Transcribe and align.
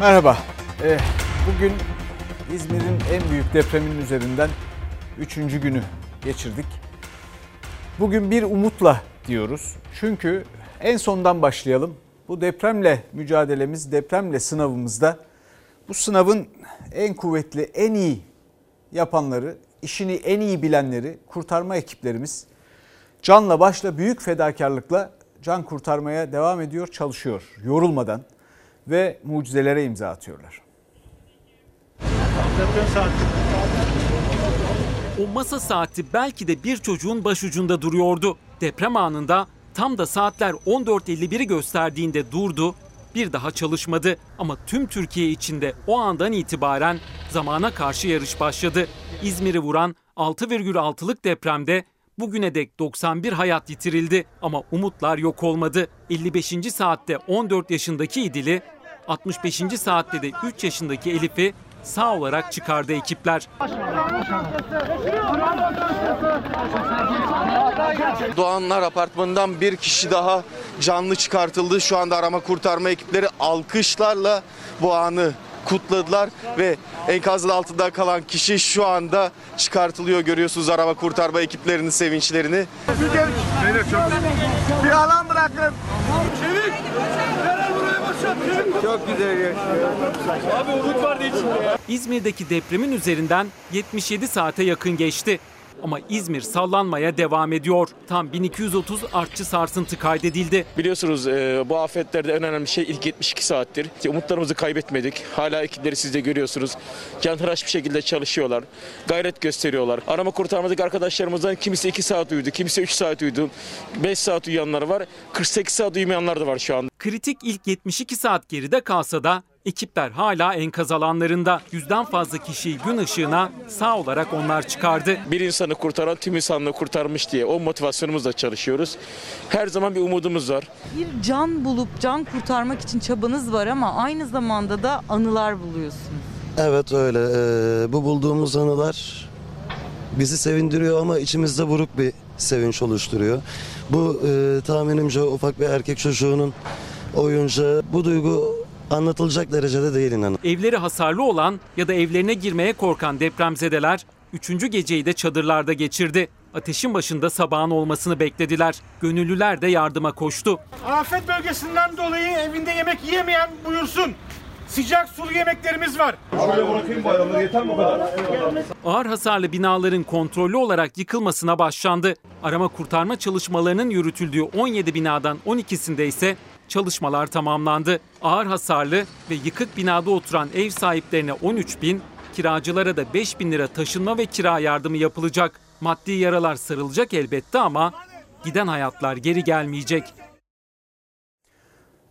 Merhaba. 0.00 0.38
Ee, 0.82 0.98
bugün 1.46 1.72
İzmir'in 2.54 2.98
en 3.12 3.30
büyük 3.30 3.54
depreminin 3.54 4.00
üzerinden 4.00 4.50
üçüncü 5.18 5.60
günü 5.60 5.82
geçirdik. 6.24 6.66
Bugün 8.00 8.30
bir 8.30 8.42
umutla 8.42 9.02
diyoruz. 9.26 9.76
Çünkü 10.00 10.44
en 10.80 10.96
sondan 10.96 11.42
başlayalım. 11.42 11.94
Bu 12.28 12.40
depremle 12.40 13.02
mücadelemiz, 13.12 13.92
depremle 13.92 14.40
sınavımızda 14.40 15.16
bu 15.88 15.94
sınavın 15.94 16.48
en 16.92 17.14
kuvvetli, 17.14 17.62
en 17.62 17.94
iyi 17.94 18.22
yapanları, 18.92 19.56
işini 19.82 20.14
en 20.14 20.40
iyi 20.40 20.62
bilenleri, 20.62 21.18
kurtarma 21.26 21.76
ekiplerimiz 21.76 22.46
canla 23.22 23.60
başla 23.60 23.98
büyük 23.98 24.22
fedakarlıkla 24.22 25.10
can 25.42 25.62
kurtarmaya 25.62 26.32
devam 26.32 26.60
ediyor, 26.60 26.86
çalışıyor 26.86 27.42
yorulmadan 27.64 28.22
ve 28.90 29.18
mucizelere 29.24 29.84
imza 29.84 30.08
atıyorlar. 30.08 30.62
O 35.24 35.26
masa 35.32 35.60
saati 35.60 36.12
belki 36.12 36.48
de 36.48 36.62
bir 36.64 36.76
çocuğun 36.76 37.24
başucunda 37.24 37.82
duruyordu. 37.82 38.38
Deprem 38.60 38.96
anında 38.96 39.46
tam 39.74 39.98
da 39.98 40.06
saatler 40.06 40.50
14.51'i 40.50 41.46
gösterdiğinde 41.46 42.32
durdu, 42.32 42.74
bir 43.14 43.32
daha 43.32 43.50
çalışmadı. 43.50 44.16
Ama 44.38 44.56
tüm 44.66 44.86
Türkiye 44.86 45.30
içinde 45.30 45.72
o 45.86 45.98
andan 45.98 46.32
itibaren 46.32 46.98
zamana 47.30 47.74
karşı 47.74 48.08
yarış 48.08 48.40
başladı. 48.40 48.88
İzmir'i 49.22 49.58
vuran 49.58 49.96
6,6'lık 50.16 51.24
depremde 51.24 51.84
bugüne 52.18 52.54
dek 52.54 52.78
91 52.78 53.32
hayat 53.32 53.70
yitirildi 53.70 54.24
ama 54.42 54.62
umutlar 54.72 55.18
yok 55.18 55.42
olmadı. 55.42 55.88
55. 56.10 56.54
saatte 56.72 57.16
14 57.16 57.70
yaşındaki 57.70 58.22
İdil'i, 58.22 58.62
65. 59.08 59.62
saatte 59.80 60.22
de 60.22 60.30
3 60.44 60.64
yaşındaki 60.64 61.10
Elif'i 61.10 61.54
sağ 61.82 62.14
olarak 62.14 62.52
çıkardı 62.52 62.92
ekipler. 62.92 63.48
Doğanlar 68.36 68.82
Apartmanı'ndan 68.82 69.60
bir 69.60 69.76
kişi 69.76 70.10
daha 70.10 70.42
canlı 70.80 71.16
çıkartıldı. 71.16 71.80
Şu 71.80 71.98
anda 71.98 72.16
arama 72.16 72.40
kurtarma 72.40 72.90
ekipleri 72.90 73.26
alkışlarla 73.40 74.42
bu 74.80 74.94
anı 74.94 75.32
kutladılar 75.64 76.30
ve 76.58 76.76
enkazın 77.08 77.48
altında 77.48 77.90
kalan 77.90 78.22
kişi 78.22 78.58
şu 78.58 78.86
anda 78.86 79.30
çıkartılıyor. 79.56 80.20
Görüyorsunuz 80.20 80.68
arama 80.68 80.94
kurtarma 80.94 81.40
ekiplerinin 81.40 81.90
sevinçlerini. 81.90 82.66
Bir 84.84 84.90
alan 84.90 85.28
bırakın. 85.28 85.74
Çevik. 86.40 86.74
Çok 88.82 89.08
güzel 89.08 89.54
Abi 90.60 90.72
umut 90.72 91.02
vardı 91.02 91.24
içinde 91.24 91.64
ya. 91.64 91.78
İzmir'deki 91.88 92.50
depremin 92.50 92.92
üzerinden 92.92 93.46
77 93.72 94.28
saate 94.28 94.62
yakın 94.62 94.96
geçti. 94.96 95.38
Ama 95.82 95.98
İzmir 96.08 96.40
sallanmaya 96.40 97.16
devam 97.16 97.52
ediyor. 97.52 97.88
Tam 98.08 98.32
1230 98.32 99.00
artçı 99.12 99.44
sarsıntı 99.44 99.98
kaydedildi. 99.98 100.66
Biliyorsunuz 100.78 101.26
e, 101.28 101.64
bu 101.68 101.78
afetlerde 101.78 102.32
en 102.32 102.42
önemli 102.42 102.68
şey 102.68 102.84
ilk 102.84 103.06
72 103.06 103.46
saattir. 103.46 103.86
Umutlarımızı 104.08 104.54
kaybetmedik. 104.54 105.22
Hala 105.36 105.62
ekipleri 105.62 105.96
siz 105.96 106.14
de 106.14 106.20
görüyorsunuz. 106.20 106.76
Canhıraş 107.20 107.64
bir 107.64 107.70
şekilde 107.70 108.02
çalışıyorlar. 108.02 108.64
Gayret 109.06 109.40
gösteriyorlar. 109.40 110.00
Arama 110.06 110.30
kurtarmadaki 110.30 110.84
arkadaşlarımızdan 110.84 111.54
kimisi 111.54 111.88
2 111.88 112.02
saat 112.02 112.32
uyudu, 112.32 112.50
kimisi 112.50 112.80
3 112.82 112.90
saat 112.90 113.22
uyudu. 113.22 113.50
5 114.04 114.18
saat 114.18 114.48
uyuyanlar 114.48 114.82
var. 114.82 115.02
48 115.32 115.74
saat 115.74 115.96
uyumayanlar 115.96 116.40
da 116.40 116.46
var 116.46 116.58
şu 116.58 116.76
anda. 116.76 116.87
Kritik 116.98 117.38
ilk 117.42 117.66
72 117.66 118.16
saat 118.16 118.48
geride 118.48 118.80
kalsa 118.80 119.24
da 119.24 119.42
ekipler 119.66 120.10
hala 120.10 120.54
enkaz 120.54 120.92
alanlarında. 120.92 121.60
Yüzden 121.72 122.04
fazla 122.04 122.38
kişiyi 122.38 122.78
gün 122.78 122.98
ışığına 122.98 123.52
sağ 123.68 123.98
olarak 123.98 124.32
onlar 124.32 124.68
çıkardı. 124.68 125.18
Bir 125.30 125.40
insanı 125.40 125.74
kurtaran 125.74 126.16
tüm 126.16 126.36
insanlığı 126.36 126.72
kurtarmış 126.72 127.32
diye 127.32 127.44
o 127.44 127.60
motivasyonumuzla 127.60 128.32
çalışıyoruz. 128.32 128.96
Her 129.48 129.66
zaman 129.66 129.94
bir 129.94 130.00
umudumuz 130.00 130.50
var. 130.50 130.68
Bir 130.96 131.22
can 131.22 131.64
bulup 131.64 131.88
can 132.00 132.24
kurtarmak 132.24 132.80
için 132.80 132.98
çabanız 132.98 133.52
var 133.52 133.66
ama 133.66 133.94
aynı 133.94 134.26
zamanda 134.26 134.82
da 134.82 135.02
anılar 135.08 135.62
buluyorsunuz. 135.62 136.22
Evet 136.58 136.92
öyle. 136.92 137.18
Ee, 137.18 137.92
bu 137.92 138.04
bulduğumuz 138.04 138.56
anılar 138.56 139.28
bizi 140.18 140.38
sevindiriyor 140.38 141.00
ama 141.00 141.18
içimizde 141.18 141.68
buruk 141.68 141.98
bir 141.98 142.12
sevinç 142.38 142.82
oluşturuyor. 142.82 143.42
Bu 143.90 144.20
e, 144.26 144.60
tahminimce 144.66 145.22
ufak 145.22 145.60
bir 145.60 145.66
erkek 145.66 145.98
çocuğunun 145.98 146.54
oyuncağı. 147.18 147.82
Bu 147.92 148.04
duygu 148.04 148.54
anlatılacak 148.90 149.52
derecede 149.52 149.94
değil 149.94 150.12
inanın. 150.12 150.38
Evleri 150.44 150.76
hasarlı 150.76 151.22
olan 151.22 151.60
ya 151.76 151.88
da 151.88 151.94
evlerine 151.94 152.34
girmeye 152.34 152.72
korkan 152.72 153.20
depremzedeler 153.20 154.06
3. 154.32 154.70
geceyi 154.70 155.06
de 155.06 155.12
çadırlarda 155.12 155.72
geçirdi. 155.72 156.28
Ateşin 156.54 156.94
başında 156.94 157.30
sabahın 157.30 157.70
olmasını 157.70 158.20
beklediler. 158.20 158.74
Gönüllüler 159.00 159.60
de 159.60 159.66
yardıma 159.66 160.12
koştu. 160.12 160.58
Afet 160.86 161.28
bölgesinden 161.28 161.96
dolayı 161.96 162.36
evinde 162.38 162.70
yemek 162.70 163.04
yiyemeyen 163.04 163.50
buyursun. 163.64 164.12
Sıcak 164.68 165.08
sulu 165.08 165.32
yemeklerimiz 165.32 165.98
var. 165.98 166.14
Ağır 168.84 169.06
hasarlı 169.06 169.52
binaların 169.52 170.02
kontrollü 170.02 170.56
olarak 170.56 170.98
yıkılmasına 170.98 171.58
başlandı. 171.58 172.14
Arama 172.42 172.68
kurtarma 172.68 173.16
çalışmalarının 173.18 173.90
yürütüldüğü 173.90 174.42
17 174.42 174.94
binadan 174.94 175.38
12'sinde 175.46 176.06
ise 176.06 176.36
çalışmalar 176.68 177.26
tamamlandı. 177.26 178.00
Ağır 178.22 178.46
hasarlı 178.46 179.04
ve 179.30 179.34
yıkık 179.34 179.76
binada 179.76 180.10
oturan 180.10 180.48
ev 180.54 180.70
sahiplerine 180.70 181.32
13 181.32 181.82
bin, 181.82 182.02
kiracılara 182.32 182.96
da 182.96 183.14
5 183.14 183.40
bin 183.40 183.52
lira 183.52 183.66
taşınma 183.66 184.18
ve 184.18 184.26
kira 184.26 184.58
yardımı 184.58 184.96
yapılacak. 184.96 185.60
Maddi 185.80 186.12
yaralar 186.12 186.56
sarılacak 186.56 187.14
elbette 187.14 187.58
ama 187.58 187.92
giden 188.44 188.66
hayatlar 188.66 189.16
geri 189.16 189.44
gelmeyecek. 189.44 190.14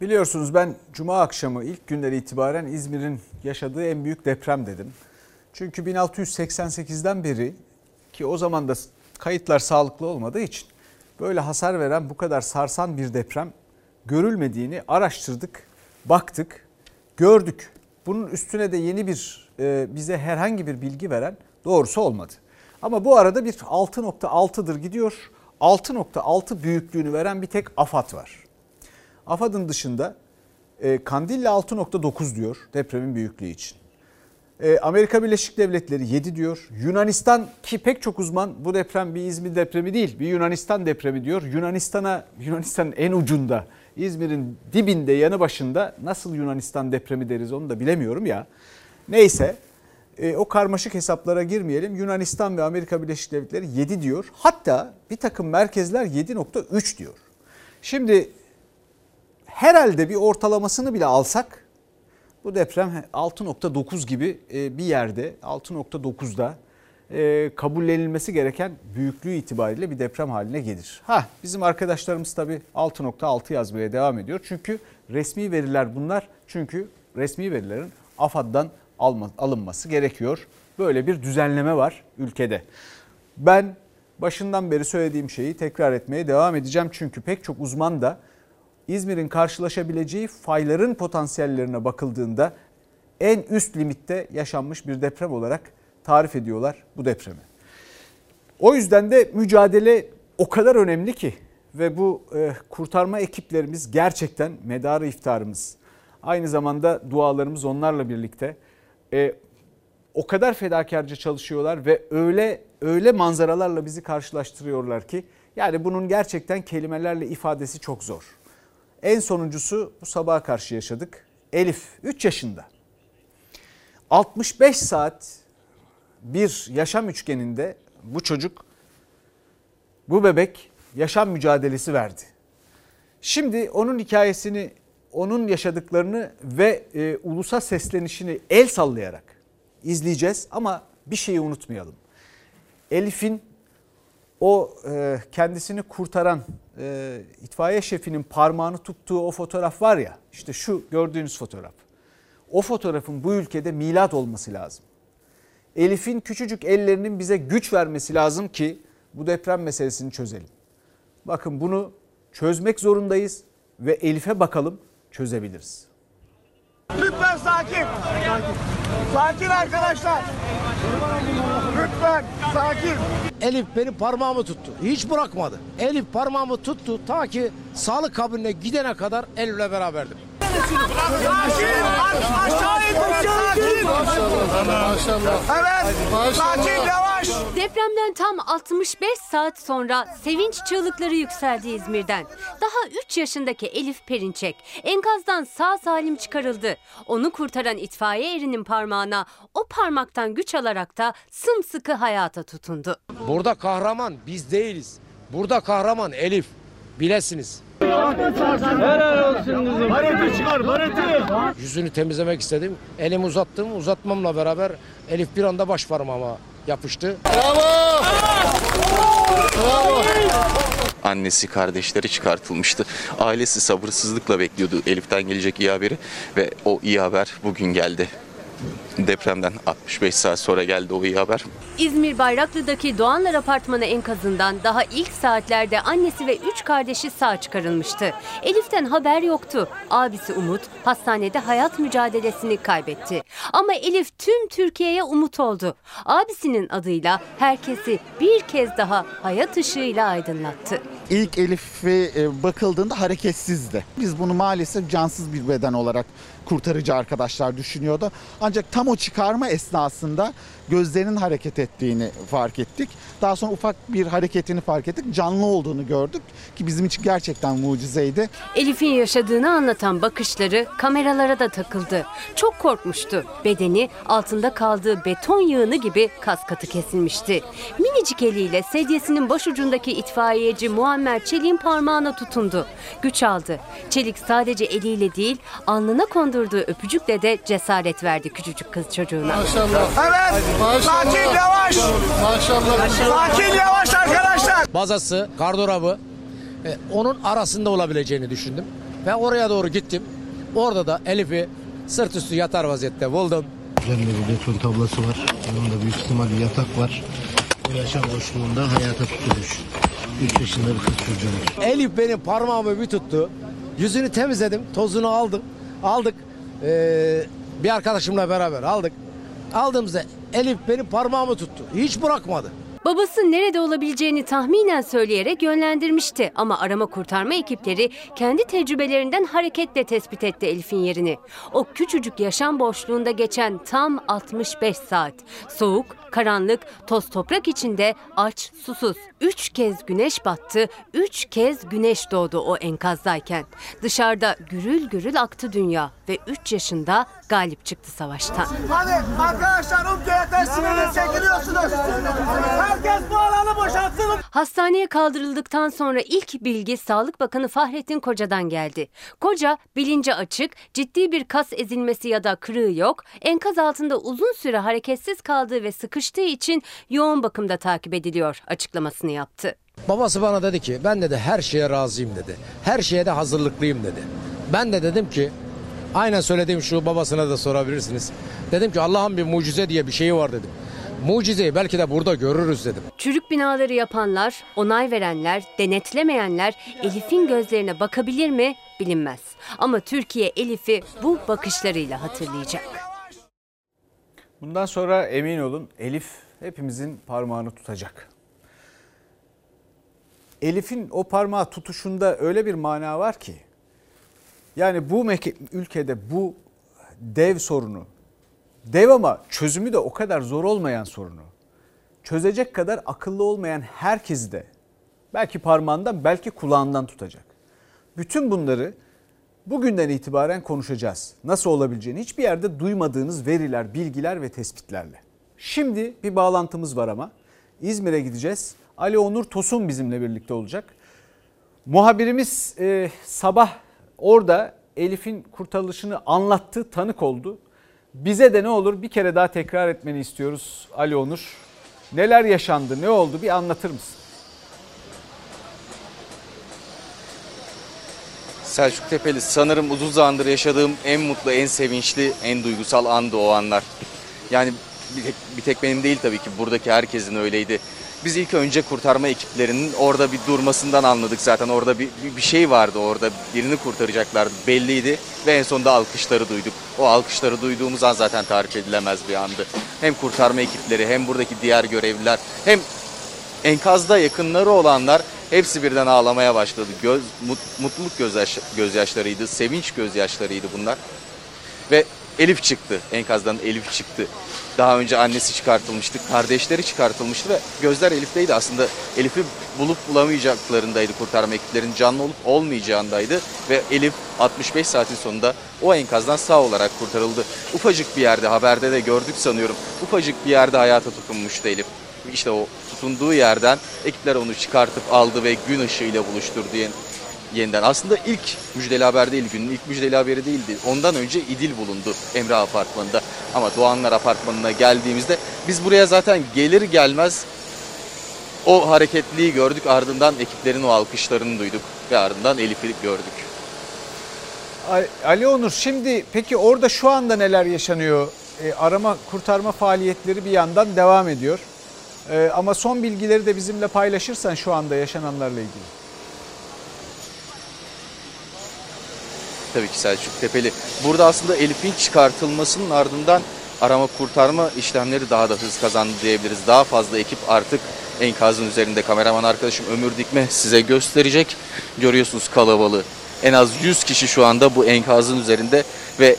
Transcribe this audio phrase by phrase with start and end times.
[0.01, 4.93] Biliyorsunuz ben cuma akşamı ilk günden itibaren İzmir'in yaşadığı en büyük deprem dedim.
[5.53, 7.55] Çünkü 1688'den beri
[8.13, 8.73] ki o zaman da
[9.19, 10.67] kayıtlar sağlıklı olmadığı için
[11.19, 13.53] böyle hasar veren bu kadar sarsan bir deprem
[14.07, 15.63] görülmediğini araştırdık,
[16.05, 16.67] baktık,
[17.17, 17.71] gördük.
[18.05, 22.33] Bunun üstüne de yeni bir e, bize herhangi bir bilgi veren doğrusu olmadı.
[22.81, 25.31] Ama bu arada bir 6.6'dır gidiyor.
[25.61, 28.43] 6.6 büyüklüğünü veren bir tek AFAD var.
[29.27, 30.15] AFAD'ın dışında
[30.81, 33.77] e, Kandilli 6.9 diyor depremin büyüklüğü için.
[34.59, 36.69] E, Amerika Birleşik Devletleri 7 diyor.
[36.79, 41.43] Yunanistan ki pek çok uzman bu deprem bir İzmir depremi değil bir Yunanistan depremi diyor.
[41.43, 43.65] Yunanistan'a Yunanistan'ın en ucunda
[43.97, 48.47] İzmir'in dibinde yanı başında nasıl Yunanistan depremi deriz onu da bilemiyorum ya.
[49.09, 49.55] Neyse
[50.17, 51.95] e, o karmaşık hesaplara girmeyelim.
[51.95, 54.31] Yunanistan ve Amerika Birleşik Devletleri 7 diyor.
[54.33, 57.13] Hatta bir takım merkezler 7.3 diyor.
[57.81, 58.29] Şimdi
[59.45, 61.63] herhalde bir ortalamasını bile alsak
[62.43, 66.57] bu deprem 6.9 gibi e, bir yerde 6.9'da
[67.11, 71.01] e, kabullenilmesi gereken büyüklüğü itibariyle bir deprem haline gelir.
[71.03, 74.39] Ha bizim arkadaşlarımız tabii 6.6 yazmaya devam ediyor.
[74.43, 76.27] Çünkü resmi veriler bunlar.
[76.47, 76.87] Çünkü
[77.17, 78.69] resmi verilerin AFAD'dan
[79.37, 80.47] alınması gerekiyor.
[80.79, 82.61] Böyle bir düzenleme var ülkede.
[83.37, 83.75] Ben
[84.19, 86.89] başından beri söylediğim şeyi tekrar etmeye devam edeceğim.
[86.91, 88.17] Çünkü pek çok uzman da
[88.87, 92.53] İzmir'in karşılaşabileceği fayların potansiyellerine bakıldığında
[93.19, 95.61] en üst limitte yaşanmış bir deprem olarak
[96.07, 97.39] tarif ediyorlar bu depremi.
[98.59, 100.05] O yüzden de mücadele
[100.37, 101.33] o kadar önemli ki
[101.75, 105.75] ve bu e, kurtarma ekiplerimiz gerçekten medarı iftarımız.
[106.23, 108.57] Aynı zamanda dualarımız onlarla birlikte.
[109.13, 109.35] E,
[110.13, 115.25] o kadar fedakarca çalışıyorlar ve öyle öyle manzaralarla bizi karşılaştırıyorlar ki
[115.55, 118.23] yani bunun gerçekten kelimelerle ifadesi çok zor.
[119.03, 121.25] En sonuncusu bu sabaha karşı yaşadık.
[121.53, 122.65] Elif 3 yaşında.
[124.09, 125.46] 65 saat
[126.33, 128.65] bir yaşam üçgeninde bu çocuk
[130.09, 132.21] bu bebek yaşam mücadelesi verdi.
[133.21, 134.71] Şimdi onun hikayesini,
[135.11, 139.23] onun yaşadıklarını ve e, ulusa seslenişini el sallayarak
[139.83, 141.95] izleyeceğiz ama bir şeyi unutmayalım.
[142.91, 143.41] Elif'in
[144.39, 146.43] o e, kendisini kurtaran
[146.77, 151.73] e, itfaiye şefinin parmağını tuttuğu o fotoğraf var ya işte şu gördüğünüz fotoğraf.
[152.51, 154.85] O fotoğrafın bu ülkede milat olması lazım.
[155.77, 158.81] Elif'in küçücük ellerinin bize güç vermesi lazım ki
[159.13, 160.47] bu deprem meselesini çözelim.
[161.25, 161.91] Bakın bunu
[162.33, 163.43] çözmek zorundayız
[163.79, 164.81] ve Elif'e bakalım
[165.11, 165.87] çözebiliriz.
[167.01, 167.85] Lütfen sakin.
[169.13, 170.23] Sakin arkadaşlar.
[171.77, 172.93] Lütfen sakin.
[173.41, 174.71] Elif benim parmağımı tuttu.
[174.83, 175.59] Hiç bırakmadı.
[175.79, 180.17] Elif parmağımı tuttu ta ki sağlık kabinine gidene kadar Elif'le beraberdim.
[180.61, 181.81] Sakin.
[182.45, 182.95] Aşağı in.
[183.27, 183.87] Sakin.
[185.59, 185.95] Evet.
[186.35, 187.27] Sakin yavaş.
[187.55, 192.25] Depremden tam 65 saat sonra sevinç çığlıkları yükseldi İzmir'den.
[192.61, 196.77] Daha 3 yaşındaki Elif Perinçek enkazdan sağ salim çıkarıldı.
[197.07, 202.95] Onu kurtaran itfaiye erinin parmağına o parmaktan güç alarak da sımsıkı hayata tutundu.
[203.27, 204.97] Burada kahraman biz değiliz.
[205.33, 206.45] Burada kahraman Elif.
[206.99, 207.61] Bilesiniz.
[209.89, 211.01] Bareti çıkar bareti.
[211.61, 212.75] Yüzünü temizlemek istedim.
[212.99, 213.77] Elimi uzattım.
[213.77, 214.71] Uzatmamla beraber
[215.09, 216.37] Elif bir anda baş parmağıma
[216.67, 217.17] yapıştı.
[221.03, 222.85] Annesi, kardeşleri çıkartılmıştı.
[223.19, 225.97] Ailesi sabırsızlıkla bekliyordu Elif'ten gelecek iyi haberi
[226.37, 228.07] ve o iyi haber bugün geldi.
[228.97, 231.43] Depremden 65 saat sonra geldi o iyi haber.
[231.77, 238.13] İzmir Bayraklı'daki Doğanlar Apartmanı enkazından daha ilk saatlerde annesi ve üç kardeşi sağ çıkarılmıştı.
[238.43, 239.69] Elif'ten haber yoktu.
[239.89, 243.23] Abisi Umut hastanede hayat mücadelesini kaybetti.
[243.53, 245.75] Ama Elif tüm Türkiye'ye umut oldu.
[246.05, 250.81] Abisinin adıyla herkesi bir kez daha hayat ışığıyla aydınlattı.
[251.09, 253.85] İlk Elif'e e, bakıldığında hareketsizdi.
[253.99, 256.05] Biz bunu maalesef cansız bir beden olarak
[256.45, 258.11] kurtarıcı arkadaşlar düşünüyordu.
[258.41, 260.33] Ancak tam o çıkarma esnasında
[260.69, 262.89] gözlerinin hareket ettiğini fark ettik.
[263.21, 265.13] Daha sonra ufak bir hareketini fark ettik.
[265.13, 266.21] Canlı olduğunu gördük
[266.55, 268.29] ki bizim için gerçekten mucizeydi.
[268.55, 272.05] Elif'in yaşadığını anlatan bakışları kameralara da takıldı.
[272.35, 273.23] Çok korkmuştu.
[273.45, 277.43] Bedeni altında kaldığı beton yığını gibi kas katı kesilmişti.
[277.79, 282.67] Minicik eliyle sedyesinin başucundaki itfaiyeci Muammer Çelik'in parmağına tutundu.
[283.01, 283.59] Güç aldı.
[283.89, 285.37] Çelik sadece eliyle değil
[285.67, 289.35] alnına kondurduğu öpücükle de cesaret verdi küçücük kız çocuğuna.
[289.99, 290.43] Evet.
[290.57, 291.75] Sakin yavaş.
[291.75, 294.73] Sakin yavaş arkadaşlar.
[294.73, 295.97] Bazası, gardırobı
[296.65, 298.65] e, onun arasında olabileceğini düşündüm.
[299.05, 300.03] Ve oraya doğru gittim.
[300.55, 301.49] Orada da Elif'i
[301.87, 303.45] sırt üstü yatar vaziyette buldum.
[303.83, 305.25] Üzerinde bir beton tablası var.
[305.47, 307.03] Yanında büyük ihtimal bir yatak var.
[307.69, 309.59] O yaşam boşluğunda hayata tutulmuş.
[310.23, 311.61] 3 yaşında bir kız çocuğu.
[311.61, 313.29] Elif benim parmağımı bir tuttu.
[313.77, 315.41] Yüzünü temizledim, tozunu aldım.
[315.83, 316.15] Aldık.
[316.63, 317.23] Ee,
[317.63, 318.93] bir arkadaşımla beraber aldık.
[319.53, 321.63] Aldığımızda Elif benim parmağımı tuttu.
[321.75, 322.51] Hiç bırakmadı.
[322.85, 330.45] Babası nerede olabileceğini tahminen söyleyerek yönlendirmişti ama arama kurtarma ekipleri kendi tecrübelerinden hareketle tespit etti
[330.45, 331.17] Elif'in yerini.
[331.53, 335.13] O küçücük yaşam boşluğunda geçen tam 65 saat.
[335.49, 338.97] Soğuk, karanlık, toz toprak içinde aç, susuz.
[339.21, 343.45] Üç kez güneş battı, üç kez güneş doğdu o enkazdayken.
[343.81, 348.47] Dışarıda gürül gürül aktı dünya ve 3 yaşında galip çıktı savaştan.
[348.69, 351.71] Hadi arkadaşlar UMK'ye sınırını çekiliyorsunuz.
[352.59, 354.03] Herkes bu alanı boşaltsın.
[354.31, 358.87] Hastaneye kaldırıldıktan sonra ilk bilgi Sağlık Bakanı Fahrettin Koca'dan geldi.
[359.21, 364.57] Koca bilinci açık, ciddi bir kas ezilmesi ya da kırığı yok, enkaz altında uzun süre
[364.57, 369.55] hareketsiz kaldığı ve sıkıştığı için yoğun bakımda takip ediliyor açıklamasını yaptı.
[369.89, 372.37] Babası bana dedi ki ben dedi her şeye razıyım dedi.
[372.63, 374.03] Her şeye de hazırlıklıyım dedi.
[374.53, 375.31] Ben de dedim ki
[375.97, 378.11] aynen söylediğim şu babasına da sorabilirsiniz.
[378.51, 380.49] Dedim ki Allah'ın bir mucize diye bir şeyi var dedim.
[381.05, 382.83] Mucizeyi belki de burada görürüz dedim.
[382.97, 389.19] Çürük binaları yapanlar, onay verenler, denetlemeyenler Elif'in gözlerine bakabilir mi bilinmez.
[389.57, 392.63] Ama Türkiye Elif'i bu bakışlarıyla hatırlayacak.
[394.41, 396.07] Bundan sonra emin olun Elif
[396.39, 398.09] hepimizin parmağını tutacak.
[400.41, 403.46] Elif'in o parmağı tutuşunda öyle bir mana var ki
[404.57, 405.05] Yani bu
[405.51, 406.33] ülkede bu
[407.01, 407.85] dev sorunu,
[408.65, 411.21] dev ama çözümü de o kadar zor olmayan sorunu,
[412.03, 414.47] çözecek kadar akıllı olmayan herkes de
[415.13, 417.23] belki parmağından belki kulağından tutacak.
[417.97, 418.73] Bütün bunları
[419.45, 421.13] bugünden itibaren konuşacağız.
[421.23, 425.01] Nasıl olabileceğini hiçbir yerde duymadığınız veriler, bilgiler ve tespitlerle.
[425.37, 427.11] Şimdi bir bağlantımız var ama
[427.61, 428.55] İzmir'e gideceğiz.
[428.77, 430.75] Ali Onur Tosun bizimle birlikte olacak.
[431.65, 433.66] Muhabirimiz e, sabah
[433.97, 437.37] orada Elif'in kurtarılışını anlattı, tanık oldu.
[437.93, 441.37] Bize de ne olur bir kere daha tekrar etmeni istiyoruz Ali Onur.
[441.93, 443.95] Neler yaşandı, ne oldu bir anlatır mısın?
[448.43, 453.63] Selçuk Tepeli sanırım uzun zamandır yaşadığım en mutlu, en sevinçli, en duygusal andı o anlar.
[454.31, 454.53] Yani
[454.97, 457.59] bir tek, bir tek benim değil tabii ki buradaki herkesin öyleydi.
[458.05, 461.49] Biz ilk önce kurtarma ekiplerinin orada bir durmasından anladık zaten.
[461.49, 466.53] Orada bir, bir, şey vardı orada birini kurtaracaklardı belliydi ve en sonunda alkışları duyduk.
[466.79, 469.45] O alkışları duyduğumuz an zaten tarif edilemez bir andı.
[469.81, 472.59] Hem kurtarma ekipleri hem buradaki diğer görevliler hem
[473.43, 476.67] enkazda yakınları olanlar hepsi birden ağlamaya başladı.
[476.81, 480.77] Göz, mut- mutluluk gözyaş, gözyaşlarıydı, sevinç gözyaşlarıydı bunlar.
[481.71, 481.85] Ve
[482.19, 484.07] Elif çıktı, enkazdan Elif çıktı.
[484.57, 488.33] Daha önce annesi çıkartılmıştı, kardeşleri çıkartılmıştı ve gözler Elif'teydi.
[488.33, 489.23] Aslında Elif'i
[489.59, 493.21] bulup bulamayacaklarındaydı kurtarma ekiplerinin canlı olup olmayacağındaydı.
[493.49, 497.23] Ve Elif 65 saatin sonunda o enkazdan sağ olarak kurtarıldı.
[497.53, 499.55] Ufacık bir yerde, haberde de gördük sanıyorum.
[499.83, 501.65] Ufacık bir yerde hayata tutunmuştu Elif.
[502.13, 506.57] İşte o tutunduğu yerden ekipler onu çıkartıp aldı ve gün ışığıyla buluşturdu
[507.33, 507.63] yeniden.
[507.63, 510.57] Aslında ilk müjdeli haber değil günün ilk müjdeli haberi değildi.
[510.65, 513.01] Ondan önce İdil bulundu Emrah Apartmanı'nda.
[513.35, 515.17] Ama Doğanlar Apartmanı'na geldiğimizde
[515.47, 517.25] biz buraya zaten gelir gelmez
[518.45, 519.67] o hareketliği gördük.
[519.67, 523.27] Ardından ekiplerin o alkışlarını duyduk ve ardından Elif'i gördük.
[525.05, 528.07] Ali Onur şimdi peki orada şu anda neler yaşanıyor?
[528.43, 531.39] E, arama kurtarma faaliyetleri bir yandan devam ediyor.
[532.11, 535.76] E, ama son bilgileri de bizimle paylaşırsan şu anda yaşananlarla ilgili.
[539.53, 540.51] Tabii ki Selçuk Tepeli.
[540.83, 543.21] Burada aslında Elif'in çıkartılmasının ardından
[543.61, 546.37] arama kurtarma işlemleri daha da hız kazandı diyebiliriz.
[546.47, 547.59] Daha fazla ekip artık
[548.01, 548.81] enkazın üzerinde.
[548.81, 551.35] Kameraman arkadaşım Ömür Dikme size gösterecek.
[551.77, 552.83] Görüyorsunuz kalabalığı.
[553.23, 555.63] En az 100 kişi şu anda bu enkazın üzerinde
[555.99, 556.15] ve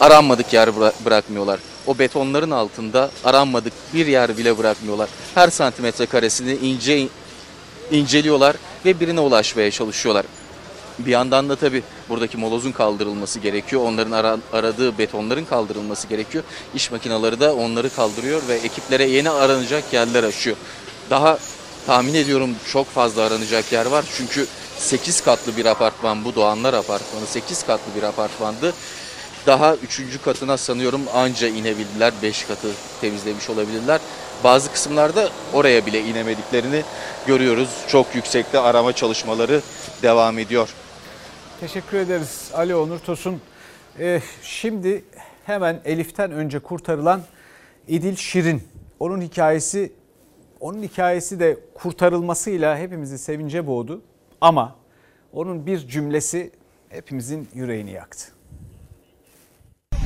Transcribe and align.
aranmadık 0.00 0.52
yer 0.52 0.68
bıra- 0.68 0.92
bırakmıyorlar. 1.04 1.60
O 1.86 1.98
betonların 1.98 2.50
altında 2.50 3.10
aranmadık 3.24 3.72
bir 3.94 4.06
yer 4.06 4.38
bile 4.38 4.58
bırakmıyorlar. 4.58 5.08
Her 5.34 5.50
santimetre 5.50 6.06
karesini 6.06 6.52
ince 6.54 7.08
inceliyorlar 7.90 8.56
ve 8.84 9.00
birine 9.00 9.20
ulaşmaya 9.20 9.70
çalışıyorlar. 9.70 10.24
Bir 10.98 11.10
yandan 11.10 11.48
da 11.48 11.56
tabii 11.56 11.82
buradaki 12.08 12.36
molozun 12.36 12.72
kaldırılması 12.72 13.38
gerekiyor. 13.40 13.82
Onların 13.82 14.12
ara- 14.12 14.38
aradığı 14.52 14.98
betonların 14.98 15.44
kaldırılması 15.44 16.08
gerekiyor. 16.08 16.44
İş 16.74 16.90
makineleri 16.90 17.40
de 17.40 17.50
onları 17.50 17.90
kaldırıyor 17.94 18.42
ve 18.48 18.54
ekiplere 18.54 19.04
yeni 19.04 19.30
aranacak 19.30 19.92
yerler 19.92 20.24
açıyor. 20.24 20.56
Daha 21.10 21.38
tahmin 21.86 22.14
ediyorum 22.14 22.50
çok 22.72 22.86
fazla 22.86 23.22
aranacak 23.22 23.72
yer 23.72 23.86
var. 23.86 24.04
Çünkü 24.16 24.46
8 24.78 25.20
katlı 25.20 25.56
bir 25.56 25.66
apartman 25.66 26.24
bu 26.24 26.34
Doğanlar 26.34 26.74
Apartmanı 26.74 27.26
8 27.26 27.66
katlı 27.66 27.94
bir 27.96 28.02
apartmandı. 28.02 28.74
Daha 29.46 29.74
3. 29.74 30.00
katına 30.24 30.56
sanıyorum 30.56 31.00
anca 31.14 31.48
inebildiler. 31.48 32.12
5 32.22 32.44
katı 32.44 32.68
temizlemiş 33.00 33.50
olabilirler. 33.50 34.00
Bazı 34.44 34.72
kısımlarda 34.72 35.28
oraya 35.52 35.86
bile 35.86 36.00
inemediklerini 36.00 36.82
görüyoruz. 37.26 37.68
Çok 37.88 38.14
yüksekte 38.14 38.58
arama 38.58 38.92
çalışmaları 38.92 39.60
devam 40.02 40.38
ediyor. 40.38 40.68
Teşekkür 41.60 41.98
ederiz 41.98 42.50
Ali 42.54 42.74
Onur 42.74 42.98
Tosun. 42.98 43.40
E, 44.00 44.20
şimdi 44.42 45.04
hemen 45.46 45.80
Elif'ten 45.84 46.32
önce 46.32 46.58
kurtarılan 46.58 47.20
İdil 47.88 48.16
Şirin. 48.16 48.62
Onun 49.00 49.20
hikayesi 49.20 49.92
onun 50.60 50.82
hikayesi 50.82 51.40
de 51.40 51.56
kurtarılmasıyla 51.74 52.78
hepimizi 52.78 53.18
sevince 53.18 53.66
boğdu. 53.66 54.02
Ama 54.40 54.76
onun 55.32 55.66
bir 55.66 55.78
cümlesi 55.88 56.50
hepimizin 56.88 57.48
yüreğini 57.54 57.90
yaktı. 57.90 58.24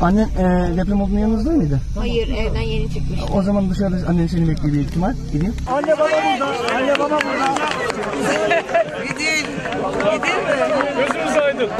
Annen 0.00 0.28
e, 0.28 0.76
deprem 0.76 1.00
olduğunda 1.00 1.20
yanınızda 1.20 1.50
mıydı? 1.50 1.80
Hayır 1.98 2.28
evden 2.28 2.60
yeni 2.60 2.90
çıkmış. 2.94 3.20
O 3.34 3.42
zaman 3.42 3.70
dışarıda 3.70 4.08
annen 4.08 4.26
seni 4.26 4.48
bekliyor 4.48 4.72
büyük 4.72 4.88
ihtimal. 4.88 5.14
Gideyim. 5.32 5.54
Anne 5.70 5.92
baba 5.92 6.04
burada. 6.04 6.74
Anne 6.76 6.98
baba 6.98 7.18
burada. 7.20 7.54
Gidin. 9.82 10.10
Gidin 10.12 10.36
mi? 10.36 10.52
Gözümüz 10.98 11.36
aydın. 11.36 11.70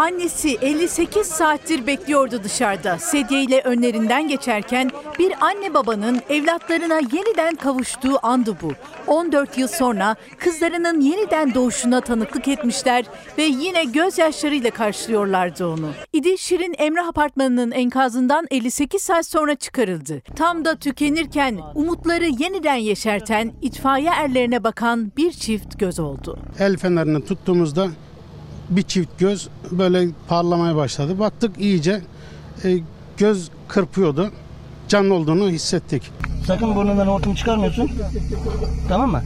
Annesi 0.00 0.58
58 0.60 1.26
saattir 1.26 1.86
bekliyordu 1.86 2.40
dışarıda. 2.44 2.98
Sedyeyle 2.98 3.60
önlerinden 3.60 4.28
geçerken 4.28 4.90
bir 5.18 5.32
anne 5.40 5.74
babanın 5.74 6.20
evlatlarına 6.28 6.94
yeniden 6.94 7.54
kavuştuğu 7.54 8.18
andı 8.22 8.56
bu. 8.62 8.72
14 9.06 9.58
yıl 9.58 9.68
sonra 9.68 10.16
kızlarının 10.38 11.00
yeniden 11.00 11.54
doğuşuna 11.54 12.00
tanıklık 12.00 12.48
etmişler 12.48 13.04
ve 13.38 13.42
yine 13.42 13.84
gözyaşlarıyla 13.84 14.70
karşılıyorlardı 14.70 15.66
onu. 15.66 15.90
İdil 16.12 16.36
Şirin 16.36 16.74
Emrah 16.78 17.08
Apartmanı'nın 17.08 17.70
enkazından 17.70 18.46
58 18.50 19.02
saat 19.02 19.26
sonra 19.26 19.54
çıkarıldı. 19.54 20.22
Tam 20.36 20.64
da 20.64 20.76
tükenirken 20.76 21.58
umutları 21.74 22.26
yeniden 22.26 22.74
yeşerten 22.74 23.52
itfaiye 23.62 24.10
erlerine 24.10 24.64
bakan 24.64 25.12
bir 25.16 25.32
çift 25.32 25.78
göz 25.78 26.00
oldu. 26.00 26.38
El 26.58 26.76
fenerini 26.76 27.24
tuttuğumuzda 27.24 27.88
bir 28.70 28.82
çift 28.82 29.18
göz 29.18 29.48
böyle 29.70 30.08
parlamaya 30.28 30.76
başladı. 30.76 31.18
Baktık 31.18 31.60
iyice 31.60 32.00
e, 32.64 32.78
göz 33.16 33.50
kırpıyordu. 33.68 34.30
Canlı 34.88 35.14
olduğunu 35.14 35.48
hissettik. 35.48 36.10
Sakın 36.46 36.74
burnundan 36.74 37.06
hortum 37.06 37.34
çıkarmıyorsun. 37.34 37.90
Tamam 38.88 39.10
mı? 39.10 39.22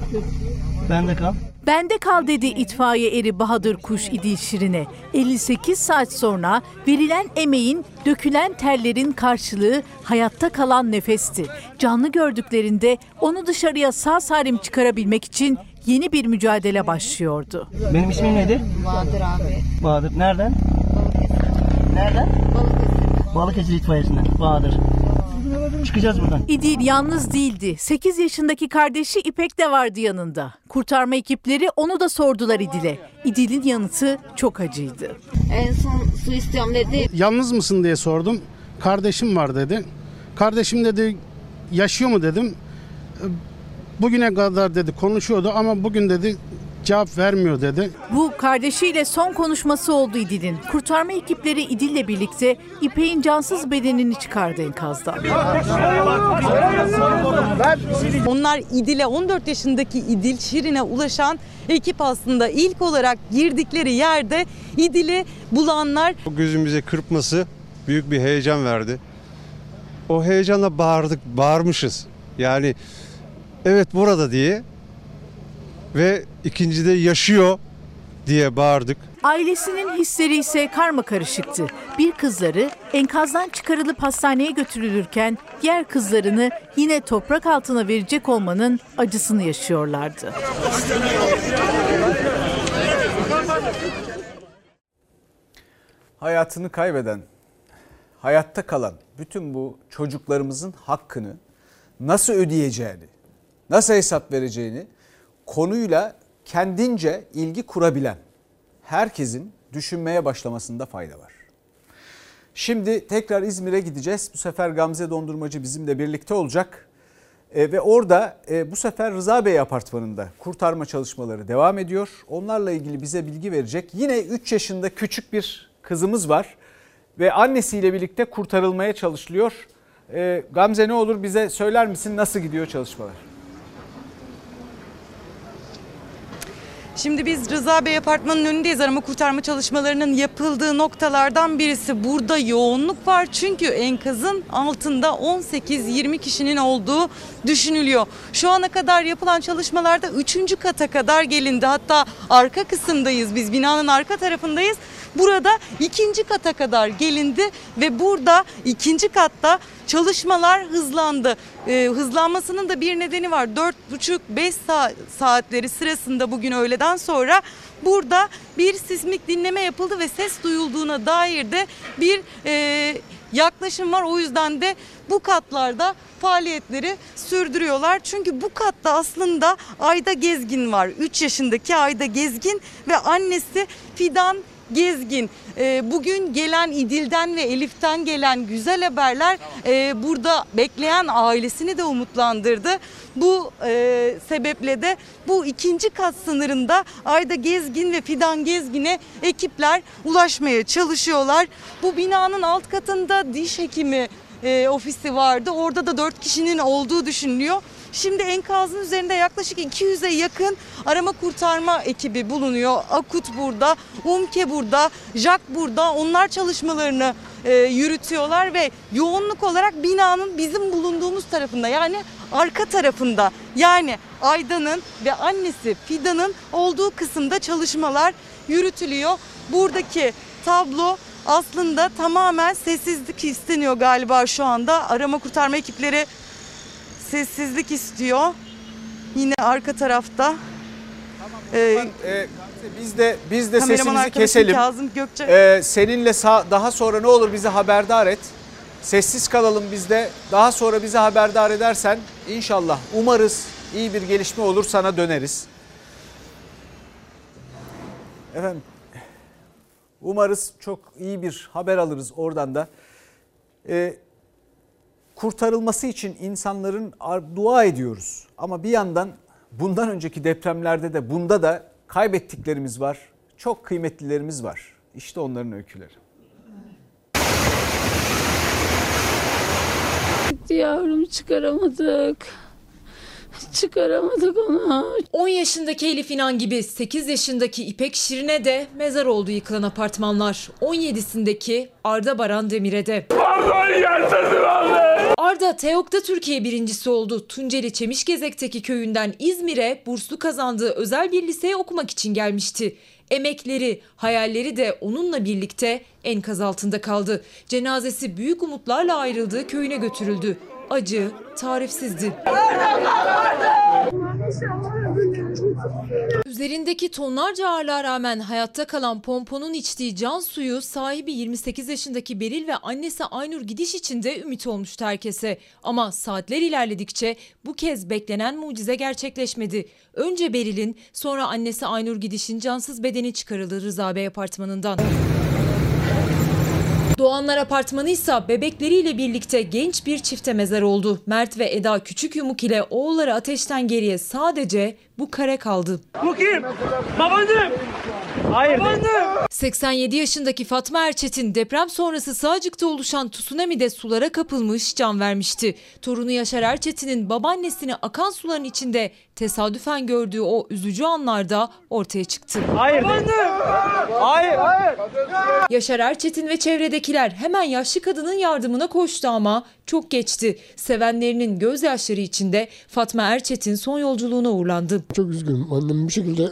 Bende 0.91 1.17
kal. 1.17 1.35
Bende 1.67 1.99
kal 1.99 2.27
dedi 2.27 2.47
itfaiye 2.47 3.19
eri 3.19 3.39
Bahadır 3.39 3.77
Kuş 3.77 4.09
İdil 4.09 4.37
Şirin'e. 4.37 4.87
58 5.15 5.79
saat 5.79 6.13
sonra 6.13 6.63
verilen 6.89 7.27
emeğin, 7.37 7.85
dökülen 8.07 8.53
terlerin 8.53 9.13
karşılığı 9.13 9.83
hayatta 10.03 10.49
kalan 10.49 10.93
nefesti. 10.93 11.47
Canlı 11.79 12.09
gördüklerinde 12.09 12.99
onu 13.21 13.47
dışarıya 13.47 13.93
sağ 13.93 14.21
salim 14.21 14.57
çıkarabilmek 14.57 15.25
için 15.25 15.59
yeni 15.87 16.13
bir 16.13 16.27
mücadele 16.27 16.87
başlıyordu. 16.87 17.69
Benim 17.95 18.11
ismim 18.11 18.35
neydi? 18.35 18.61
Bahadır 18.87 19.21
abi. 19.21 19.63
Bahadır. 19.85 20.19
Nereden? 20.19 20.55
Nereden? 21.95 22.29
Balıkesir 23.35 23.75
itfaiyesinden. 23.75 24.27
Bahadır. 24.41 24.75
Çıkacağız 25.85 26.21
buradan. 26.21 26.43
İdil 26.49 26.81
yalnız 26.87 27.33
değildi. 27.33 27.77
8 27.79 28.19
yaşındaki 28.19 28.69
kardeşi 28.69 29.21
İpek 29.21 29.59
de 29.59 29.71
vardı 29.71 30.01
yanında. 30.01 30.55
Kurtarma 30.69 31.17
ekipleri 31.17 31.69
onu 31.77 32.01
da 32.01 32.09
sordular 32.09 32.61
İdil'e. 32.61 32.99
İdil'in 33.25 33.63
yanıtı 33.63 34.19
çok 34.37 34.61
acıydı. 34.61 35.17
En 35.53 35.73
son 35.73 36.03
su 36.25 36.33
istiyorum 36.33 36.75
dedi. 36.75 37.07
Yalnız 37.15 37.53
mısın 37.53 37.85
diye 37.85 37.97
sordum. 37.97 38.41
Kardeşim 38.81 39.37
var 39.37 39.55
dedi. 39.55 39.85
Kardeşim 40.37 40.85
dedi 40.85 41.17
yaşıyor 41.73 42.11
mu 42.11 42.23
dedim. 42.23 42.55
"E, 44.05 44.07
Bugüne 44.07 44.35
kadar 44.35 44.75
dedi 44.75 44.93
konuşuyordu 44.93 45.53
ama 45.55 45.83
bugün 45.83 46.09
dedi 46.09 46.37
cevap 46.85 47.19
vermiyor 47.19 47.61
dedi. 47.61 47.91
Bu 48.15 48.33
kardeşiyle 48.39 49.05
son 49.05 49.33
konuşması 49.33 49.95
oldu 49.95 50.19
İdil'in. 50.19 50.57
Kurtarma 50.73 51.13
ekipleri 51.13 51.63
İdil'le 51.63 52.09
birlikte 52.09 52.57
İpek'in 52.81 53.23
cansız 53.23 53.71
bedenini 53.71 54.15
çıkardı 54.15 54.63
enkazdan. 54.63 55.19
Onlar 58.27 58.61
İdil'e 58.73 59.07
14 59.07 59.49
yaşındaki 59.49 59.99
İdil 59.99 60.39
Şirin'e 60.39 60.83
ulaşan 60.83 61.39
ekip 61.69 62.01
aslında 62.01 62.49
ilk 62.49 62.83
olarak 62.83 63.19
girdikleri 63.33 63.93
yerde 63.93 64.47
İdil'i 64.77 65.25
bulanlar 65.53 66.15
O 66.27 66.35
gözümüze 66.35 66.83
kırpması 66.83 67.47
büyük 67.89 68.11
bir 68.11 68.21
heyecan 68.21 68.65
verdi. 68.65 68.99
O 70.09 70.25
heyecanla 70.25 70.79
bağırdık, 70.79 71.21
bağırmışız. 71.37 72.07
Yani 72.39 72.75
evet 73.65 73.95
burada 73.95 74.33
diye 74.33 74.63
ve 75.95 76.25
ikincide 76.45 76.93
yaşıyor 76.93 77.59
diye 78.27 78.57
bağırdık. 78.57 78.97
Ailesinin 79.23 79.99
hisleri 79.99 80.37
ise 80.37 80.71
karma 80.71 81.03
karışıktı. 81.03 81.67
Bir 81.99 82.13
kızları 82.13 82.71
enkazdan 82.93 83.49
çıkarılıp 83.49 84.03
hastaneye 84.03 84.51
götürülürken 84.51 85.39
diğer 85.63 85.89
kızlarını 85.89 86.51
yine 86.77 87.01
toprak 87.01 87.47
altına 87.47 87.89
verecek 87.89 88.29
olmanın 88.29 88.81
acısını 88.99 89.43
yaşıyorlardı. 89.43 90.33
hayatını 96.25 96.71
kaybeden, 96.71 97.23
hayatta 98.21 98.67
kalan 98.67 98.95
bütün 99.19 99.55
bu 99.55 99.79
çocuklarımızın 99.91 100.73
hakkını 100.73 101.37
nasıl 102.01 102.33
ödeyeceğini, 102.33 103.05
nasıl 103.71 103.95
hesap 103.95 104.33
vereceğini 104.33 104.87
konuyla 105.47 106.17
kendince 106.45 107.25
ilgi 107.35 107.63
kurabilen 107.63 108.17
herkesin 108.83 109.53
düşünmeye 109.73 110.25
başlamasında 110.25 110.87
fayda 110.87 111.19
var. 111.19 111.33
Şimdi 112.55 113.07
tekrar 113.07 113.43
İzmir'e 113.43 113.81
gideceğiz. 113.81 114.31
Bu 114.35 114.39
sefer 114.39 114.71
Gamze 114.71 115.11
Dondurmacı 115.11 115.63
bizimle 115.63 115.99
birlikte 115.99 116.35
olacak. 116.35 116.89
E, 117.55 117.73
ve 117.73 117.81
orada 117.81 118.37
e, 118.51 118.71
bu 118.71 118.77
sefer 118.77 119.13
Rıza 119.13 119.45
Bey 119.45 119.61
apartmanında 119.61 120.29
kurtarma 120.39 120.87
çalışmaları 120.87 121.49
devam 121.49 121.79
ediyor. 121.79 122.09
Onlarla 122.29 122.71
ilgili 122.71 123.03
bize 123.03 123.27
bilgi 123.27 123.53
verecek. 123.53 123.91
Yine 123.93 124.19
3 124.21 124.53
yaşında 124.53 124.95
küçük 124.95 125.33
bir 125.33 125.71
kızımız 125.83 126.29
var 126.29 126.57
ve 127.19 127.33
annesiyle 127.33 127.93
birlikte 127.93 128.25
kurtarılmaya 128.25 128.93
çalışılıyor. 128.93 129.53
E, 130.13 130.45
Gamze 130.53 130.89
ne 130.89 130.93
olur 130.93 131.23
bize 131.23 131.51
söyler 131.51 131.87
misin 131.87 132.17
nasıl 132.17 132.41
gidiyor 132.41 132.67
çalışmalar? 132.67 133.34
Şimdi 136.97 137.27
biz 137.27 137.51
Rıza 137.51 137.85
Bey 137.85 137.97
apartmanının 137.97 138.45
önündeyiz. 138.45 138.81
Arama 138.81 139.01
kurtarma 139.01 139.41
çalışmalarının 139.41 140.15
yapıldığı 140.15 140.79
noktalardan 140.79 141.59
birisi. 141.59 142.05
Burada 142.05 142.39
yoğunluk 142.39 143.07
var 143.07 143.27
çünkü 143.33 143.67
enkazın 143.67 144.45
altında 144.53 145.07
18-20 145.07 146.19
kişinin 146.19 146.57
olduğu 146.57 147.09
düşünülüyor. 147.47 148.07
Şu 148.33 148.51
ana 148.51 148.69
kadar 148.69 149.03
yapılan 149.03 149.41
çalışmalarda 149.41 150.09
3. 150.09 150.59
kata 150.59 150.87
kadar 150.87 151.23
gelindi. 151.23 151.67
Hatta 151.67 152.05
arka 152.31 152.65
kısımdayız 152.65 153.35
biz 153.35 153.53
binanın 153.53 153.87
arka 153.87 154.17
tarafındayız. 154.17 154.77
Burada 155.15 155.51
ikinci 155.81 156.25
kata 156.25 156.53
kadar 156.53 156.89
gelindi 156.89 157.43
ve 157.79 157.99
burada 157.99 158.45
ikinci 158.65 159.09
katta 159.09 159.59
çalışmalar 159.87 160.65
hızlandı. 160.65 161.37
Ee, 161.69 161.91
hızlanmasının 161.95 162.69
da 162.69 162.81
bir 162.81 162.99
nedeni 162.99 163.31
var. 163.31 163.49
4,5-5 163.93 164.53
saat, 164.67 164.95
saatleri 165.19 165.69
sırasında 165.69 166.31
bugün 166.31 166.53
öğleden 166.53 166.97
sonra 166.97 167.43
burada 167.85 168.29
bir 168.59 168.75
sismik 168.75 169.29
dinleme 169.29 169.61
yapıldı 169.61 169.99
ve 169.99 170.09
ses 170.09 170.43
duyulduğuna 170.43 171.07
dair 171.07 171.53
de 171.53 171.67
bir 172.01 172.21
e, 172.47 172.97
yaklaşım 173.33 173.93
var. 173.93 174.03
O 174.03 174.19
yüzden 174.19 174.61
de 174.61 174.75
bu 175.11 175.19
katlarda 175.19 175.95
faaliyetleri 176.21 176.97
sürdürüyorlar. 177.17 177.99
Çünkü 177.99 178.41
bu 178.41 178.55
katta 178.55 178.93
aslında 178.93 179.57
Ayda 179.81 180.13
Gezgin 180.13 180.73
var. 180.73 180.89
3 180.89 181.23
yaşındaki 181.23 181.77
Ayda 181.77 182.05
Gezgin 182.05 182.61
ve 182.89 182.97
annesi 182.97 183.67
Fidan 183.95 184.37
Gezgin. 184.73 185.31
Ee, 185.57 185.83
bugün 185.85 186.33
gelen 186.33 186.73
İdil'den 186.73 187.37
ve 187.37 187.43
Elif'ten 187.43 188.05
gelen 188.05 188.47
güzel 188.47 188.83
haberler 188.83 189.39
e, 189.67 190.03
burada 190.03 190.45
bekleyen 190.55 191.07
ailesini 191.09 191.79
de 191.79 191.85
umutlandırdı. 191.85 192.71
Bu 193.17 193.51
e, 193.67 194.15
sebeple 194.29 194.83
de 194.83 194.97
bu 195.29 195.47
ikinci 195.47 195.91
kat 195.91 196.15
sınırında 196.25 196.85
Ayda 197.05 197.35
Gezgin 197.35 197.93
ve 197.93 198.01
Fidan 198.01 198.45
Gezgin'e 198.45 198.99
ekipler 199.23 199.83
ulaşmaya 200.05 200.63
çalışıyorlar. 200.63 201.47
Bu 201.83 201.97
binanın 201.97 202.43
alt 202.43 202.69
katında 202.69 203.35
diş 203.35 203.59
hekimi 203.59 204.09
e, 204.43 204.69
ofisi 204.69 205.15
vardı. 205.15 205.51
Orada 205.51 205.87
da 205.87 205.97
4 205.97 206.21
kişinin 206.21 206.59
olduğu 206.59 207.07
düşünülüyor. 207.07 207.63
Şimdi 207.95 208.23
enkazın 208.23 208.81
üzerinde 208.81 209.15
yaklaşık 209.15 209.59
200'e 209.59 210.11
yakın 210.15 210.57
arama 210.87 211.13
kurtarma 211.13 211.83
ekibi 211.83 212.31
bulunuyor. 212.31 212.83
Akut 212.91 213.25
burada, 213.39 213.77
UMKE 214.05 214.51
burada, 214.51 214.91
JAK 215.15 215.41
burada. 215.49 215.93
Onlar 215.93 216.29
çalışmalarını 216.29 217.15
e, 217.45 217.55
yürütüyorlar 217.55 218.55
ve 218.55 218.71
yoğunluk 218.93 219.43
olarak 219.43 219.83
binanın 219.83 220.39
bizim 220.39 220.73
bulunduğumuz 220.73 221.25
tarafında 221.25 221.69
yani 221.69 221.97
arka 222.33 222.65
tarafında 222.65 223.31
yani 223.57 223.99
Ayda'nın 224.23 224.83
ve 225.05 225.13
annesi 225.15 225.77
Fidan'ın 225.87 226.35
olduğu 226.53 226.91
kısımda 226.91 227.39
çalışmalar 227.39 228.15
yürütülüyor. 228.49 229.19
Buradaki 229.53 230.13
tablo 230.45 230.97
aslında 231.27 231.91
tamamen 231.97 232.55
sessizlik 232.55 233.25
isteniyor 233.25 233.75
galiba 233.75 234.27
şu 234.27 234.45
anda. 234.45 234.91
Arama 234.91 235.19
kurtarma 235.19 235.57
ekipleri 235.57 236.07
sessizlik 237.11 237.71
istiyor. 237.71 238.35
Yine 239.17 239.35
arka 239.39 239.73
tarafta. 239.73 240.35
Ee, 241.53 241.89
E, 242.05 242.27
biz 242.81 242.99
de 242.99 243.17
biz 243.31 243.53
de 243.53 243.61
sesimizi 243.61 244.11
keselim. 244.11 244.55
Kazım 244.55 244.91
Gökçe. 244.95 245.25
E, 245.25 245.63
seninle 245.63 246.11
sa- 246.11 246.51
daha 246.51 246.71
sonra 246.71 247.01
ne 247.01 247.07
olur 247.07 247.33
bizi 247.33 247.49
haberdar 247.49 248.07
et. 248.07 248.19
Sessiz 248.83 249.29
kalalım 249.29 249.65
biz 249.73 249.91
de. 249.91 250.11
Daha 250.33 250.53
sonra 250.53 250.83
bizi 250.83 250.99
haberdar 250.99 251.51
edersen 251.51 251.99
inşallah 252.29 252.79
umarız 252.95 253.47
iyi 253.75 253.95
bir 253.95 254.03
gelişme 254.03 254.45
olur 254.45 254.65
sana 254.65 254.97
döneriz. 254.97 255.47
Efendim 258.35 258.63
umarız 260.03 260.53
çok 260.61 260.79
iyi 260.99 261.23
bir 261.23 261.49
haber 261.53 261.77
alırız 261.79 262.13
oradan 262.17 262.55
da. 262.55 262.69
E, 263.69 263.97
kurtarılması 265.15 265.87
için 265.87 266.17
insanların 266.21 266.93
ar- 267.01 267.37
dua 267.37 267.65
ediyoruz. 267.65 268.27
Ama 268.39 268.63
bir 268.63 268.69
yandan 268.71 269.09
bundan 269.53 269.89
önceki 269.91 270.25
depremlerde 270.25 270.93
de 270.93 271.11
bunda 271.11 271.43
da 271.43 271.63
kaybettiklerimiz 271.87 272.81
var. 272.81 272.99
Çok 273.37 273.65
kıymetlilerimiz 273.65 274.45
var. 274.45 274.73
İşte 274.95 275.21
onların 275.21 275.53
öyküleri. 275.53 275.91
Gitti 280.31 280.55
yavrum 280.55 281.05
çıkaramadık. 281.05 282.27
Çıkaramadık 283.53 284.39
onu. 284.39 284.87
10 285.13 285.29
yaşındaki 285.29 285.87
Elif 285.87 286.11
İnan 286.11 286.39
gibi 286.39 286.63
8 286.63 287.09
yaşındaki 287.09 287.65
İpek 287.65 287.95
Şirin'e 287.97 288.45
de 288.45 288.67
mezar 288.77 289.07
oldu 289.07 289.31
yıkılan 289.31 289.63
apartmanlar. 289.63 290.49
17'sindeki 290.61 291.69
Arda 291.85 292.19
Baran 292.19 292.51
Demir'e 292.51 292.87
de. 292.87 293.07
Arda 295.19 295.57
TEOK'ta 295.57 296.01
Türkiye 296.01 296.45
birincisi 296.45 296.91
oldu. 296.91 297.27
Tunceli 297.29 297.73
Çemişgezek'teki 297.73 298.63
köyünden 298.63 299.15
İzmir'e 299.19 299.83
burslu 299.87 300.19
kazandığı 300.19 300.71
özel 300.71 301.13
bir 301.13 301.23
liseye 301.23 301.57
okumak 301.57 301.91
için 301.91 302.15
gelmişti. 302.15 302.77
Emekleri, 303.11 303.81
hayalleri 303.97 304.57
de 304.57 304.79
onunla 304.81 305.25
birlikte 305.25 305.83
enkaz 306.05 306.41
altında 306.41 306.81
kaldı. 306.81 307.25
Cenazesi 307.49 308.17
büyük 308.17 308.43
umutlarla 308.43 308.97
ayrıldığı 308.97 309.47
köyüne 309.47 309.77
götürüldü. 309.77 310.37
Acı 310.71 311.11
tarifsizdi. 311.37 312.13
Üzerindeki 316.27 316.91
tonlarca 316.91 317.49
ağırlığa 317.49 317.85
rağmen 317.85 318.21
hayatta 318.21 318.65
kalan 318.65 319.03
pomponun 319.03 319.53
içtiği 319.53 319.97
can 319.97 320.21
suyu 320.21 320.63
sahibi 320.63 321.13
28 321.13 321.69
yaşındaki 321.69 322.21
Beril 322.21 322.49
ve 322.49 322.57
annesi 322.57 323.05
Aynur 323.05 323.41
gidiş 323.41 323.75
için 323.75 324.03
de 324.03 324.21
ümit 324.21 324.47
olmuştu 324.47 324.85
herkese. 324.85 325.39
Ama 325.63 325.93
saatler 325.93 326.43
ilerledikçe 326.43 327.17
bu 327.45 327.55
kez 327.55 327.91
beklenen 327.91 328.37
mucize 328.37 328.75
gerçekleşmedi. 328.75 329.69
Önce 329.95 330.33
Beril'in 330.33 330.77
sonra 330.93 331.27
annesi 331.27 331.67
Aynur 331.67 331.97
gidişin 331.97 332.39
cansız 332.39 332.83
bedeni 332.83 333.13
çıkarıldı 333.13 333.61
Rıza 333.63 333.95
Bey 333.95 334.07
apartmanından. 334.07 334.79
Doğanlar 336.99 337.37
Apartmanı 337.39 337.91
ise 337.91 338.13
bebekleriyle 338.29 338.99
birlikte 338.99 339.43
genç 339.43 339.87
bir 339.87 339.99
çifte 339.99 340.33
mezar 340.33 340.63
oldu. 340.63 341.03
Mert 341.07 341.39
ve 341.39 341.55
Eda 341.55 341.79
Küçük 341.79 342.17
Yumuk 342.17 342.45
ile 342.45 342.63
oğulları 342.63 343.15
ateşten 343.15 343.69
geriye 343.69 343.99
sadece 343.99 344.77
bu 344.99 345.11
kare 345.11 345.37
kaldı. 345.37 345.81
Bu 346.05 346.15
kim? 346.15 346.43
Babaannem. 346.99 347.53
Hayır. 348.33 348.59
Babaannem. 348.59 349.27
87 349.31 349.97
yaşındaki 349.97 350.45
Fatma 350.45 350.87
Erçetin 350.87 351.35
deprem 351.35 351.71
sonrası 351.71 352.15
Sağcık'ta 352.15 352.67
oluşan 352.67 353.09
tsunami'de 353.09 353.71
sulara 353.71 354.09
kapılmış 354.13 354.75
can 354.75 355.01
vermişti. 355.01 355.55
Torunu 355.83 356.11
Yaşar 356.11 356.43
Erçetin'in 356.43 357.11
babaannesini 357.11 357.75
akan 357.75 358.11
suların 358.11 358.45
içinde 358.45 358.91
tesadüfen 359.17 359.87
gördüğü 359.87 360.21
o 360.21 360.47
üzücü 360.51 360.85
anlarda 360.85 361.51
ortaya 361.71 362.05
çıktı. 362.05 362.41
Hayır. 362.57 362.83
Hayır. 362.83 364.37
Hayır. 364.37 364.79
Yaşar 365.51 365.81
Erçetin 365.81 366.29
ve 366.29 366.37
çevredekiler 366.37 367.11
hemen 367.11 367.43
yaşlı 367.43 367.81
kadının 367.81 368.13
yardımına 368.13 368.67
koştu 368.67 369.09
ama 369.09 369.45
çok 369.67 369.91
geçti. 369.91 370.39
Sevenlerinin 370.57 371.39
gözyaşları 371.39 372.01
içinde 372.01 372.49
Fatma 372.69 373.03
Erçetin 373.03 373.55
son 373.55 373.79
yolculuğuna 373.79 374.31
uğurlandı. 374.31 374.83
Çok 374.97 375.11
üzgünüm. 375.11 375.53
Annemin 375.53 375.87
bu 375.87 375.91
şekilde 375.91 376.31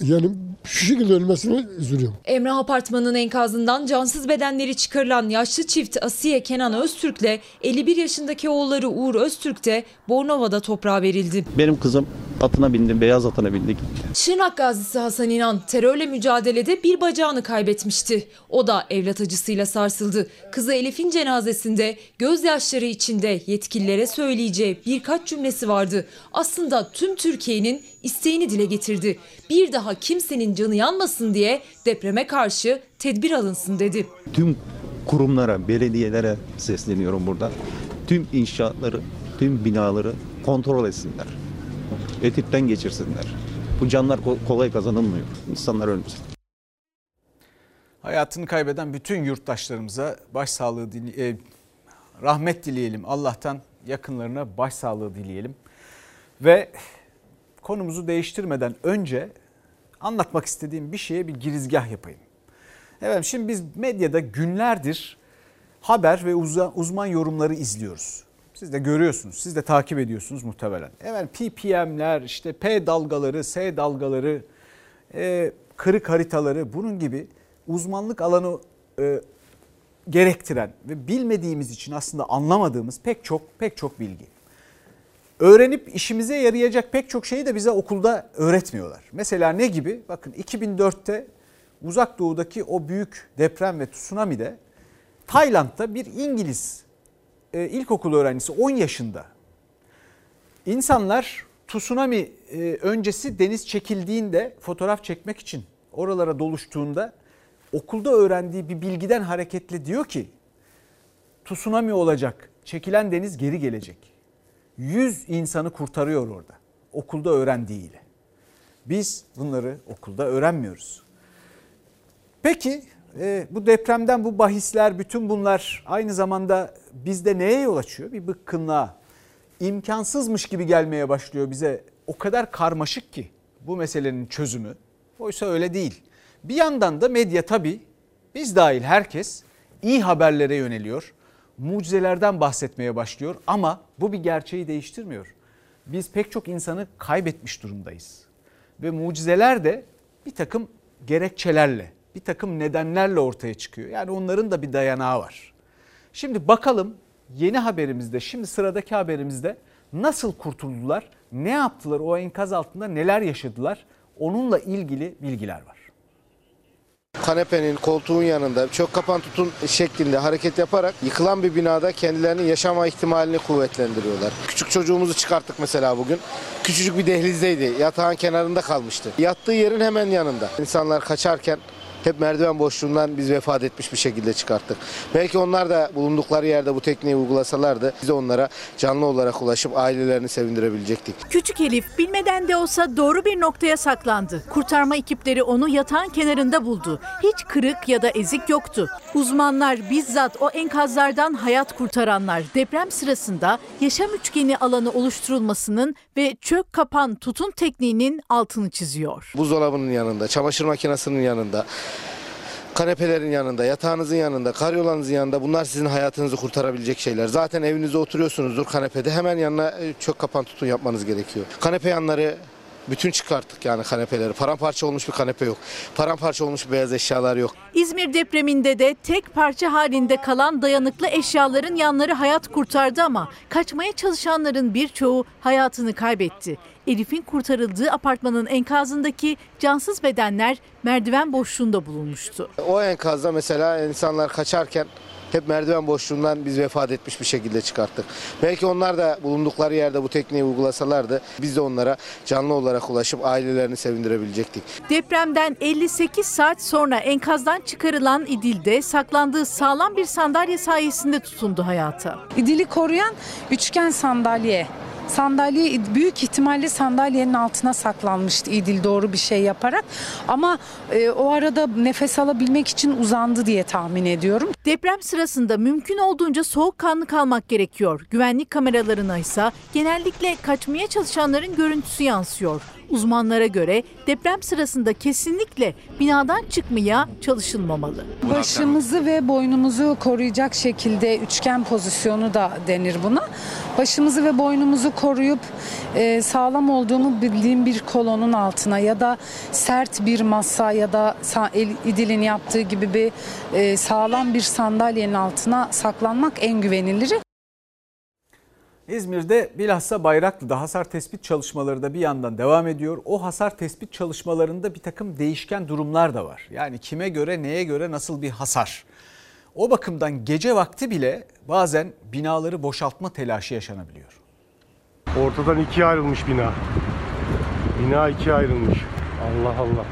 yani 0.00 0.30
şu 0.64 0.84
şekilde 0.84 1.12
ölmesine 1.12 1.64
üzülüyorum. 1.78 2.16
Emrah 2.24 2.56
Apartmanı'nın 2.56 3.14
enkazından 3.14 3.86
cansız 3.86 4.28
bedenleri 4.28 4.76
çıkarılan 4.76 5.28
yaşlı 5.28 5.66
çift 5.66 6.02
Asiye 6.02 6.42
Kenan 6.42 6.72
Öztürk'le 6.74 7.40
51 7.62 7.96
yaşındaki 7.96 8.48
oğulları 8.48 8.88
Uğur 8.88 9.14
Öztürk 9.14 9.64
de 9.64 9.84
Bornova'da 10.08 10.60
toprağa 10.60 11.02
verildi. 11.02 11.44
Benim 11.58 11.80
kızım 11.80 12.06
atına 12.40 12.72
bindi, 12.72 13.00
beyaz 13.00 13.26
atına 13.26 13.52
bindi 13.52 13.68
gitti. 13.68 13.84
Şırnak 14.14 14.56
gazisi 14.56 14.98
Hasan 14.98 15.30
İnan 15.30 15.66
terörle 15.66 16.06
mücadelede 16.06 16.82
bir 16.82 17.00
bacağını 17.00 17.42
kaybetmişti. 17.42 18.28
O 18.48 18.66
da 18.66 18.86
evlat 18.90 19.20
acısıyla 19.20 19.66
sarsıldı. 19.66 20.26
Kızı 20.52 20.74
Elif'in 20.74 21.10
cenazesinde 21.10 21.96
gözyaşları 22.18 22.84
içinde 22.84 23.42
yetkililere 23.46 24.06
söyleyeceği 24.06 24.78
birkaç 24.86 25.26
cümlesi 25.28 25.68
vardı. 25.68 26.06
Aslında 26.32 26.90
tüm 26.92 27.16
Türkiye'nin 27.16 27.82
isteğini 28.02 28.50
dile 28.50 28.64
getirdi. 28.64 29.18
Bir 29.50 29.72
daha 29.72 29.94
kimsenin 29.94 30.54
canı 30.54 30.74
yanmasın 30.74 31.34
diye 31.34 31.62
depreme 31.86 32.26
karşı 32.26 32.80
tedbir 32.98 33.30
alınsın 33.30 33.78
dedi. 33.78 34.06
Tüm 34.32 34.56
kurumlara, 35.06 35.68
belediyelere 35.68 36.36
sesleniyorum 36.58 37.26
burada. 37.26 37.50
Tüm 38.06 38.26
inşaatları, 38.32 39.00
tüm 39.38 39.64
binaları 39.64 40.12
kontrol 40.44 40.88
etsinler. 40.88 41.41
Etütten 42.22 42.68
geçirsinler. 42.68 43.26
Bu 43.80 43.88
canlar 43.88 44.18
ko- 44.18 44.46
kolay 44.48 44.72
kazanılmıyor. 44.72 45.26
İnsanlar 45.50 45.88
ölmesin. 45.88 46.18
Hayatını 48.02 48.46
kaybeden 48.46 48.94
bütün 48.94 49.24
yurttaşlarımıza 49.24 50.16
başsağlığı 50.34 50.92
dile- 50.92 51.28
e, 51.28 51.36
rahmet 52.22 52.64
dileyelim. 52.66 53.04
Allah'tan 53.04 53.60
yakınlarına 53.86 54.56
başsağlığı 54.58 55.14
dileyelim. 55.14 55.54
Ve 56.40 56.70
konumuzu 57.62 58.08
değiştirmeden 58.08 58.74
önce 58.82 59.28
anlatmak 60.00 60.44
istediğim 60.46 60.92
bir 60.92 60.98
şeye 60.98 61.28
bir 61.28 61.34
girizgah 61.34 61.90
yapayım. 61.90 62.20
Evet 63.02 63.24
şimdi 63.24 63.48
biz 63.48 63.76
medyada 63.76 64.20
günlerdir 64.20 65.16
haber 65.80 66.24
ve 66.24 66.34
uzman 66.74 67.06
yorumları 67.06 67.54
izliyoruz. 67.54 68.24
Siz 68.62 68.72
de 68.72 68.78
görüyorsunuz, 68.78 69.38
siz 69.38 69.56
de 69.56 69.62
takip 69.62 69.98
ediyorsunuz 69.98 70.44
muhtemelen. 70.44 70.90
Evet 71.04 71.28
PPM'ler, 71.32 72.22
işte 72.22 72.52
P 72.52 72.86
dalgaları, 72.86 73.44
S 73.44 73.76
dalgaları, 73.76 74.42
e, 75.14 75.52
kırık 75.76 76.08
haritaları 76.08 76.72
bunun 76.72 76.98
gibi 76.98 77.26
uzmanlık 77.68 78.20
alanı 78.20 78.58
e, 78.98 79.20
gerektiren 80.10 80.72
ve 80.88 81.08
bilmediğimiz 81.08 81.70
için 81.70 81.92
aslında 81.92 82.24
anlamadığımız 82.28 83.00
pek 83.00 83.24
çok 83.24 83.58
pek 83.58 83.76
çok 83.76 84.00
bilgi. 84.00 84.26
Öğrenip 85.40 85.94
işimize 85.94 86.36
yarayacak 86.36 86.92
pek 86.92 87.10
çok 87.10 87.26
şeyi 87.26 87.46
de 87.46 87.54
bize 87.54 87.70
okulda 87.70 88.30
öğretmiyorlar. 88.34 89.04
Mesela 89.12 89.52
ne 89.52 89.66
gibi? 89.66 90.00
Bakın 90.08 90.32
2004'te 90.32 91.26
Uzak 91.82 92.18
Doğu'daki 92.18 92.64
o 92.64 92.88
büyük 92.88 93.30
deprem 93.38 93.80
ve 93.80 93.90
tsunami'de 93.90 94.56
Tayland'da 95.26 95.94
bir 95.94 96.06
İngiliz 96.06 96.84
e, 97.52 97.68
ilkokul 97.68 98.14
öğrencisi 98.14 98.52
10 98.52 98.70
yaşında. 98.70 99.26
İnsanlar 100.66 101.46
tsunami 101.68 102.30
e, 102.50 102.78
öncesi 102.82 103.38
deniz 103.38 103.68
çekildiğinde 103.68 104.56
fotoğraf 104.60 105.04
çekmek 105.04 105.38
için 105.38 105.64
oralara 105.92 106.38
doluştuğunda 106.38 107.12
okulda 107.72 108.10
öğrendiği 108.10 108.68
bir 108.68 108.80
bilgiden 108.80 109.22
hareketle 109.22 109.84
diyor 109.84 110.04
ki 110.04 110.30
tsunami 111.44 111.92
olacak, 111.92 112.50
çekilen 112.64 113.12
deniz 113.12 113.38
geri 113.38 113.58
gelecek. 113.58 113.96
100 114.78 115.24
insanı 115.28 115.70
kurtarıyor 115.70 116.28
orada 116.28 116.62
okulda 116.92 117.30
öğrendiğiyle. 117.30 118.00
Biz 118.86 119.24
bunları 119.36 119.78
okulda 119.86 120.26
öğrenmiyoruz. 120.26 121.02
Peki 122.42 122.82
e, 123.20 123.46
bu 123.50 123.66
depremden 123.66 124.24
bu 124.24 124.38
bahisler 124.38 124.98
bütün 124.98 125.28
bunlar 125.28 125.84
aynı 125.86 126.14
zamanda 126.14 126.74
bizde 126.92 127.38
neye 127.38 127.60
yol 127.60 127.76
açıyor? 127.76 128.12
Bir 128.12 128.26
bıkkınlığa, 128.26 128.96
imkansızmış 129.60 130.46
gibi 130.46 130.66
gelmeye 130.66 131.08
başlıyor 131.08 131.50
bize. 131.50 131.84
O 132.06 132.18
kadar 132.18 132.50
karmaşık 132.52 133.12
ki 133.12 133.30
bu 133.60 133.76
meselenin 133.76 134.26
çözümü. 134.26 134.74
Oysa 135.18 135.46
öyle 135.46 135.74
değil. 135.74 136.02
Bir 136.44 136.54
yandan 136.54 137.00
da 137.00 137.08
medya 137.08 137.42
tabii 137.46 137.80
biz 138.34 138.56
dahil 138.56 138.82
herkes 138.82 139.42
iyi 139.82 140.02
haberlere 140.02 140.54
yöneliyor. 140.54 141.14
Mucizelerden 141.58 142.40
bahsetmeye 142.40 142.96
başlıyor 142.96 143.34
ama 143.46 143.80
bu 143.98 144.12
bir 144.12 144.18
gerçeği 144.18 144.68
değiştirmiyor. 144.68 145.34
Biz 145.86 146.12
pek 146.12 146.32
çok 146.32 146.48
insanı 146.48 146.86
kaybetmiş 146.98 147.62
durumdayız. 147.62 148.24
Ve 148.82 148.90
mucizeler 148.90 149.64
de 149.64 149.84
bir 150.26 150.34
takım 150.34 150.68
gerekçelerle, 151.06 151.92
bir 152.14 152.20
takım 152.20 152.58
nedenlerle 152.58 153.20
ortaya 153.20 153.54
çıkıyor. 153.54 153.88
Yani 153.88 154.10
onların 154.10 154.50
da 154.50 154.62
bir 154.62 154.72
dayanağı 154.72 155.20
var. 155.20 155.52
Şimdi 156.12 156.48
bakalım 156.48 156.94
yeni 157.34 157.58
haberimizde, 157.58 158.20
şimdi 158.20 158.46
sıradaki 158.46 158.94
haberimizde 158.94 159.56
nasıl 159.92 160.32
kurtuldular, 160.32 161.08
ne 161.32 161.50
yaptılar, 161.50 162.00
o 162.00 162.16
enkaz 162.16 162.52
altında 162.52 162.88
neler 162.88 163.20
yaşadılar 163.20 163.86
onunla 164.18 164.58
ilgili 164.58 165.14
bilgiler 165.22 165.62
var. 165.66 165.76
kanepenin, 167.22 167.76
koltuğun 167.76 168.22
yanında 168.22 168.68
çok 168.68 168.92
kapan 168.92 169.20
tutun 169.20 169.52
şeklinde 169.66 170.18
hareket 170.18 170.58
yaparak 170.58 170.94
yıkılan 171.02 171.42
bir 171.42 171.54
binada 171.54 171.92
kendilerinin 171.92 172.42
yaşama 172.42 172.86
ihtimalini 172.86 173.38
kuvvetlendiriyorlar. 173.38 174.32
Küçük 174.48 174.70
çocuğumuzu 174.70 175.14
çıkarttık 175.14 175.58
mesela 175.58 175.98
bugün. 175.98 176.18
Küçücük 176.62 176.98
bir 176.98 177.06
dehlizdeydi. 177.06 177.72
Yatağın 177.80 178.14
kenarında 178.14 178.60
kalmıştı. 178.60 179.10
Yattığı 179.18 179.52
yerin 179.52 179.80
hemen 179.80 180.06
yanında. 180.06 180.50
İnsanlar 180.60 181.04
kaçarken 181.04 181.58
hep 182.04 182.20
merdiven 182.20 182.58
boşluğundan 182.58 183.16
biz 183.16 183.30
vefat 183.30 183.62
etmiş 183.62 183.92
bir 183.92 183.98
şekilde 183.98 184.32
çıkarttık. 184.32 184.76
Belki 185.14 185.38
onlar 185.38 185.70
da 185.70 185.90
bulundukları 185.94 186.46
yerde 186.46 186.74
bu 186.74 186.80
tekniği 186.80 187.16
uygulasalardı 187.16 187.94
biz 188.02 188.08
de 188.08 188.12
onlara 188.12 188.48
canlı 188.78 189.06
olarak 189.06 189.42
ulaşıp 189.42 189.76
ailelerini 189.76 190.28
sevindirebilecektik. 190.28 191.14
Küçük 191.30 191.60
Elif 191.60 191.98
bilmeden 191.98 192.48
de 192.48 192.56
olsa 192.56 192.96
doğru 192.96 193.24
bir 193.24 193.40
noktaya 193.40 193.76
saklandı. 193.76 194.42
Kurtarma 194.50 194.96
ekipleri 194.96 195.42
onu 195.42 195.68
yatağın 195.68 196.08
kenarında 196.08 196.64
buldu. 196.64 197.00
Hiç 197.22 197.44
kırık 197.48 197.88
ya 197.88 198.02
da 198.02 198.08
ezik 198.08 198.48
yoktu. 198.48 198.88
Uzmanlar 199.14 199.90
bizzat 199.90 200.42
o 200.42 200.48
enkazlardan 200.48 201.34
hayat 201.34 201.76
kurtaranlar 201.76 202.42
deprem 202.54 202.90
sırasında 202.90 203.58
yaşam 203.80 204.10
üçgeni 204.10 204.56
alanı 204.56 204.90
oluşturulmasının 204.90 205.94
ve 206.16 206.36
çök 206.40 206.72
kapan 206.72 207.14
tutun 207.14 207.50
tekniğinin 207.50 208.20
altını 208.28 208.70
çiziyor. 208.70 209.32
Buzdolabının 209.36 209.90
yanında, 209.90 210.28
çamaşır 210.28 210.64
makinesinin 210.64 211.22
yanında, 211.22 211.66
kanepelerin 212.74 213.30
yanında, 213.30 213.64
yatağınızın 213.64 214.16
yanında, 214.16 214.52
karyolanızın 214.52 215.14
yanında 215.14 215.42
bunlar 215.42 215.64
sizin 215.64 215.86
hayatınızı 215.86 216.36
kurtarabilecek 216.36 216.98
şeyler. 216.98 217.26
Zaten 217.26 217.62
evinizde 217.62 217.98
oturuyorsunuzdur 217.98 218.64
kanepede 218.64 219.10
hemen 219.10 219.38
yanına 219.38 219.70
e, 219.70 219.94
çök 220.00 220.18
kapan 220.18 220.44
tutun 220.44 220.66
yapmanız 220.66 221.04
gerekiyor. 221.04 221.46
Kanepe 221.60 221.88
yanları 221.88 222.36
Bütün 222.88 223.10
çıkarttık 223.10 223.64
yani 223.64 223.82
kanepeleri. 223.82 224.32
Paramparça 224.32 224.86
olmuş 224.86 225.08
bir 225.08 225.12
kanepe 225.12 225.44
yok. 225.44 225.56
Paramparça 225.94 226.44
olmuş 226.44 226.70
beyaz 226.70 226.92
eşyalar 226.92 227.36
yok. 227.36 227.54
İzmir 227.74 228.14
depreminde 228.14 228.78
de 228.78 228.94
tek 229.02 229.34
parça 229.34 229.72
halinde 229.72 230.16
kalan 230.16 230.62
dayanıklı 230.62 231.06
eşyaların 231.06 231.74
yanları 231.76 232.12
hayat 232.12 232.48
kurtardı 232.48 233.02
ama 233.02 233.28
kaçmaya 233.48 233.92
çalışanların 233.92 234.74
birçoğu 234.74 235.24
hayatını 235.40 235.92
kaybetti. 235.92 236.58
Elif'in 236.86 237.22
kurtarıldığı 237.22 237.90
apartmanın 237.90 238.46
enkazındaki 238.46 239.36
cansız 239.58 240.02
bedenler 240.02 240.56
merdiven 240.82 241.32
boşluğunda 241.32 241.86
bulunmuştu. 241.86 242.50
O 242.68 242.82
enkazda 242.82 243.32
mesela 243.32 243.84
insanlar 243.84 244.32
kaçarken 244.32 244.86
hep 245.32 245.48
merdiven 245.48 245.86
boşluğundan 245.86 246.44
biz 246.44 246.58
vefat 246.58 246.90
etmiş 246.90 247.20
bir 247.20 247.26
şekilde 247.26 247.60
çıkarttık. 247.60 248.04
Belki 248.42 248.66
onlar 248.66 248.98
da 248.98 249.18
bulundukları 249.22 249.74
yerde 249.74 250.02
bu 250.02 250.08
tekniği 250.08 250.44
uygulasalardı 250.44 251.20
biz 251.42 251.56
de 251.56 251.60
onlara 251.60 251.96
canlı 252.26 252.54
olarak 252.54 252.90
ulaşıp 252.90 253.26
ailelerini 253.26 253.76
sevindirebilecektik. 253.76 254.62
Depremden 254.90 255.56
58 255.60 256.26
saat 256.26 256.62
sonra 256.62 256.96
enkazdan 256.96 257.60
çıkarılan 257.60 258.26
İdil'de 258.26 258.82
saklandığı 258.82 259.46
sağlam 259.46 259.96
bir 259.96 260.04
sandalye 260.04 260.58
sayesinde 260.58 261.20
tutundu 261.20 261.62
hayata. 261.62 262.18
İdil'i 262.36 262.64
koruyan 262.64 263.14
üçgen 263.50 263.90
sandalye. 263.90 264.66
Sandalye 265.08 265.80
büyük 265.94 266.22
ihtimalle 266.22 266.68
sandalyenin 266.68 267.34
altına 267.34 267.74
saklanmıştı 267.74 268.50
İdil 268.50 268.84
doğru 268.84 269.12
bir 269.12 269.18
şey 269.18 269.42
yaparak. 269.42 269.84
Ama 270.28 270.58
e, 270.90 271.10
o 271.10 271.32
arada 271.32 271.66
nefes 271.66 272.18
alabilmek 272.18 272.68
için 272.68 272.96
uzandı 273.00 273.46
diye 273.46 273.62
tahmin 273.62 274.04
ediyorum. 274.04 274.48
Deprem 274.64 275.02
sırasında 275.02 275.56
mümkün 275.56 275.98
olduğunca 275.98 276.44
soğukkanlı 276.44 277.06
kalmak 277.06 277.48
gerekiyor. 277.48 278.06
Güvenlik 278.10 278.50
kameralarına 278.50 279.18
ise 279.18 279.50
genellikle 279.74 280.36
kaçmaya 280.42 280.86
çalışanların 280.86 281.56
görüntüsü 281.56 282.02
yansıyor. 282.02 282.62
Uzmanlara 282.92 283.46
göre 283.46 283.82
deprem 284.06 284.42
sırasında 284.42 284.92
kesinlikle 284.92 285.74
binadan 286.00 286.42
çıkmaya 286.50 287.08
çalışılmamalı. 287.20 288.04
Başımızı 288.30 289.06
ve 289.06 289.28
boynumuzu 289.28 289.96
koruyacak 290.00 290.54
şekilde 290.54 291.18
üçgen 291.18 291.64
pozisyonu 291.64 292.34
da 292.34 292.52
denir 292.66 292.96
buna. 293.04 293.28
Başımızı 293.78 294.24
ve 294.24 294.38
boynumuzu 294.38 294.94
koruyup 294.94 295.40
e, 295.94 296.22
sağlam 296.22 296.70
olduğumu 296.70 297.22
bildiğim 297.22 297.66
bir 297.66 297.80
kolonun 297.80 298.32
altına 298.32 298.78
ya 298.78 299.00
da 299.00 299.18
sert 299.52 300.06
bir 300.06 300.20
masa 300.20 300.72
ya 300.72 300.92
da 300.92 301.14
İdil'in 301.84 302.22
yaptığı 302.22 302.60
gibi 302.60 302.94
bir 302.94 303.12
e, 303.54 303.76
sağlam 303.76 304.34
bir 304.34 304.40
sandalyenin 304.40 305.14
altına 305.14 305.68
saklanmak 305.70 306.32
en 306.40 306.60
güveniliri. 306.60 307.31
İzmir'de 308.88 309.52
bilhassa 309.58 310.04
Bayraklı'da 310.04 310.60
hasar 310.60 310.84
tespit 310.84 311.22
çalışmaları 311.24 311.82
da 311.82 311.94
bir 311.94 312.00
yandan 312.00 312.38
devam 312.38 312.66
ediyor. 312.66 312.98
O 313.04 313.22
hasar 313.22 313.56
tespit 313.56 313.92
çalışmalarında 313.92 314.74
bir 314.74 314.80
takım 314.80 315.18
değişken 315.18 315.68
durumlar 315.68 316.14
da 316.14 316.24
var. 316.24 316.48
Yani 316.50 316.78
kime 316.78 317.08
göre 317.08 317.42
neye 317.42 317.64
göre 317.64 317.90
nasıl 317.90 318.22
bir 318.22 318.30
hasar. 318.30 318.84
O 319.54 319.70
bakımdan 319.70 320.24
gece 320.24 320.54
vakti 320.54 320.90
bile 320.90 321.26
bazen 321.48 321.92
binaları 322.12 322.62
boşaltma 322.62 323.12
telaşı 323.12 323.54
yaşanabiliyor. 323.54 324.20
Ortadan 325.20 325.60
ikiye 325.60 325.86
ayrılmış 325.86 326.28
bina. 326.28 326.52
Bina 327.80 328.08
ikiye 328.08 328.34
ayrılmış. 328.34 328.78
Allah 329.22 329.54
Allah. 329.58 329.86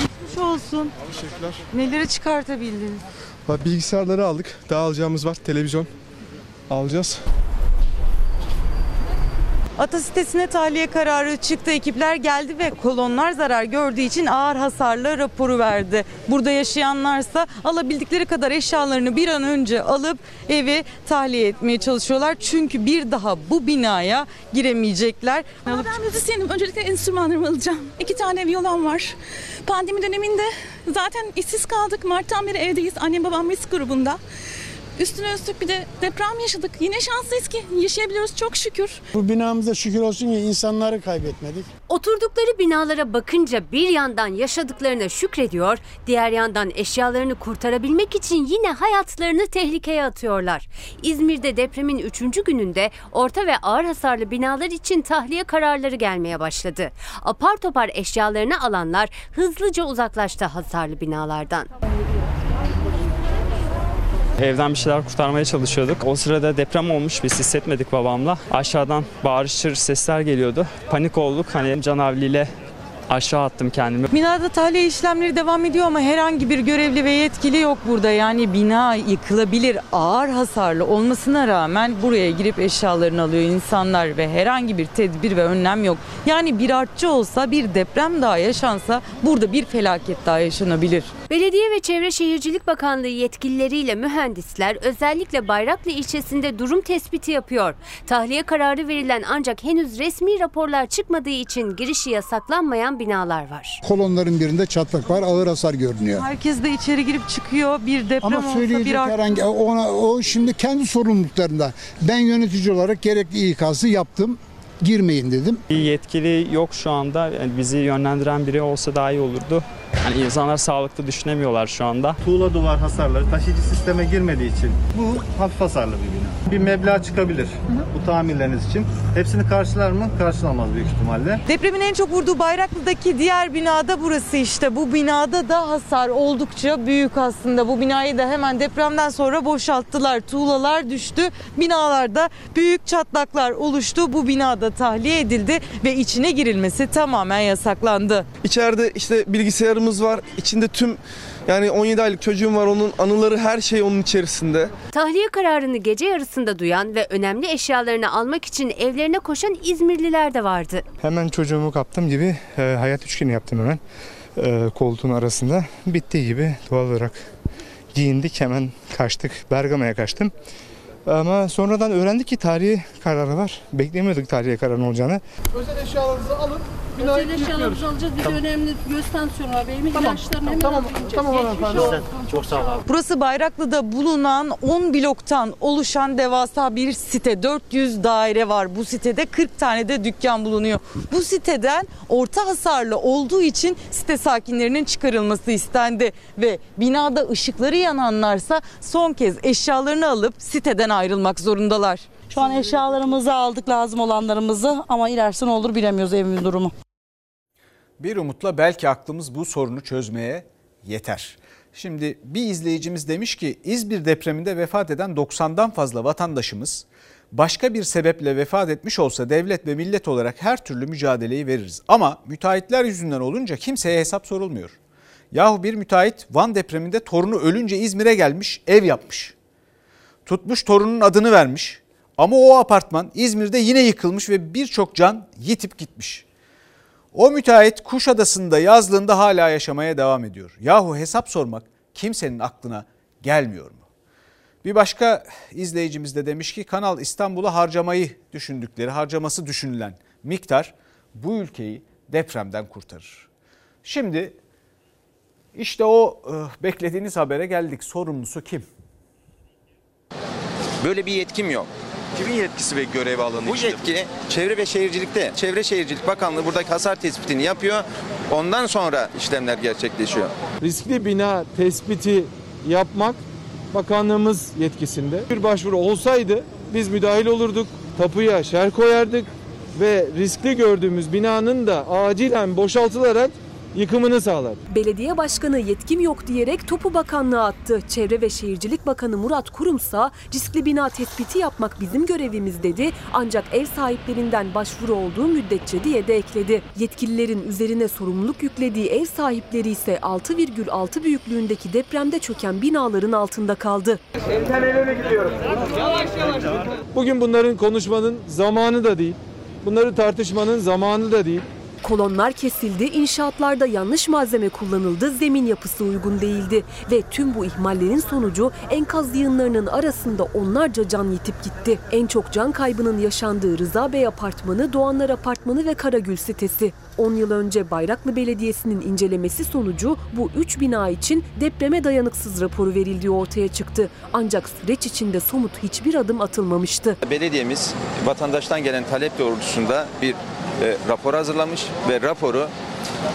Geçmiş 0.00 0.38
olsun. 0.38 0.90
Teşekkürler. 1.12 1.54
Neleri 1.74 2.08
çıkartabildiniz? 2.08 3.00
Bilgisayarları 3.48 4.26
aldık. 4.26 4.58
Daha 4.70 4.80
alacağımız 4.84 5.26
var. 5.26 5.34
Televizyon 5.34 5.86
alacağız. 6.70 7.20
Ata 9.78 10.00
sitesine 10.00 10.46
tahliye 10.46 10.86
kararı 10.86 11.36
çıktı. 11.36 11.70
Ekipler 11.70 12.16
geldi 12.16 12.58
ve 12.58 12.70
kolonlar 12.82 13.32
zarar 13.32 13.64
gördüğü 13.64 14.00
için 14.00 14.26
ağır 14.26 14.56
hasarlı 14.56 15.18
raporu 15.18 15.58
verdi. 15.58 16.04
Burada 16.28 16.50
yaşayanlarsa 16.50 17.46
alabildikleri 17.64 18.26
kadar 18.26 18.50
eşyalarını 18.50 19.16
bir 19.16 19.28
an 19.28 19.42
önce 19.42 19.82
alıp 19.82 20.18
evi 20.48 20.84
tahliye 21.08 21.48
etmeye 21.48 21.78
çalışıyorlar. 21.78 22.36
Çünkü 22.40 22.86
bir 22.86 23.10
daha 23.10 23.36
bu 23.50 23.66
binaya 23.66 24.26
giremeyecekler. 24.52 25.44
Ben 25.66 26.04
müzisyenim. 26.04 26.48
Öncelikle 26.48 26.80
enstrümanlarımı 26.80 27.48
alacağım. 27.48 27.78
İki 28.00 28.16
tane 28.16 28.46
violon 28.46 28.84
var. 28.84 29.14
Pandemi 29.66 30.02
döneminde 30.02 30.42
zaten 30.94 31.32
işsiz 31.36 31.66
kaldık. 31.66 32.04
Mart'tan 32.04 32.46
beri 32.46 32.58
evdeyiz. 32.58 32.94
Annem 33.00 33.24
babam 33.24 33.50
risk 33.50 33.70
grubunda. 33.70 34.18
Üstüne 35.00 35.34
üstlük 35.34 35.60
bir 35.60 35.68
de 35.68 35.86
deprem 36.02 36.40
yaşadık. 36.40 36.70
Yine 36.80 37.00
şanslıyız 37.00 37.48
ki 37.48 37.64
yaşayabiliyoruz 37.80 38.36
çok 38.36 38.56
şükür. 38.56 38.90
Bu 39.14 39.28
binamıza 39.28 39.74
şükür 39.74 40.00
olsun 40.00 40.26
ki 40.26 40.38
insanları 40.38 41.00
kaybetmedik. 41.00 41.64
Oturdukları 41.88 42.58
binalara 42.58 43.12
bakınca 43.12 43.62
bir 43.72 43.88
yandan 43.88 44.26
yaşadıklarına 44.26 45.08
şükrediyor, 45.08 45.78
diğer 46.06 46.30
yandan 46.30 46.70
eşyalarını 46.74 47.34
kurtarabilmek 47.34 48.14
için 48.14 48.46
yine 48.46 48.72
hayatlarını 48.72 49.46
tehlikeye 49.46 50.04
atıyorlar. 50.04 50.68
İzmir'de 51.02 51.56
depremin 51.56 51.98
3. 51.98 52.20
gününde 52.46 52.90
orta 53.12 53.46
ve 53.46 53.56
ağır 53.56 53.84
hasarlı 53.84 54.30
binalar 54.30 54.70
için 54.70 55.02
tahliye 55.02 55.44
kararları 55.44 55.94
gelmeye 55.94 56.40
başladı. 56.40 56.92
Apar 57.22 57.56
topar 57.56 57.90
eşyalarını 57.94 58.60
alanlar 58.60 59.08
hızlıca 59.32 59.84
uzaklaştı 59.84 60.44
hasarlı 60.44 61.00
binalardan. 61.00 61.66
Evden 64.42 64.70
bir 64.70 64.78
şeyler 64.78 65.04
kurtarmaya 65.04 65.44
çalışıyorduk. 65.44 65.96
O 66.06 66.16
sırada 66.16 66.56
deprem 66.56 66.90
olmuş 66.90 67.24
biz 67.24 67.38
hissetmedik 67.38 67.92
babamla. 67.92 68.38
Aşağıdan 68.50 69.04
bağırışır 69.24 69.74
sesler 69.74 70.20
geliyordu. 70.20 70.66
Panik 70.90 71.18
olduk. 71.18 71.46
Hani 71.52 71.82
canavliyle 71.82 72.48
aşağı 73.10 73.44
attım 73.44 73.70
kendimi. 73.70 74.12
Binada 74.12 74.48
tahliye 74.48 74.86
işlemleri 74.86 75.36
devam 75.36 75.64
ediyor 75.64 75.86
ama 75.86 76.00
herhangi 76.00 76.50
bir 76.50 76.58
görevli 76.58 77.04
ve 77.04 77.10
yetkili 77.10 77.58
yok 77.58 77.78
burada. 77.88 78.10
Yani 78.10 78.52
bina 78.52 78.94
yıkılabilir, 78.94 79.78
ağır 79.92 80.28
hasarlı 80.28 80.86
olmasına 80.86 81.48
rağmen 81.48 81.94
buraya 82.02 82.30
girip 82.30 82.58
eşyalarını 82.58 83.22
alıyor 83.22 83.42
insanlar 83.42 84.16
ve 84.16 84.28
herhangi 84.28 84.78
bir 84.78 84.86
tedbir 84.86 85.36
ve 85.36 85.44
önlem 85.44 85.84
yok. 85.84 85.98
Yani 86.26 86.58
bir 86.58 86.70
artçı 86.70 87.10
olsa, 87.10 87.50
bir 87.50 87.74
deprem 87.74 88.22
daha 88.22 88.38
yaşansa 88.38 89.02
burada 89.22 89.52
bir 89.52 89.64
felaket 89.64 90.16
daha 90.26 90.38
yaşanabilir. 90.38 91.04
Belediye 91.30 91.70
ve 91.70 91.80
Çevre 91.80 92.10
Şehircilik 92.10 92.66
Bakanlığı 92.66 93.06
yetkilileriyle 93.06 93.94
mühendisler 93.94 94.76
özellikle 94.76 95.48
Bayraklı 95.48 95.90
ilçesinde 95.90 96.58
durum 96.58 96.80
tespiti 96.80 97.30
yapıyor. 97.30 97.74
Tahliye 98.06 98.42
kararı 98.42 98.88
verilen 98.88 99.22
ancak 99.30 99.64
henüz 99.64 99.98
resmi 99.98 100.40
raporlar 100.40 100.86
çıkmadığı 100.86 101.28
için 101.30 101.76
girişi 101.76 102.10
yasaklanmayan 102.10 102.98
binalar 102.98 103.50
var. 103.50 103.80
Kolonların 103.88 104.40
birinde 104.40 104.66
çatlak 104.66 105.10
var, 105.10 105.22
ağır 105.22 105.46
hasar 105.46 105.74
görünüyor. 105.74 106.20
Herkes 106.22 106.62
de 106.62 106.70
içeri 106.70 107.06
girip 107.06 107.28
çıkıyor. 107.28 107.80
Bir 107.86 108.10
deprem 108.10 108.34
Ama 108.34 108.48
olsa 108.48 108.60
bir 108.60 108.94
herhangi 108.94 109.44
ona 109.44 109.92
o 109.92 110.22
şimdi 110.22 110.54
kendi 110.54 110.86
sorumluluklarında. 110.86 111.72
Ben 112.02 112.18
yönetici 112.18 112.72
olarak 112.72 113.02
gerekli 113.02 113.50
ikazı 113.50 113.88
yaptım. 113.88 114.38
Girmeyin 114.82 115.32
dedim. 115.32 115.58
Bir 115.70 115.76
yetkili 115.76 116.54
yok 116.54 116.74
şu 116.74 116.90
anda. 116.90 117.28
Yani 117.28 117.52
bizi 117.58 117.78
yönlendiren 117.78 118.46
biri 118.46 118.62
olsa 118.62 118.94
daha 118.94 119.12
iyi 119.12 119.20
olurdu. 119.20 119.62
Yani 120.04 120.24
insanlar 120.24 120.56
sağlıklı 120.56 121.06
düşünemiyorlar 121.06 121.66
şu 121.66 121.84
anda. 121.84 122.16
Tuğla 122.24 122.54
duvar 122.54 122.78
hasarları 122.78 123.30
taşıyıcı 123.30 123.62
sisteme 123.62 124.04
girmediği 124.04 124.56
için 124.56 124.70
bu 124.98 125.16
hafif 125.42 125.60
hasarlı 125.60 125.92
bir 125.92 125.98
bina. 125.98 126.52
Bir 126.52 126.58
meblağ 126.58 127.02
çıkabilir 127.02 127.48
bu 127.94 128.06
tamirleriniz 128.06 128.68
için. 128.68 128.86
Hepsini 129.14 129.48
karşılar 129.48 129.90
mı? 129.90 130.08
Karşılamaz 130.18 130.74
büyük 130.74 130.86
ihtimalle. 130.88 131.40
Depremin 131.48 131.80
en 131.80 131.94
çok 131.94 132.10
vurduğu 132.12 132.38
Bayraklı'daki 132.38 133.18
diğer 133.18 133.54
binada 133.54 134.00
burası 134.00 134.36
işte. 134.36 134.76
Bu 134.76 134.92
binada 134.92 135.48
da 135.48 135.68
hasar 135.68 136.08
oldukça 136.08 136.86
büyük 136.86 137.18
aslında. 137.18 137.68
Bu 137.68 137.80
binayı 137.80 138.18
da 138.18 138.28
hemen 138.28 138.60
depremden 138.60 139.08
sonra 139.08 139.44
boşalttılar. 139.44 140.20
Tuğlalar 140.20 140.90
düştü. 140.90 141.22
Binalarda 141.56 142.30
büyük 142.56 142.86
çatlaklar 142.86 143.50
oluştu. 143.50 144.12
Bu 144.12 144.26
binada 144.28 144.70
tahliye 144.70 145.20
edildi 145.20 145.58
ve 145.84 145.96
içine 145.96 146.30
girilmesi 146.30 146.86
tamamen 146.86 147.40
yasaklandı. 147.40 148.24
İçeride 148.44 148.90
işte 148.94 149.24
bilgisayarımız 149.26 149.85
var. 150.02 150.20
İçinde 150.36 150.68
tüm 150.68 150.96
yani 151.48 151.70
17 151.70 152.02
aylık 152.02 152.22
çocuğum 152.22 152.56
var. 152.56 152.66
Onun 152.66 152.92
anıları 152.98 153.38
her 153.38 153.60
şey 153.60 153.82
onun 153.82 154.02
içerisinde. 154.02 154.68
Tahliye 154.92 155.28
kararını 155.28 155.76
gece 155.76 156.04
yarısında 156.04 156.58
duyan 156.58 156.94
ve 156.94 157.06
önemli 157.10 157.50
eşyalarını 157.50 158.12
almak 158.12 158.44
için 158.44 158.70
evlerine 158.78 159.18
koşan 159.18 159.56
İzmirliler 159.64 160.34
de 160.34 160.44
vardı. 160.44 160.82
Hemen 161.02 161.28
çocuğumu 161.28 161.72
kaptım 161.72 162.08
gibi 162.08 162.36
e, 162.58 162.76
hayat 162.78 163.04
üçgeni 163.04 163.32
yaptım 163.32 163.58
hemen 163.58 163.78
e, 164.36 164.70
koltuğun 164.74 165.10
arasında. 165.10 165.64
Bittiği 165.86 166.26
gibi 166.26 166.56
doğal 166.70 166.86
olarak 166.86 167.12
giyindik 167.94 168.40
hemen 168.40 168.70
kaçtık. 168.96 169.32
Bergama'ya 169.50 169.94
kaçtım. 169.94 170.32
Ama 171.06 171.48
sonradan 171.48 171.92
öğrendik 171.92 172.26
ki 172.26 172.36
tarihi 172.36 172.84
kararı 173.04 173.36
var. 173.36 173.60
Beklemiyorduk 173.72 174.28
tarihi 174.28 174.56
kararın 174.56 174.82
olacağını. 174.82 175.20
Özel 175.54 175.82
eşyalarınızı 175.82 176.38
alın. 176.38 176.60
Özel 177.02 177.18
yıkıyoruz. 177.20 177.42
eşyalarımızı 177.42 177.86
alacağız. 177.88 178.12
Bir 178.14 178.18
de 178.18 178.22
Tamam. 178.22 178.38
önemli 178.38 178.74
göz 178.88 179.04
tansiyonu 179.12 179.54
var 179.54 179.64
benim. 179.68 179.92
Tamam, 179.92 180.02
İlaçlarını 180.16 180.32
tamam, 180.32 180.48
hemen 180.48 180.58
tamam, 180.60 180.84
alacağız. 180.84 181.12
tamam 181.14 181.34
hanımefendi. 181.34 181.80
olsun. 181.80 182.00
Çok 182.30 182.46
sağ 182.46 182.56
ol 182.56 182.66
abi. 182.68 182.82
Burası 182.88 183.20
Bayraklı'da 183.20 183.92
bulunan 183.92 184.50
10 184.62 184.94
bloktan 184.94 185.54
oluşan 185.60 186.18
devasa 186.18 186.76
bir 186.76 186.92
site. 186.92 187.42
400 187.42 188.04
daire 188.04 188.48
var. 188.48 188.76
Bu 188.76 188.84
sitede 188.84 189.26
40 189.26 189.58
tane 189.58 189.88
de 189.88 190.04
dükkan 190.04 190.44
bulunuyor. 190.44 190.80
Bu 191.12 191.22
siteden 191.22 191.86
orta 192.08 192.46
hasarlı 192.46 192.98
olduğu 192.98 193.42
için 193.42 193.76
site 193.90 194.16
sakinlerinin 194.18 194.84
çıkarılması 194.84 195.50
istendi. 195.50 196.12
Ve 196.38 196.58
binada 196.78 197.20
ışıkları 197.28 197.76
yananlarsa 197.76 198.60
son 198.80 199.12
kez 199.12 199.36
eşyalarını 199.42 200.08
alıp 200.08 200.34
siteden 200.38 200.88
ayrılmak 200.90 201.40
zorundalar. 201.40 202.00
Şu 202.28 202.40
an 202.40 202.50
eşyalarımızı 202.50 203.34
aldık 203.34 203.68
lazım 203.68 204.00
olanlarımızı 204.00 204.84
ama 204.88 205.08
ilerisi 205.08 205.46
ne 205.46 205.50
olur 205.50 205.74
bilemiyoruz 205.74 206.14
evimin 206.14 206.44
durumu. 206.44 206.70
Bir 208.00 208.16
umutla 208.16 208.58
belki 208.58 208.88
aklımız 208.88 209.34
bu 209.34 209.44
sorunu 209.44 209.80
çözmeye 209.80 210.44
yeter. 210.84 211.36
Şimdi 211.72 212.18
bir 212.24 212.50
izleyicimiz 212.50 213.08
demiş 213.08 213.36
ki 213.36 213.58
İzmir 213.64 214.04
depreminde 214.04 214.56
vefat 214.56 214.90
eden 214.90 215.10
90'dan 215.10 215.70
fazla 215.70 216.04
vatandaşımız 216.04 216.86
başka 217.32 217.74
bir 217.74 217.82
sebeple 217.82 218.36
vefat 218.36 218.70
etmiş 218.70 218.98
olsa 218.98 219.28
devlet 219.28 219.66
ve 219.66 219.74
millet 219.74 220.08
olarak 220.08 220.42
her 220.42 220.64
türlü 220.64 220.86
mücadeleyi 220.86 221.46
veririz. 221.46 221.82
Ama 221.88 222.18
müteahhitler 222.26 222.84
yüzünden 222.84 223.20
olunca 223.20 223.56
kimseye 223.56 224.00
hesap 224.00 224.26
sorulmuyor. 224.26 224.70
Yahu 225.32 225.62
bir 225.62 225.74
müteahhit 225.74 226.26
Van 226.30 226.54
depreminde 226.54 227.00
torunu 227.00 227.36
ölünce 227.36 227.78
İzmir'e 227.78 228.14
gelmiş 228.14 228.62
ev 228.66 228.84
yapmış. 228.84 229.34
Tutmuş 230.26 230.62
torunun 230.62 231.00
adını 231.00 231.32
vermiş. 231.32 231.82
Ama 232.18 232.36
o 232.36 232.56
apartman 232.56 233.10
İzmir'de 233.14 233.58
yine 233.58 233.80
yıkılmış 233.80 234.30
ve 234.30 234.54
birçok 234.54 234.94
can 234.94 235.28
yitip 235.38 235.78
gitmiş. 235.78 236.25
O 237.16 237.30
müteahhit 237.30 237.80
Kuşadası'nda 237.82 238.58
yazlığında 238.58 239.18
hala 239.18 239.48
yaşamaya 239.48 239.98
devam 239.98 240.24
ediyor. 240.24 240.56
Yahu 240.60 240.96
hesap 240.96 241.28
sormak 241.28 241.62
kimsenin 241.94 242.38
aklına 242.38 242.84
gelmiyor 243.22 243.70
mu? 243.70 243.86
Bir 244.64 244.74
başka 244.74 245.24
izleyicimiz 245.52 246.16
de 246.16 246.26
demiş 246.26 246.52
ki 246.52 246.64
Kanal 246.64 247.00
İstanbul'a 247.00 247.54
harcamayı 247.54 248.16
düşündükleri, 248.32 248.90
harcaması 248.90 249.46
düşünülen 249.46 249.98
miktar 250.22 250.74
bu 251.14 251.36
ülkeyi 251.36 251.82
depremden 252.08 252.68
kurtarır. 252.68 253.28
Şimdi 253.82 254.34
işte 255.54 255.84
o 255.84 256.22
eh, 256.30 256.62
beklediğiniz 256.62 257.16
habere 257.16 257.46
geldik. 257.46 257.84
Sorumlusu 257.84 258.44
kim? 258.44 258.64
Böyle 260.84 261.06
bir 261.06 261.12
yetkim 261.12 261.50
yok. 261.50 261.66
Kimin 262.18 262.34
yetkisi 262.34 262.76
ve 262.76 262.84
görev 262.84 263.18
alanı 263.18 263.46
Bu 263.46 263.54
işte 263.54 263.66
yetki 263.68 264.04
Çevre 264.28 264.56
ve 264.56 264.66
Şehircilik'te. 264.66 265.32
Çevre 265.36 265.62
Şehircilik 265.62 266.06
Bakanlığı 266.06 266.44
buradaki 266.44 266.68
hasar 266.68 266.96
tespitini 266.96 267.42
yapıyor. 267.42 267.84
Ondan 268.32 268.66
sonra 268.66 269.10
işlemler 269.18 269.58
gerçekleşiyor. 269.58 270.26
riskli 270.62 271.04
bina 271.04 271.44
tespiti 271.56 272.24
yapmak 272.68 273.14
bakanlığımız 273.74 274.50
yetkisinde. 274.58 275.20
Bir 275.30 275.42
başvuru 275.42 275.76
olsaydı 275.76 276.44
biz 276.74 276.88
müdahil 276.88 277.26
olurduk, 277.26 277.66
tapuya 277.98 278.42
şer 278.42 278.70
koyardık 278.70 279.24
ve 279.80 280.06
riskli 280.18 280.56
gördüğümüz 280.56 281.12
binanın 281.12 281.66
da 281.66 281.90
acilen 281.90 282.56
boşaltılarak 282.56 283.30
yıkımını 283.76 284.20
sağlardık. 284.20 284.74
Belediye 284.74 285.16
başkanı 285.16 285.58
yetkim 285.58 286.00
yok 286.00 286.26
diyerek 286.26 286.68
topu 286.68 286.94
bakanlığa 286.94 287.44
attı. 287.44 287.80
Çevre 287.88 288.20
ve 288.20 288.30
Şehircilik 288.30 288.86
Bakanı 288.86 289.16
Murat 289.16 289.50
Kurumsa 289.50 290.10
riskli 290.34 290.64
bina 290.64 290.88
tespiti 290.88 291.38
yapmak 291.38 291.80
bizim 291.80 292.06
görevimiz 292.06 292.62
dedi. 292.62 292.90
Ancak 293.12 293.44
ev 293.52 293.66
sahiplerinden 293.66 294.54
başvuru 294.54 294.94
olduğu 294.94 295.26
müddetçe 295.26 295.84
diye 295.84 296.06
de 296.06 296.16
ekledi. 296.16 296.62
Yetkililerin 296.78 297.48
üzerine 297.48 297.88
sorumluluk 297.88 298.42
yüklediği 298.42 298.86
ev 298.86 299.04
sahipleri 299.04 299.68
ise 299.68 299.98
6,6 300.02 301.04
büyüklüğündeki 301.04 301.72
depremde 301.72 302.18
çöken 302.18 302.62
binaların 302.62 303.12
altında 303.12 303.54
kaldı. 303.54 303.98
Bugün 306.94 307.20
bunların 307.20 307.56
konuşmanın 307.56 308.18
zamanı 308.26 308.84
da 308.84 308.98
değil. 308.98 309.14
Bunları 309.66 309.94
tartışmanın 309.94 310.58
zamanı 310.58 311.12
da 311.12 311.24
değil. 311.24 311.40
Kolonlar 311.82 312.32
kesildi, 312.32 312.84
inşaatlarda 312.84 313.66
yanlış 313.66 314.08
malzeme 314.08 314.48
kullanıldı, 314.48 315.10
zemin 315.10 315.46
yapısı 315.46 315.84
uygun 315.84 316.20
değildi. 316.20 316.64
Ve 316.90 317.02
tüm 317.10 317.34
bu 317.34 317.44
ihmallerin 317.44 318.00
sonucu 318.00 318.52
enkaz 318.70 319.16
yığınlarının 319.16 319.66
arasında 319.66 320.22
onlarca 320.34 320.88
can 320.88 321.10
yitip 321.10 321.42
gitti. 321.42 321.78
En 321.92 322.06
çok 322.06 322.32
can 322.32 322.52
kaybının 322.52 322.98
yaşandığı 322.98 323.58
Rıza 323.58 323.92
Bey 323.92 324.06
Apartmanı, 324.06 324.72
Doğanlar 324.72 325.10
Apartmanı 325.10 325.66
ve 325.66 325.74
Karagül 325.74 326.16
sitesi. 326.16 326.72
10 326.98 327.14
yıl 327.14 327.30
önce 327.30 327.70
Bayraklı 327.70 328.16
Belediyesi'nin 328.16 328.80
incelemesi 328.80 329.44
sonucu 329.44 329.96
bu 330.12 330.30
3 330.36 330.60
bina 330.60 330.88
için 330.88 331.24
depreme 331.40 331.84
dayanıksız 331.84 332.40
raporu 332.40 332.74
verildiği 332.74 333.10
ortaya 333.10 333.48
çıktı. 333.48 333.88
Ancak 334.12 334.48
süreç 334.48 334.86
içinde 334.86 335.20
somut 335.20 335.62
hiçbir 335.62 335.94
adım 335.94 336.20
atılmamıştı. 336.20 336.96
Belediyemiz 337.10 337.74
vatandaştan 338.06 338.64
gelen 338.64 338.84
talep 338.90 339.18
doğrultusunda 339.18 339.86
bir 340.02 340.14
e, 340.62 340.76
rapor 340.88 341.14
hazırlamış 341.14 341.66
ve 341.88 342.00
raporu 342.00 342.48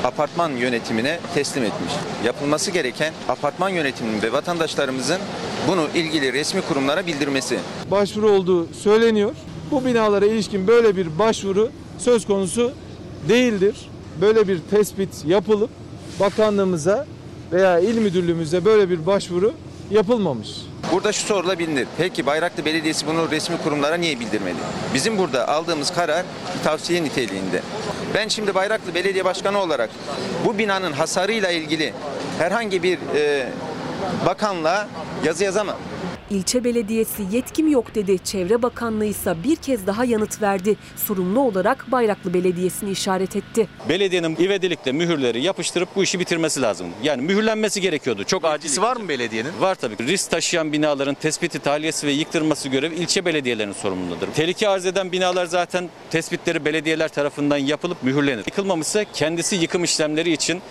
apartman 0.03 0.49
yönetimine 0.49 1.19
teslim 1.33 1.63
etmiş. 1.63 1.93
Yapılması 2.25 2.71
gereken 2.71 3.13
apartman 3.29 3.69
yönetiminin 3.69 4.21
ve 4.21 4.31
vatandaşlarımızın 4.33 5.17
bunu 5.67 5.87
ilgili 5.95 6.33
resmi 6.33 6.61
kurumlara 6.61 7.07
bildirmesi. 7.07 7.59
Başvuru 7.91 8.29
olduğu 8.31 8.73
söyleniyor. 8.73 9.35
Bu 9.71 9.85
binalara 9.85 10.25
ilişkin 10.25 10.67
böyle 10.67 10.95
bir 10.95 11.19
başvuru 11.19 11.69
söz 11.97 12.25
konusu 12.25 12.71
değildir. 13.29 13.75
Böyle 14.21 14.47
bir 14.47 14.59
tespit 14.71 15.25
yapılıp 15.25 15.69
bakanlığımıza 16.19 17.05
veya 17.51 17.79
il 17.79 17.97
müdürlüğümüze 17.97 18.65
böyle 18.65 18.89
bir 18.89 19.05
başvuru 19.05 19.53
yapılmamış. 19.91 20.49
Burada 20.91 21.11
şu 21.11 21.25
sorulabilir. 21.25 21.87
Peki 21.97 22.25
Bayraklı 22.25 22.65
Belediyesi 22.65 23.07
bunu 23.07 23.31
resmi 23.31 23.57
kurumlara 23.57 23.95
niye 23.95 24.19
bildirmedi? 24.19 24.57
Bizim 24.93 25.17
burada 25.17 25.47
aldığımız 25.47 25.93
karar 25.93 26.25
tavsiye 26.63 27.03
niteliğinde. 27.03 27.61
Ben 28.13 28.27
şimdi 28.27 28.55
Bayraklı 28.55 28.95
Belediye 28.95 29.25
Başkanı 29.25 29.59
olarak 29.59 29.89
bu 30.45 30.57
binanın 30.57 30.91
hasarıyla 30.91 31.51
ilgili 31.51 31.93
herhangi 32.37 32.83
bir 32.83 32.99
e, 33.15 33.49
bakanlığa 34.25 34.87
yazı 35.25 35.43
yazamam. 35.43 35.77
İlçe 36.31 36.63
belediyesi 36.63 37.23
yetkim 37.31 37.67
yok 37.67 37.95
dedi. 37.95 38.19
Çevre 38.23 38.61
Bakanlığı 38.61 39.05
ise 39.05 39.35
bir 39.43 39.55
kez 39.55 39.87
daha 39.87 40.05
yanıt 40.05 40.41
verdi. 40.41 40.75
Sorumlu 40.95 41.39
olarak 41.39 41.91
Bayraklı 41.91 42.33
Belediyesi'ni 42.33 42.91
işaret 42.91 43.35
etti. 43.35 43.67
Belediyenin 43.89 44.35
ivedilikle 44.35 44.91
mühürleri 44.91 45.41
yapıştırıp 45.41 45.95
bu 45.95 46.03
işi 46.03 46.19
bitirmesi 46.19 46.61
lazım. 46.61 46.87
Yani 47.03 47.21
mühürlenmesi 47.21 47.81
gerekiyordu. 47.81 48.23
Çok 48.23 48.45
acil. 48.45 48.81
var 48.81 48.97
mı 48.97 49.09
belediyenin? 49.09 49.51
Var 49.59 49.75
tabii. 49.75 49.97
Risk 50.07 50.31
taşıyan 50.31 50.73
binaların 50.73 51.15
tespiti, 51.15 51.59
tahliyesi 51.59 52.07
ve 52.07 52.11
yıktırması 52.11 52.69
görevi 52.69 52.95
ilçe 52.95 53.25
belediyelerinin 53.25 53.73
sorumluluğudur. 53.73 54.27
Tehlike 54.27 54.69
arz 54.69 54.85
eden 54.85 55.11
binalar 55.11 55.45
zaten 55.45 55.89
tespitleri 56.09 56.65
belediyeler 56.65 57.07
tarafından 57.07 57.57
yapılıp 57.57 58.03
mühürlenir. 58.03 58.43
Yıkılmamışsa 58.45 59.03
kendisi 59.13 59.55
yıkım 59.55 59.83
işlemleri 59.83 60.31
için 60.31 60.61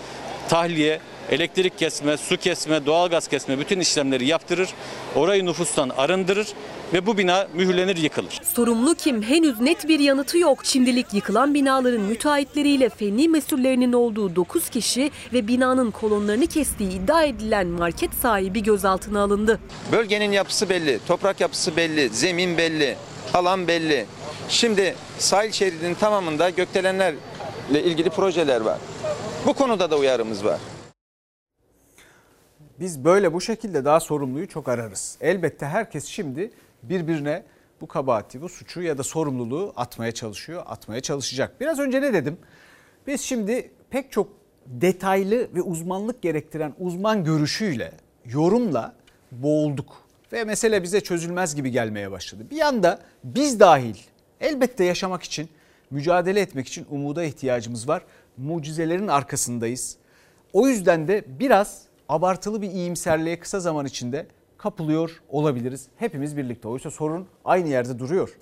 tahliye, 0.49 0.99
elektrik 1.31 1.77
kesme, 1.77 2.17
su 2.17 2.37
kesme, 2.37 2.85
doğalgaz 2.85 3.27
kesme 3.27 3.59
bütün 3.59 3.79
işlemleri 3.79 4.25
yaptırır. 4.25 4.69
Orayı 5.15 5.45
nüfustan 5.45 5.89
arındırır 5.89 6.47
ve 6.93 7.05
bu 7.05 7.17
bina 7.17 7.47
mühürlenir 7.53 7.97
yıkılır. 7.97 8.39
Sorumlu 8.55 8.95
kim? 8.95 9.21
Henüz 9.21 9.59
net 9.59 9.87
bir 9.87 9.99
yanıtı 9.99 10.37
yok. 10.37 10.59
Şimdilik 10.63 11.13
yıkılan 11.13 11.53
binaların 11.53 12.01
müteahhitleriyle 12.01 12.89
fenli 12.89 13.29
mesullerinin 13.29 13.93
olduğu 13.93 14.35
9 14.35 14.69
kişi 14.69 15.11
ve 15.33 15.47
binanın 15.47 15.91
kolonlarını 15.91 16.47
kestiği 16.47 16.91
iddia 16.91 17.23
edilen 17.23 17.67
market 17.67 18.13
sahibi 18.13 18.63
gözaltına 18.63 19.21
alındı. 19.21 19.59
Bölgenin 19.91 20.31
yapısı 20.31 20.69
belli, 20.69 20.99
toprak 21.07 21.41
yapısı 21.41 21.75
belli, 21.75 22.09
zemin 22.09 22.57
belli, 22.57 22.95
alan 23.33 23.67
belli. 23.67 24.05
Şimdi 24.49 24.95
sahil 25.19 25.51
şeridinin 25.51 25.93
tamamında 25.95 26.49
gökdelenlerle 26.49 27.17
ilgili 27.83 28.09
projeler 28.09 28.61
var. 28.61 28.77
Bu 29.45 29.53
konuda 29.53 29.91
da 29.91 29.97
uyarımız 29.97 30.45
var. 30.45 30.59
Biz 32.81 33.03
böyle 33.03 33.33
bu 33.33 33.41
şekilde 33.41 33.85
daha 33.85 33.99
sorumluyu 33.99 34.47
çok 34.47 34.67
ararız. 34.67 35.17
Elbette 35.21 35.65
herkes 35.65 36.05
şimdi 36.05 36.51
birbirine 36.83 37.43
bu 37.81 37.87
kabahati, 37.87 38.41
bu 38.41 38.49
suçu 38.49 38.81
ya 38.81 38.97
da 38.97 39.03
sorumluluğu 39.03 39.73
atmaya 39.75 40.11
çalışıyor, 40.11 40.63
atmaya 40.65 41.01
çalışacak. 41.01 41.61
Biraz 41.61 41.79
önce 41.79 42.01
ne 42.01 42.13
dedim? 42.13 42.37
Biz 43.07 43.21
şimdi 43.21 43.71
pek 43.89 44.11
çok 44.11 44.29
detaylı 44.65 45.55
ve 45.55 45.61
uzmanlık 45.61 46.21
gerektiren 46.21 46.73
uzman 46.79 47.23
görüşüyle, 47.23 47.91
yorumla 48.25 48.93
boğulduk. 49.31 50.03
Ve 50.33 50.43
mesele 50.43 50.83
bize 50.83 51.01
çözülmez 51.01 51.55
gibi 51.55 51.71
gelmeye 51.71 52.11
başladı. 52.11 52.43
Bir 52.51 52.55
yanda 52.55 52.99
biz 53.23 53.59
dahil 53.59 53.95
elbette 54.39 54.83
yaşamak 54.83 55.23
için, 55.23 55.49
mücadele 55.91 56.39
etmek 56.39 56.67
için 56.67 56.85
umuda 56.89 57.23
ihtiyacımız 57.23 57.87
var. 57.87 58.03
Mucizelerin 58.37 59.07
arkasındayız. 59.07 59.97
O 60.53 60.67
yüzden 60.67 61.07
de 61.07 61.23
biraz 61.27 61.90
abartılı 62.11 62.61
bir 62.61 62.71
iyimserliğe 62.71 63.39
kısa 63.39 63.59
zaman 63.59 63.85
içinde 63.85 64.27
kapılıyor 64.57 65.21
olabiliriz. 65.29 65.87
Hepimiz 65.97 66.37
birlikte. 66.37 66.67
Oysa 66.67 66.91
sorun 66.91 67.27
aynı 67.45 67.67
yerde 67.69 67.99
duruyor. 67.99 68.37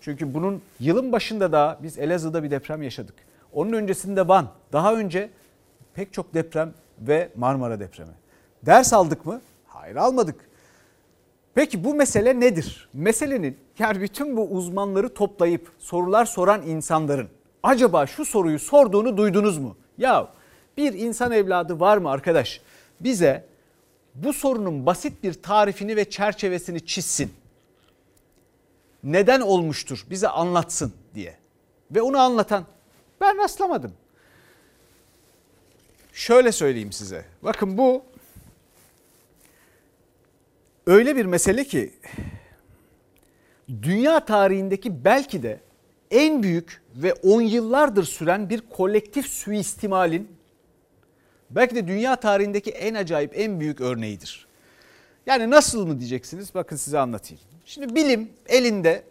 Çünkü 0.00 0.34
bunun 0.34 0.62
yılın 0.80 1.12
başında 1.12 1.52
da 1.52 1.78
biz 1.82 1.98
Elazığ'da 1.98 2.42
bir 2.42 2.50
deprem 2.50 2.82
yaşadık. 2.82 3.14
Onun 3.52 3.72
öncesinde 3.72 4.28
Van. 4.28 4.48
Daha 4.72 4.94
önce 4.94 5.30
pek 5.94 6.12
çok 6.12 6.34
deprem 6.34 6.72
ve 7.00 7.28
Marmara 7.36 7.80
depremi. 7.80 8.12
Ders 8.66 8.92
aldık 8.92 9.26
mı? 9.26 9.40
Hayır 9.66 9.96
almadık. 9.96 10.36
Peki 11.54 11.84
bu 11.84 11.94
mesele 11.94 12.40
nedir? 12.40 12.88
Meselenin 12.92 13.58
yani 13.78 14.00
bütün 14.00 14.36
bu 14.36 14.48
uzmanları 14.48 15.14
toplayıp 15.14 15.72
sorular 15.78 16.24
soran 16.24 16.62
insanların 16.62 17.28
acaba 17.62 18.06
şu 18.06 18.24
soruyu 18.24 18.58
sorduğunu 18.58 19.16
duydunuz 19.16 19.58
mu? 19.58 19.76
Ya 19.98 20.28
bir 20.76 20.92
insan 20.92 21.32
evladı 21.32 21.80
var 21.80 21.96
mı 21.96 22.10
arkadaş? 22.10 22.60
Bize 23.04 23.44
bu 24.14 24.32
sorunun 24.32 24.86
basit 24.86 25.22
bir 25.22 25.42
tarifini 25.42 25.96
ve 25.96 26.10
çerçevesini 26.10 26.86
çizsin. 26.86 27.32
Neden 29.04 29.40
olmuştur? 29.40 30.06
Bize 30.10 30.28
anlatsın 30.28 30.92
diye. 31.14 31.36
Ve 31.90 32.02
onu 32.02 32.18
anlatan 32.18 32.66
ben 33.20 33.38
rastlamadım. 33.38 33.92
Şöyle 36.12 36.52
söyleyeyim 36.52 36.92
size. 36.92 37.24
Bakın 37.42 37.78
bu 37.78 38.04
öyle 40.86 41.16
bir 41.16 41.26
mesele 41.26 41.64
ki 41.64 41.92
dünya 43.82 44.24
tarihindeki 44.24 45.04
belki 45.04 45.42
de 45.42 45.60
en 46.10 46.42
büyük 46.42 46.82
ve 46.94 47.14
on 47.14 47.40
yıllardır 47.40 48.04
süren 48.04 48.50
bir 48.50 48.60
kolektif 48.60 49.26
suistimalin 49.26 50.36
belki 51.54 51.74
de 51.74 51.88
dünya 51.88 52.16
tarihindeki 52.16 52.70
en 52.70 52.94
acayip 52.94 53.38
en 53.38 53.60
büyük 53.60 53.80
örneğidir. 53.80 54.46
Yani 55.26 55.50
nasıl 55.50 55.86
mı 55.86 55.98
diyeceksiniz? 55.98 56.54
Bakın 56.54 56.76
size 56.76 56.98
anlatayım. 56.98 57.42
Şimdi 57.64 57.94
bilim 57.94 58.30
elinde 58.46 59.02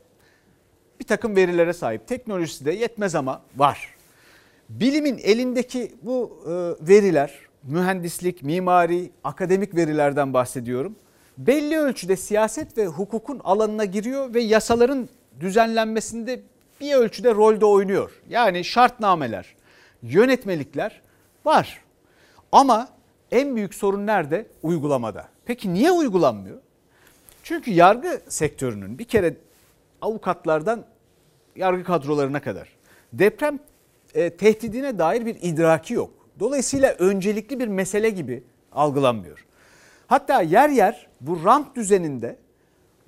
bir 1.00 1.06
takım 1.06 1.36
verilere 1.36 1.74
sahip. 1.74 2.08
Teknolojisi 2.08 2.66
de 2.66 2.72
yetmez 2.72 3.16
ama 3.16 3.42
var. 3.56 3.96
Bilimin 4.70 5.18
elindeki 5.18 5.92
bu 6.02 6.44
e, 6.46 6.52
veriler, 6.88 7.34
mühendislik, 7.64 8.44
mimari, 8.44 9.12
akademik 9.24 9.76
verilerden 9.76 10.34
bahsediyorum. 10.34 10.96
Belli 11.38 11.80
ölçüde 11.80 12.16
siyaset 12.16 12.78
ve 12.78 12.88
hukukun 12.88 13.42
alanına 13.44 13.86
giriyor 13.86 14.34
ve 14.34 14.42
yasaların 14.42 15.10
düzenlenmesinde 15.40 16.42
bir 16.82 16.94
ölçüde 16.94 17.36
rolde 17.36 17.66
oynuyor. 17.66 18.12
Yani 18.30 18.64
şartnameler, 18.64 19.56
yönetmelikler 20.04 21.02
var. 21.46 21.82
Ama 22.52 22.90
en 23.32 23.56
büyük 23.56 23.76
sorun 23.76 24.08
nerede? 24.08 24.46
Uygulamada. 24.64 25.28
Peki 25.46 25.74
niye 25.74 25.92
uygulanmıyor? 25.92 26.58
Çünkü 27.44 27.72
yargı 27.72 28.22
sektörünün 28.28 29.00
bir 29.00 29.04
kere 29.04 29.36
avukatlardan 30.02 30.86
yargı 31.56 31.84
kadrolarına 31.84 32.42
kadar 32.42 32.70
deprem 33.14 33.60
e, 34.14 34.30
tehdidine 34.30 35.00
dair 35.00 35.26
bir 35.26 35.36
idraki 35.42 35.94
yok. 35.94 36.10
Dolayısıyla 36.40 36.96
öncelikli 37.00 37.60
bir 37.60 37.68
mesele 37.68 38.10
gibi 38.10 38.44
algılanmıyor. 38.72 39.46
Hatta 40.08 40.42
yer 40.42 40.70
yer 40.70 41.08
bu 41.22 41.46
rant 41.46 41.76
düzeninde 41.76 42.38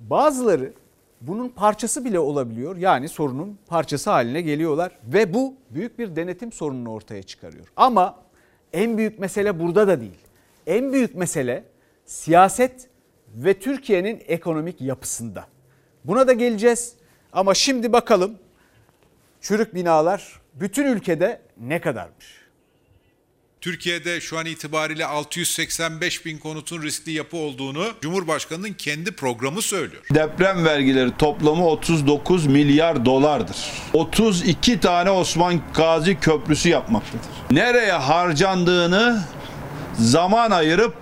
bazıları 0.00 0.72
bunun 1.20 1.48
parçası 1.48 2.04
bile 2.04 2.18
olabiliyor. 2.18 2.76
Yani 2.76 3.08
sorunun 3.08 3.58
parçası 3.66 4.10
haline 4.10 4.40
geliyorlar 4.40 4.92
ve 5.04 5.34
bu 5.34 5.54
büyük 5.70 5.98
bir 5.98 6.16
denetim 6.16 6.52
sorununu 6.52 6.90
ortaya 6.92 7.22
çıkarıyor. 7.22 7.66
Ama 7.76 8.23
en 8.74 8.98
büyük 8.98 9.18
mesele 9.18 9.60
burada 9.60 9.88
da 9.88 10.00
değil. 10.00 10.18
En 10.66 10.92
büyük 10.92 11.14
mesele 11.14 11.64
siyaset 12.06 12.88
ve 13.34 13.58
Türkiye'nin 13.58 14.22
ekonomik 14.26 14.80
yapısında. 14.80 15.46
Buna 16.04 16.26
da 16.26 16.32
geleceğiz 16.32 16.94
ama 17.32 17.54
şimdi 17.54 17.92
bakalım 17.92 18.38
çürük 19.40 19.74
binalar 19.74 20.40
bütün 20.54 20.86
ülkede 20.86 21.40
ne 21.60 21.80
kadarmış? 21.80 22.43
Türkiye'de 23.64 24.20
şu 24.20 24.38
an 24.38 24.46
itibariyle 24.46 25.06
685 25.06 26.26
bin 26.26 26.38
konutun 26.38 26.82
riskli 26.82 27.12
yapı 27.12 27.36
olduğunu 27.36 27.86
Cumhurbaşkanı'nın 28.00 28.72
kendi 28.72 29.12
programı 29.12 29.62
söylüyor. 29.62 30.02
Deprem 30.14 30.64
vergileri 30.64 31.16
toplamı 31.18 31.66
39 31.66 32.46
milyar 32.46 33.04
dolardır. 33.04 33.56
32 33.92 34.80
tane 34.80 35.10
Osman 35.10 35.60
Gazi 35.74 36.20
Köprüsü 36.20 36.68
yapmaktadır. 36.68 37.26
Nereye 37.50 37.92
harcandığını 37.92 39.24
zaman 39.98 40.50
ayırıp 40.50 40.94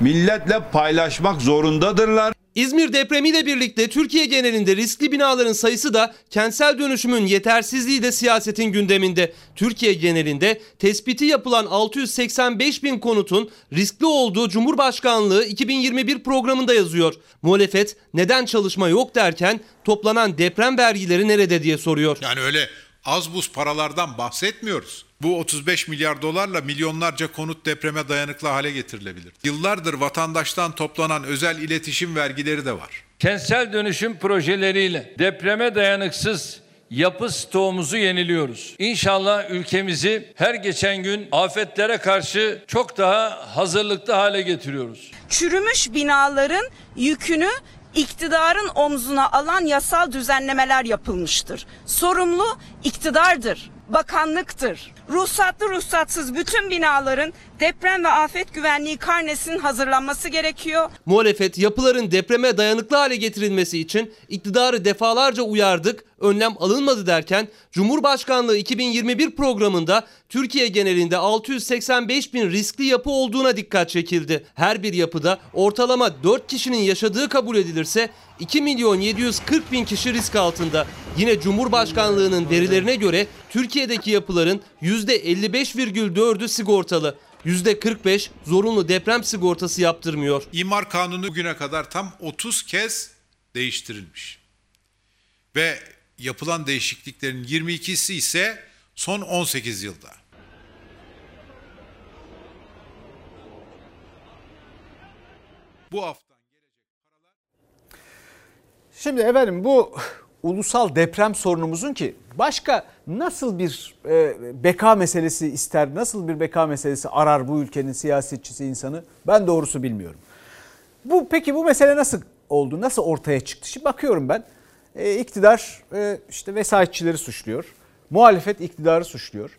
milletle 0.00 0.60
paylaşmak 0.72 1.42
zorundadırlar. 1.42 2.32
İzmir 2.54 2.92
depremiyle 2.92 3.46
birlikte 3.46 3.88
Türkiye 3.88 4.26
genelinde 4.26 4.76
riskli 4.76 5.12
binaların 5.12 5.52
sayısı 5.52 5.94
da 5.94 6.14
kentsel 6.30 6.78
dönüşümün 6.78 7.26
yetersizliği 7.26 8.02
de 8.02 8.12
siyasetin 8.12 8.64
gündeminde. 8.64 9.32
Türkiye 9.56 9.92
genelinde 9.92 10.60
tespiti 10.78 11.24
yapılan 11.24 11.66
685 11.66 12.82
bin 12.82 12.98
konutun 12.98 13.50
riskli 13.72 14.06
olduğu 14.06 14.48
Cumhurbaşkanlığı 14.48 15.44
2021 15.44 16.22
programında 16.22 16.74
yazıyor. 16.74 17.14
Muhalefet 17.42 17.96
neden 18.14 18.44
çalışma 18.44 18.88
yok 18.88 19.14
derken 19.14 19.60
toplanan 19.84 20.38
deprem 20.38 20.78
vergileri 20.78 21.28
nerede 21.28 21.62
diye 21.62 21.78
soruyor. 21.78 22.18
Yani 22.22 22.40
öyle 22.40 22.68
az 23.04 23.34
buz 23.34 23.52
paralardan 23.52 24.18
bahsetmiyoruz. 24.18 25.09
Bu 25.22 25.38
35 25.38 25.88
milyar 25.88 26.22
dolarla 26.22 26.60
milyonlarca 26.60 27.32
konut 27.32 27.66
depreme 27.66 28.08
dayanıklı 28.08 28.48
hale 28.48 28.70
getirilebilir. 28.70 29.32
Yıllardır 29.44 29.94
vatandaştan 29.94 30.72
toplanan 30.74 31.24
özel 31.24 31.58
iletişim 31.58 32.16
vergileri 32.16 32.66
de 32.66 32.72
var. 32.72 33.04
Kentsel 33.18 33.72
dönüşüm 33.72 34.18
projeleriyle 34.18 35.14
depreme 35.18 35.74
dayanıksız 35.74 36.60
yapı 36.90 37.30
stoğumuzu 37.30 37.96
yeniliyoruz. 37.96 38.74
İnşallah 38.78 39.50
ülkemizi 39.50 40.32
her 40.34 40.54
geçen 40.54 40.96
gün 41.02 41.28
afetlere 41.32 41.96
karşı 41.98 42.62
çok 42.66 42.98
daha 42.98 43.56
hazırlıklı 43.56 44.12
hale 44.12 44.42
getiriyoruz. 44.42 45.10
Çürümüş 45.28 45.92
binaların 45.94 46.64
yükünü 46.96 47.48
iktidarın 47.94 48.68
omzuna 48.74 49.30
alan 49.30 49.64
yasal 49.64 50.12
düzenlemeler 50.12 50.84
yapılmıştır. 50.84 51.66
Sorumlu 51.86 52.58
iktidardır, 52.84 53.70
bakanlıktır. 53.92 54.92
Ruhsatlı 55.10 55.68
ruhsatsız 55.68 56.34
bütün 56.34 56.70
binaların 56.70 57.32
deprem 57.60 58.04
ve 58.04 58.08
afet 58.08 58.54
güvenliği 58.54 58.96
karnesinin 58.96 59.58
hazırlanması 59.58 60.28
gerekiyor. 60.28 60.90
Muhalefet 61.06 61.58
yapıların 61.58 62.10
depreme 62.10 62.56
dayanıklı 62.56 62.96
hale 62.96 63.16
getirilmesi 63.16 63.78
için 63.78 64.12
iktidarı 64.28 64.84
defalarca 64.84 65.42
uyardık, 65.42 66.04
önlem 66.20 66.52
alınmadı 66.58 67.06
derken 67.06 67.48
Cumhurbaşkanlığı 67.72 68.56
2021 68.56 69.30
programında 69.30 70.06
Türkiye 70.28 70.68
genelinde 70.68 71.16
685 71.16 72.34
bin 72.34 72.50
riskli 72.50 72.84
yapı 72.84 73.10
olduğuna 73.10 73.56
dikkat 73.56 73.88
çekildi. 73.90 74.44
Her 74.54 74.82
bir 74.82 74.92
yapıda 74.92 75.38
ortalama 75.52 76.22
4 76.22 76.46
kişinin 76.46 76.78
yaşadığı 76.78 77.28
kabul 77.28 77.56
edilirse 77.56 78.10
2 78.40 78.62
milyon 78.62 79.00
740 79.00 79.72
bin 79.72 79.84
kişi 79.84 80.14
risk 80.14 80.36
altında. 80.36 80.86
Yine 81.16 81.40
Cumhurbaşkanlığının 81.40 82.50
verilerine 82.50 82.94
göre 82.94 83.26
Türkiye'deki 83.50 84.10
yapıların 84.10 84.60
%55,4'ü 84.82 86.48
sigortalı. 86.48 87.16
%45 87.46 88.30
zorunlu 88.44 88.88
deprem 88.88 89.24
sigortası 89.24 89.80
yaptırmıyor. 89.80 90.42
İmar 90.52 90.90
kanunu 90.90 91.28
bugüne 91.28 91.56
kadar 91.56 91.90
tam 91.90 92.12
30 92.20 92.62
kez 92.62 93.10
değiştirilmiş. 93.54 94.40
Ve 95.56 95.78
yapılan 96.18 96.66
değişikliklerin 96.66 97.44
22'si 97.44 98.12
ise 98.12 98.64
son 98.94 99.20
18 99.20 99.82
yılda. 99.82 100.10
Bu 105.92 106.04
hafta 106.04 106.34
Şimdi 109.02 109.20
efendim 109.20 109.64
bu 109.64 109.98
ulusal 110.42 110.94
deprem 110.94 111.34
sorunumuzun 111.34 111.94
ki 111.94 112.14
başka 112.38 112.84
nasıl 113.06 113.58
bir 113.58 113.94
e, 114.08 114.34
beka 114.64 114.94
meselesi 114.94 115.46
ister, 115.46 115.94
nasıl 115.94 116.28
bir 116.28 116.40
beka 116.40 116.66
meselesi 116.66 117.08
arar 117.08 117.48
bu 117.48 117.60
ülkenin 117.60 117.92
siyasetçisi 117.92 118.64
insanı 118.64 119.04
ben 119.26 119.46
doğrusu 119.46 119.82
bilmiyorum. 119.82 120.18
Bu 121.04 121.28
peki 121.30 121.54
bu 121.54 121.64
mesele 121.64 121.96
nasıl 121.96 122.20
oldu, 122.48 122.80
nasıl 122.80 123.02
ortaya 123.02 123.40
çıktı? 123.40 123.68
Şimdi 123.68 123.84
bakıyorum 123.84 124.28
ben 124.28 124.44
e, 124.96 125.14
iktidar 125.14 125.82
e, 125.94 126.18
işte 126.30 126.54
vesayetçileri 126.54 127.18
suçluyor, 127.18 127.64
muhalefet 128.10 128.60
iktidarı 128.60 129.04
suçluyor. 129.04 129.58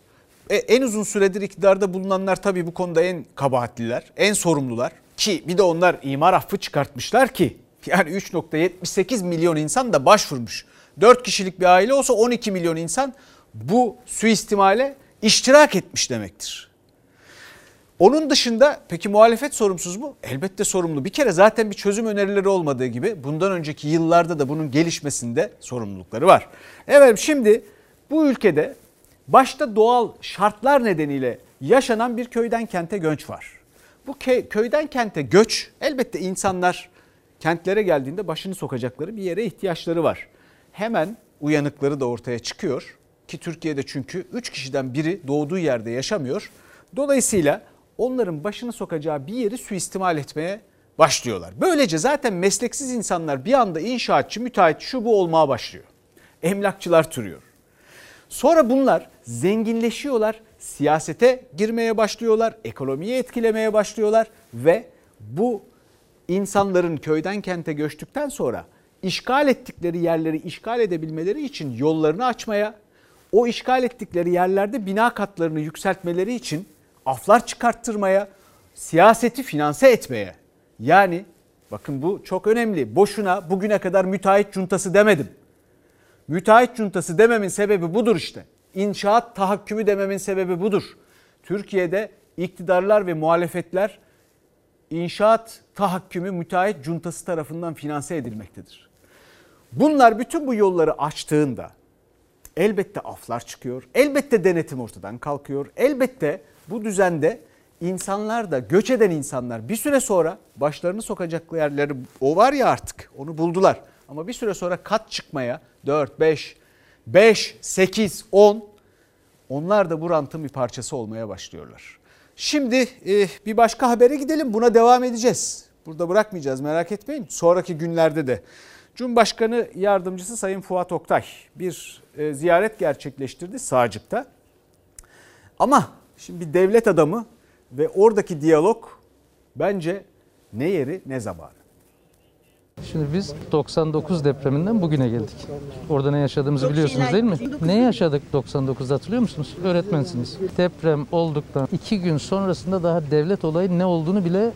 E, 0.50 0.56
en 0.56 0.82
uzun 0.82 1.04
süredir 1.04 1.42
iktidarda 1.42 1.94
bulunanlar 1.94 2.42
tabii 2.42 2.68
bu 2.68 2.74
konuda 2.74 3.02
en 3.02 3.26
kabahatliler, 3.36 4.04
en 4.18 4.34
sorumlular 4.34 4.92
ki 5.18 5.44
bir 5.48 5.58
de 5.58 5.62
onlar 5.62 5.96
imar 6.04 6.34
affı 6.34 6.58
çıkartmışlar 6.58 7.28
ki 7.28 7.58
yani 7.86 8.10
3.78 8.10 9.24
milyon 9.24 9.56
insan 9.56 9.94
da 9.94 10.06
başvurmuş. 10.06 10.66
4 11.02 11.24
kişilik 11.24 11.60
bir 11.60 11.66
aile 11.66 11.94
olsa 11.94 12.14
12 12.14 12.52
milyon 12.52 12.76
insan 12.76 13.14
bu 13.54 13.96
suistimale 14.06 14.96
iştirak 15.22 15.76
etmiş 15.76 16.10
demektir. 16.10 16.72
Onun 18.00 18.30
dışında 18.30 18.80
peki 18.90 19.10
muhalefet 19.10 19.54
sorumsuz 19.54 19.98
mu? 19.98 20.16
Elbette 20.24 20.64
sorumlu. 20.64 21.06
Bir 21.06 21.10
kere 21.10 21.32
zaten 21.32 21.72
bir 21.72 21.76
çözüm 21.76 22.06
önerileri 22.06 22.48
olmadığı 22.48 22.86
gibi 22.86 23.24
bundan 23.24 23.52
önceki 23.52 23.88
yıllarda 23.88 24.40
da 24.40 24.50
bunun 24.50 24.72
gelişmesinde 24.72 25.54
sorumlulukları 25.60 26.28
var. 26.28 26.48
Evet 26.88 27.20
şimdi 27.20 27.64
bu 28.10 28.28
ülkede 28.28 28.76
Başta 29.28 29.76
doğal 29.76 30.12
şartlar 30.22 30.84
nedeniyle 30.84 31.38
yaşanan 31.62 32.18
bir 32.18 32.26
köyden 32.26 32.66
kente 32.66 32.98
göç 32.98 33.30
var. 33.30 33.46
Bu 34.08 34.18
köyden 34.50 34.88
kente 34.88 35.22
göç 35.22 35.72
elbette 35.82 36.20
insanlar 36.20 36.90
kentlere 37.40 37.82
geldiğinde 37.82 38.28
başını 38.28 38.56
sokacakları 38.56 39.16
bir 39.16 39.22
yere 39.22 39.44
ihtiyaçları 39.44 40.04
var. 40.04 40.28
Hemen 40.72 41.18
uyanıkları 41.42 42.00
da 42.00 42.06
ortaya 42.06 42.40
çıkıyor 42.40 42.98
ki 43.28 43.38
Türkiye'de 43.38 43.84
çünkü 43.84 44.28
3 44.34 44.50
kişiden 44.50 44.94
biri 44.94 45.28
doğduğu 45.28 45.58
yerde 45.58 45.92
yaşamıyor. 45.92 46.52
Dolayısıyla 46.96 47.62
onların 47.98 48.44
başını 48.44 48.74
sokacağı 48.74 49.28
bir 49.28 49.34
yeri 49.34 49.58
suistimal 49.58 50.18
etmeye 50.18 50.62
başlıyorlar. 50.98 51.54
Böylece 51.62 51.98
zaten 51.98 52.34
mesleksiz 52.34 52.92
insanlar 52.92 53.46
bir 53.46 53.54
anda 53.54 53.80
inşaatçı, 53.80 54.42
müteahhit 54.42 54.82
şu 54.82 55.06
bu 55.06 55.20
olmaya 55.20 55.48
başlıyor. 55.48 55.86
Emlakçılar 56.44 57.12
türüyor. 57.12 57.42
Sonra 58.30 58.70
bunlar 58.70 59.10
zenginleşiyorlar, 59.24 60.42
siyasete 60.60 61.46
girmeye 61.58 61.98
başlıyorlar, 61.98 62.58
ekonomiyi 62.64 63.14
etkilemeye 63.14 63.74
başlıyorlar 63.74 64.28
ve 64.54 64.88
bu 65.20 65.62
insanların 66.28 66.98
köyden 66.98 67.42
kente 67.42 67.74
göçtükten 67.74 68.30
sonra 68.30 68.66
işgal 69.04 69.48
ettikleri 69.48 69.98
yerleri 69.98 70.38
işgal 70.38 70.80
edebilmeleri 70.80 71.46
için 71.46 71.78
yollarını 71.78 72.26
açmaya, 72.26 72.76
o 73.32 73.48
işgal 73.48 73.84
ettikleri 73.84 74.32
yerlerde 74.32 74.86
bina 74.86 75.14
katlarını 75.14 75.60
yükseltmeleri 75.60 76.34
için 76.34 76.68
aflar 77.06 77.46
çıkarttırmaya, 77.46 78.28
siyaseti 78.74 79.44
finanse 79.44 79.90
etmeye. 79.90 80.36
Yani 80.80 81.26
bakın 81.72 82.02
bu 82.02 82.22
çok 82.24 82.48
önemli. 82.48 82.96
Boşuna 82.96 83.50
bugüne 83.50 83.78
kadar 83.78 84.06
müteahhit 84.06 84.54
cuntası 84.54 84.94
demedim. 84.94 85.28
Müteahhit 86.28 86.76
cuntası 86.76 87.18
dememin 87.18 87.48
sebebi 87.48 87.94
budur 87.94 88.16
işte. 88.16 88.46
İnşaat 88.74 89.36
tahakkümü 89.36 89.88
dememin 89.88 90.18
sebebi 90.18 90.62
budur. 90.62 90.84
Türkiye'de 91.44 92.12
iktidarlar 92.38 93.08
ve 93.08 93.14
muhalefetler 93.14 94.00
inşaat 94.90 95.60
tahakkümü 95.76 96.32
müteahhit 96.32 96.84
cuntası 96.84 97.26
tarafından 97.26 97.74
finanse 97.74 98.16
edilmektedir. 98.16 98.91
Bunlar 99.72 100.20
bütün 100.20 100.48
bu 100.48 100.56
yolları 100.56 101.02
açtığında 101.02 101.72
elbette 102.58 103.00
aflar 103.00 103.40
çıkıyor. 103.40 103.88
Elbette 103.96 104.44
denetim 104.44 104.82
ortadan 104.82 105.18
kalkıyor. 105.18 105.68
Elbette 105.78 106.42
bu 106.70 106.84
düzende 106.84 107.40
insanlar 107.82 108.52
da 108.52 108.60
göç 108.60 108.90
eden 108.90 109.12
insanlar 109.12 109.70
bir 109.70 109.76
süre 109.76 110.00
sonra 110.00 110.38
başlarını 110.56 111.02
sokacak 111.02 111.44
yerleri 111.54 111.94
o 112.22 112.36
var 112.36 112.54
ya 112.54 112.68
artık 112.68 113.12
onu 113.18 113.38
buldular. 113.38 113.82
Ama 114.10 114.28
bir 114.28 114.34
süre 114.34 114.54
sonra 114.54 114.78
kat 114.78 115.12
çıkmaya 115.12 115.62
4, 115.86 116.20
5, 116.20 116.58
5, 117.08 117.58
8, 117.62 118.26
10 118.32 118.72
onlar 119.50 119.90
da 119.90 120.02
bu 120.02 120.10
rantın 120.10 120.44
bir 120.44 120.50
parçası 120.50 120.96
olmaya 120.96 121.30
başlıyorlar. 121.30 122.00
Şimdi 122.36 122.76
e, 123.08 123.28
bir 123.46 123.58
başka 123.58 123.90
habere 123.90 124.16
gidelim 124.16 124.54
buna 124.54 124.74
devam 124.74 125.04
edeceğiz. 125.04 125.66
Burada 125.86 126.10
bırakmayacağız 126.10 126.62
merak 126.62 126.92
etmeyin. 126.92 127.26
Sonraki 127.30 127.78
günlerde 127.78 128.28
de 128.28 128.42
Cumhurbaşkanı 128.96 129.68
Yardımcısı 129.76 130.38
Sayın 130.38 130.62
Fuat 130.62 130.92
Oktay 130.92 131.24
bir 131.56 132.04
e, 132.18 132.34
ziyaret 132.34 132.80
gerçekleştirdi 132.80 133.60
Sağcık'ta. 133.60 134.26
Ama 135.60 135.88
şimdi 136.18 136.48
bir 136.48 136.54
devlet 136.54 136.88
adamı 136.88 137.26
ve 137.72 137.90
oradaki 137.90 138.42
diyalog 138.42 138.86
bence 139.56 140.04
ne 140.54 140.70
yeri 140.70 141.02
ne 141.06 141.20
zamanı. 141.20 141.62
Şimdi 142.92 143.06
biz 143.14 143.34
99 143.52 144.26
depreminden 144.26 144.82
bugüne 144.82 145.10
geldik. 145.10 145.36
Orada 145.90 146.12
ne 146.12 146.20
yaşadığımızı 146.20 146.70
biliyorsunuz 146.70 147.14
değil 147.14 147.24
mi? 147.24 147.38
Ne 147.66 147.78
yaşadık 147.78 148.24
99'da 148.34 148.94
hatırlıyor 148.94 149.22
musunuz? 149.22 149.58
Öğretmensiniz. 149.64 150.38
Deprem 150.58 151.08
olduktan 151.12 151.68
iki 151.72 152.02
gün 152.02 152.18
sonrasında 152.18 152.84
daha 152.84 153.12
devlet 153.12 153.46
olayı 153.46 153.80
ne 153.80 153.86
olduğunu 153.86 154.26
bile 154.26 154.52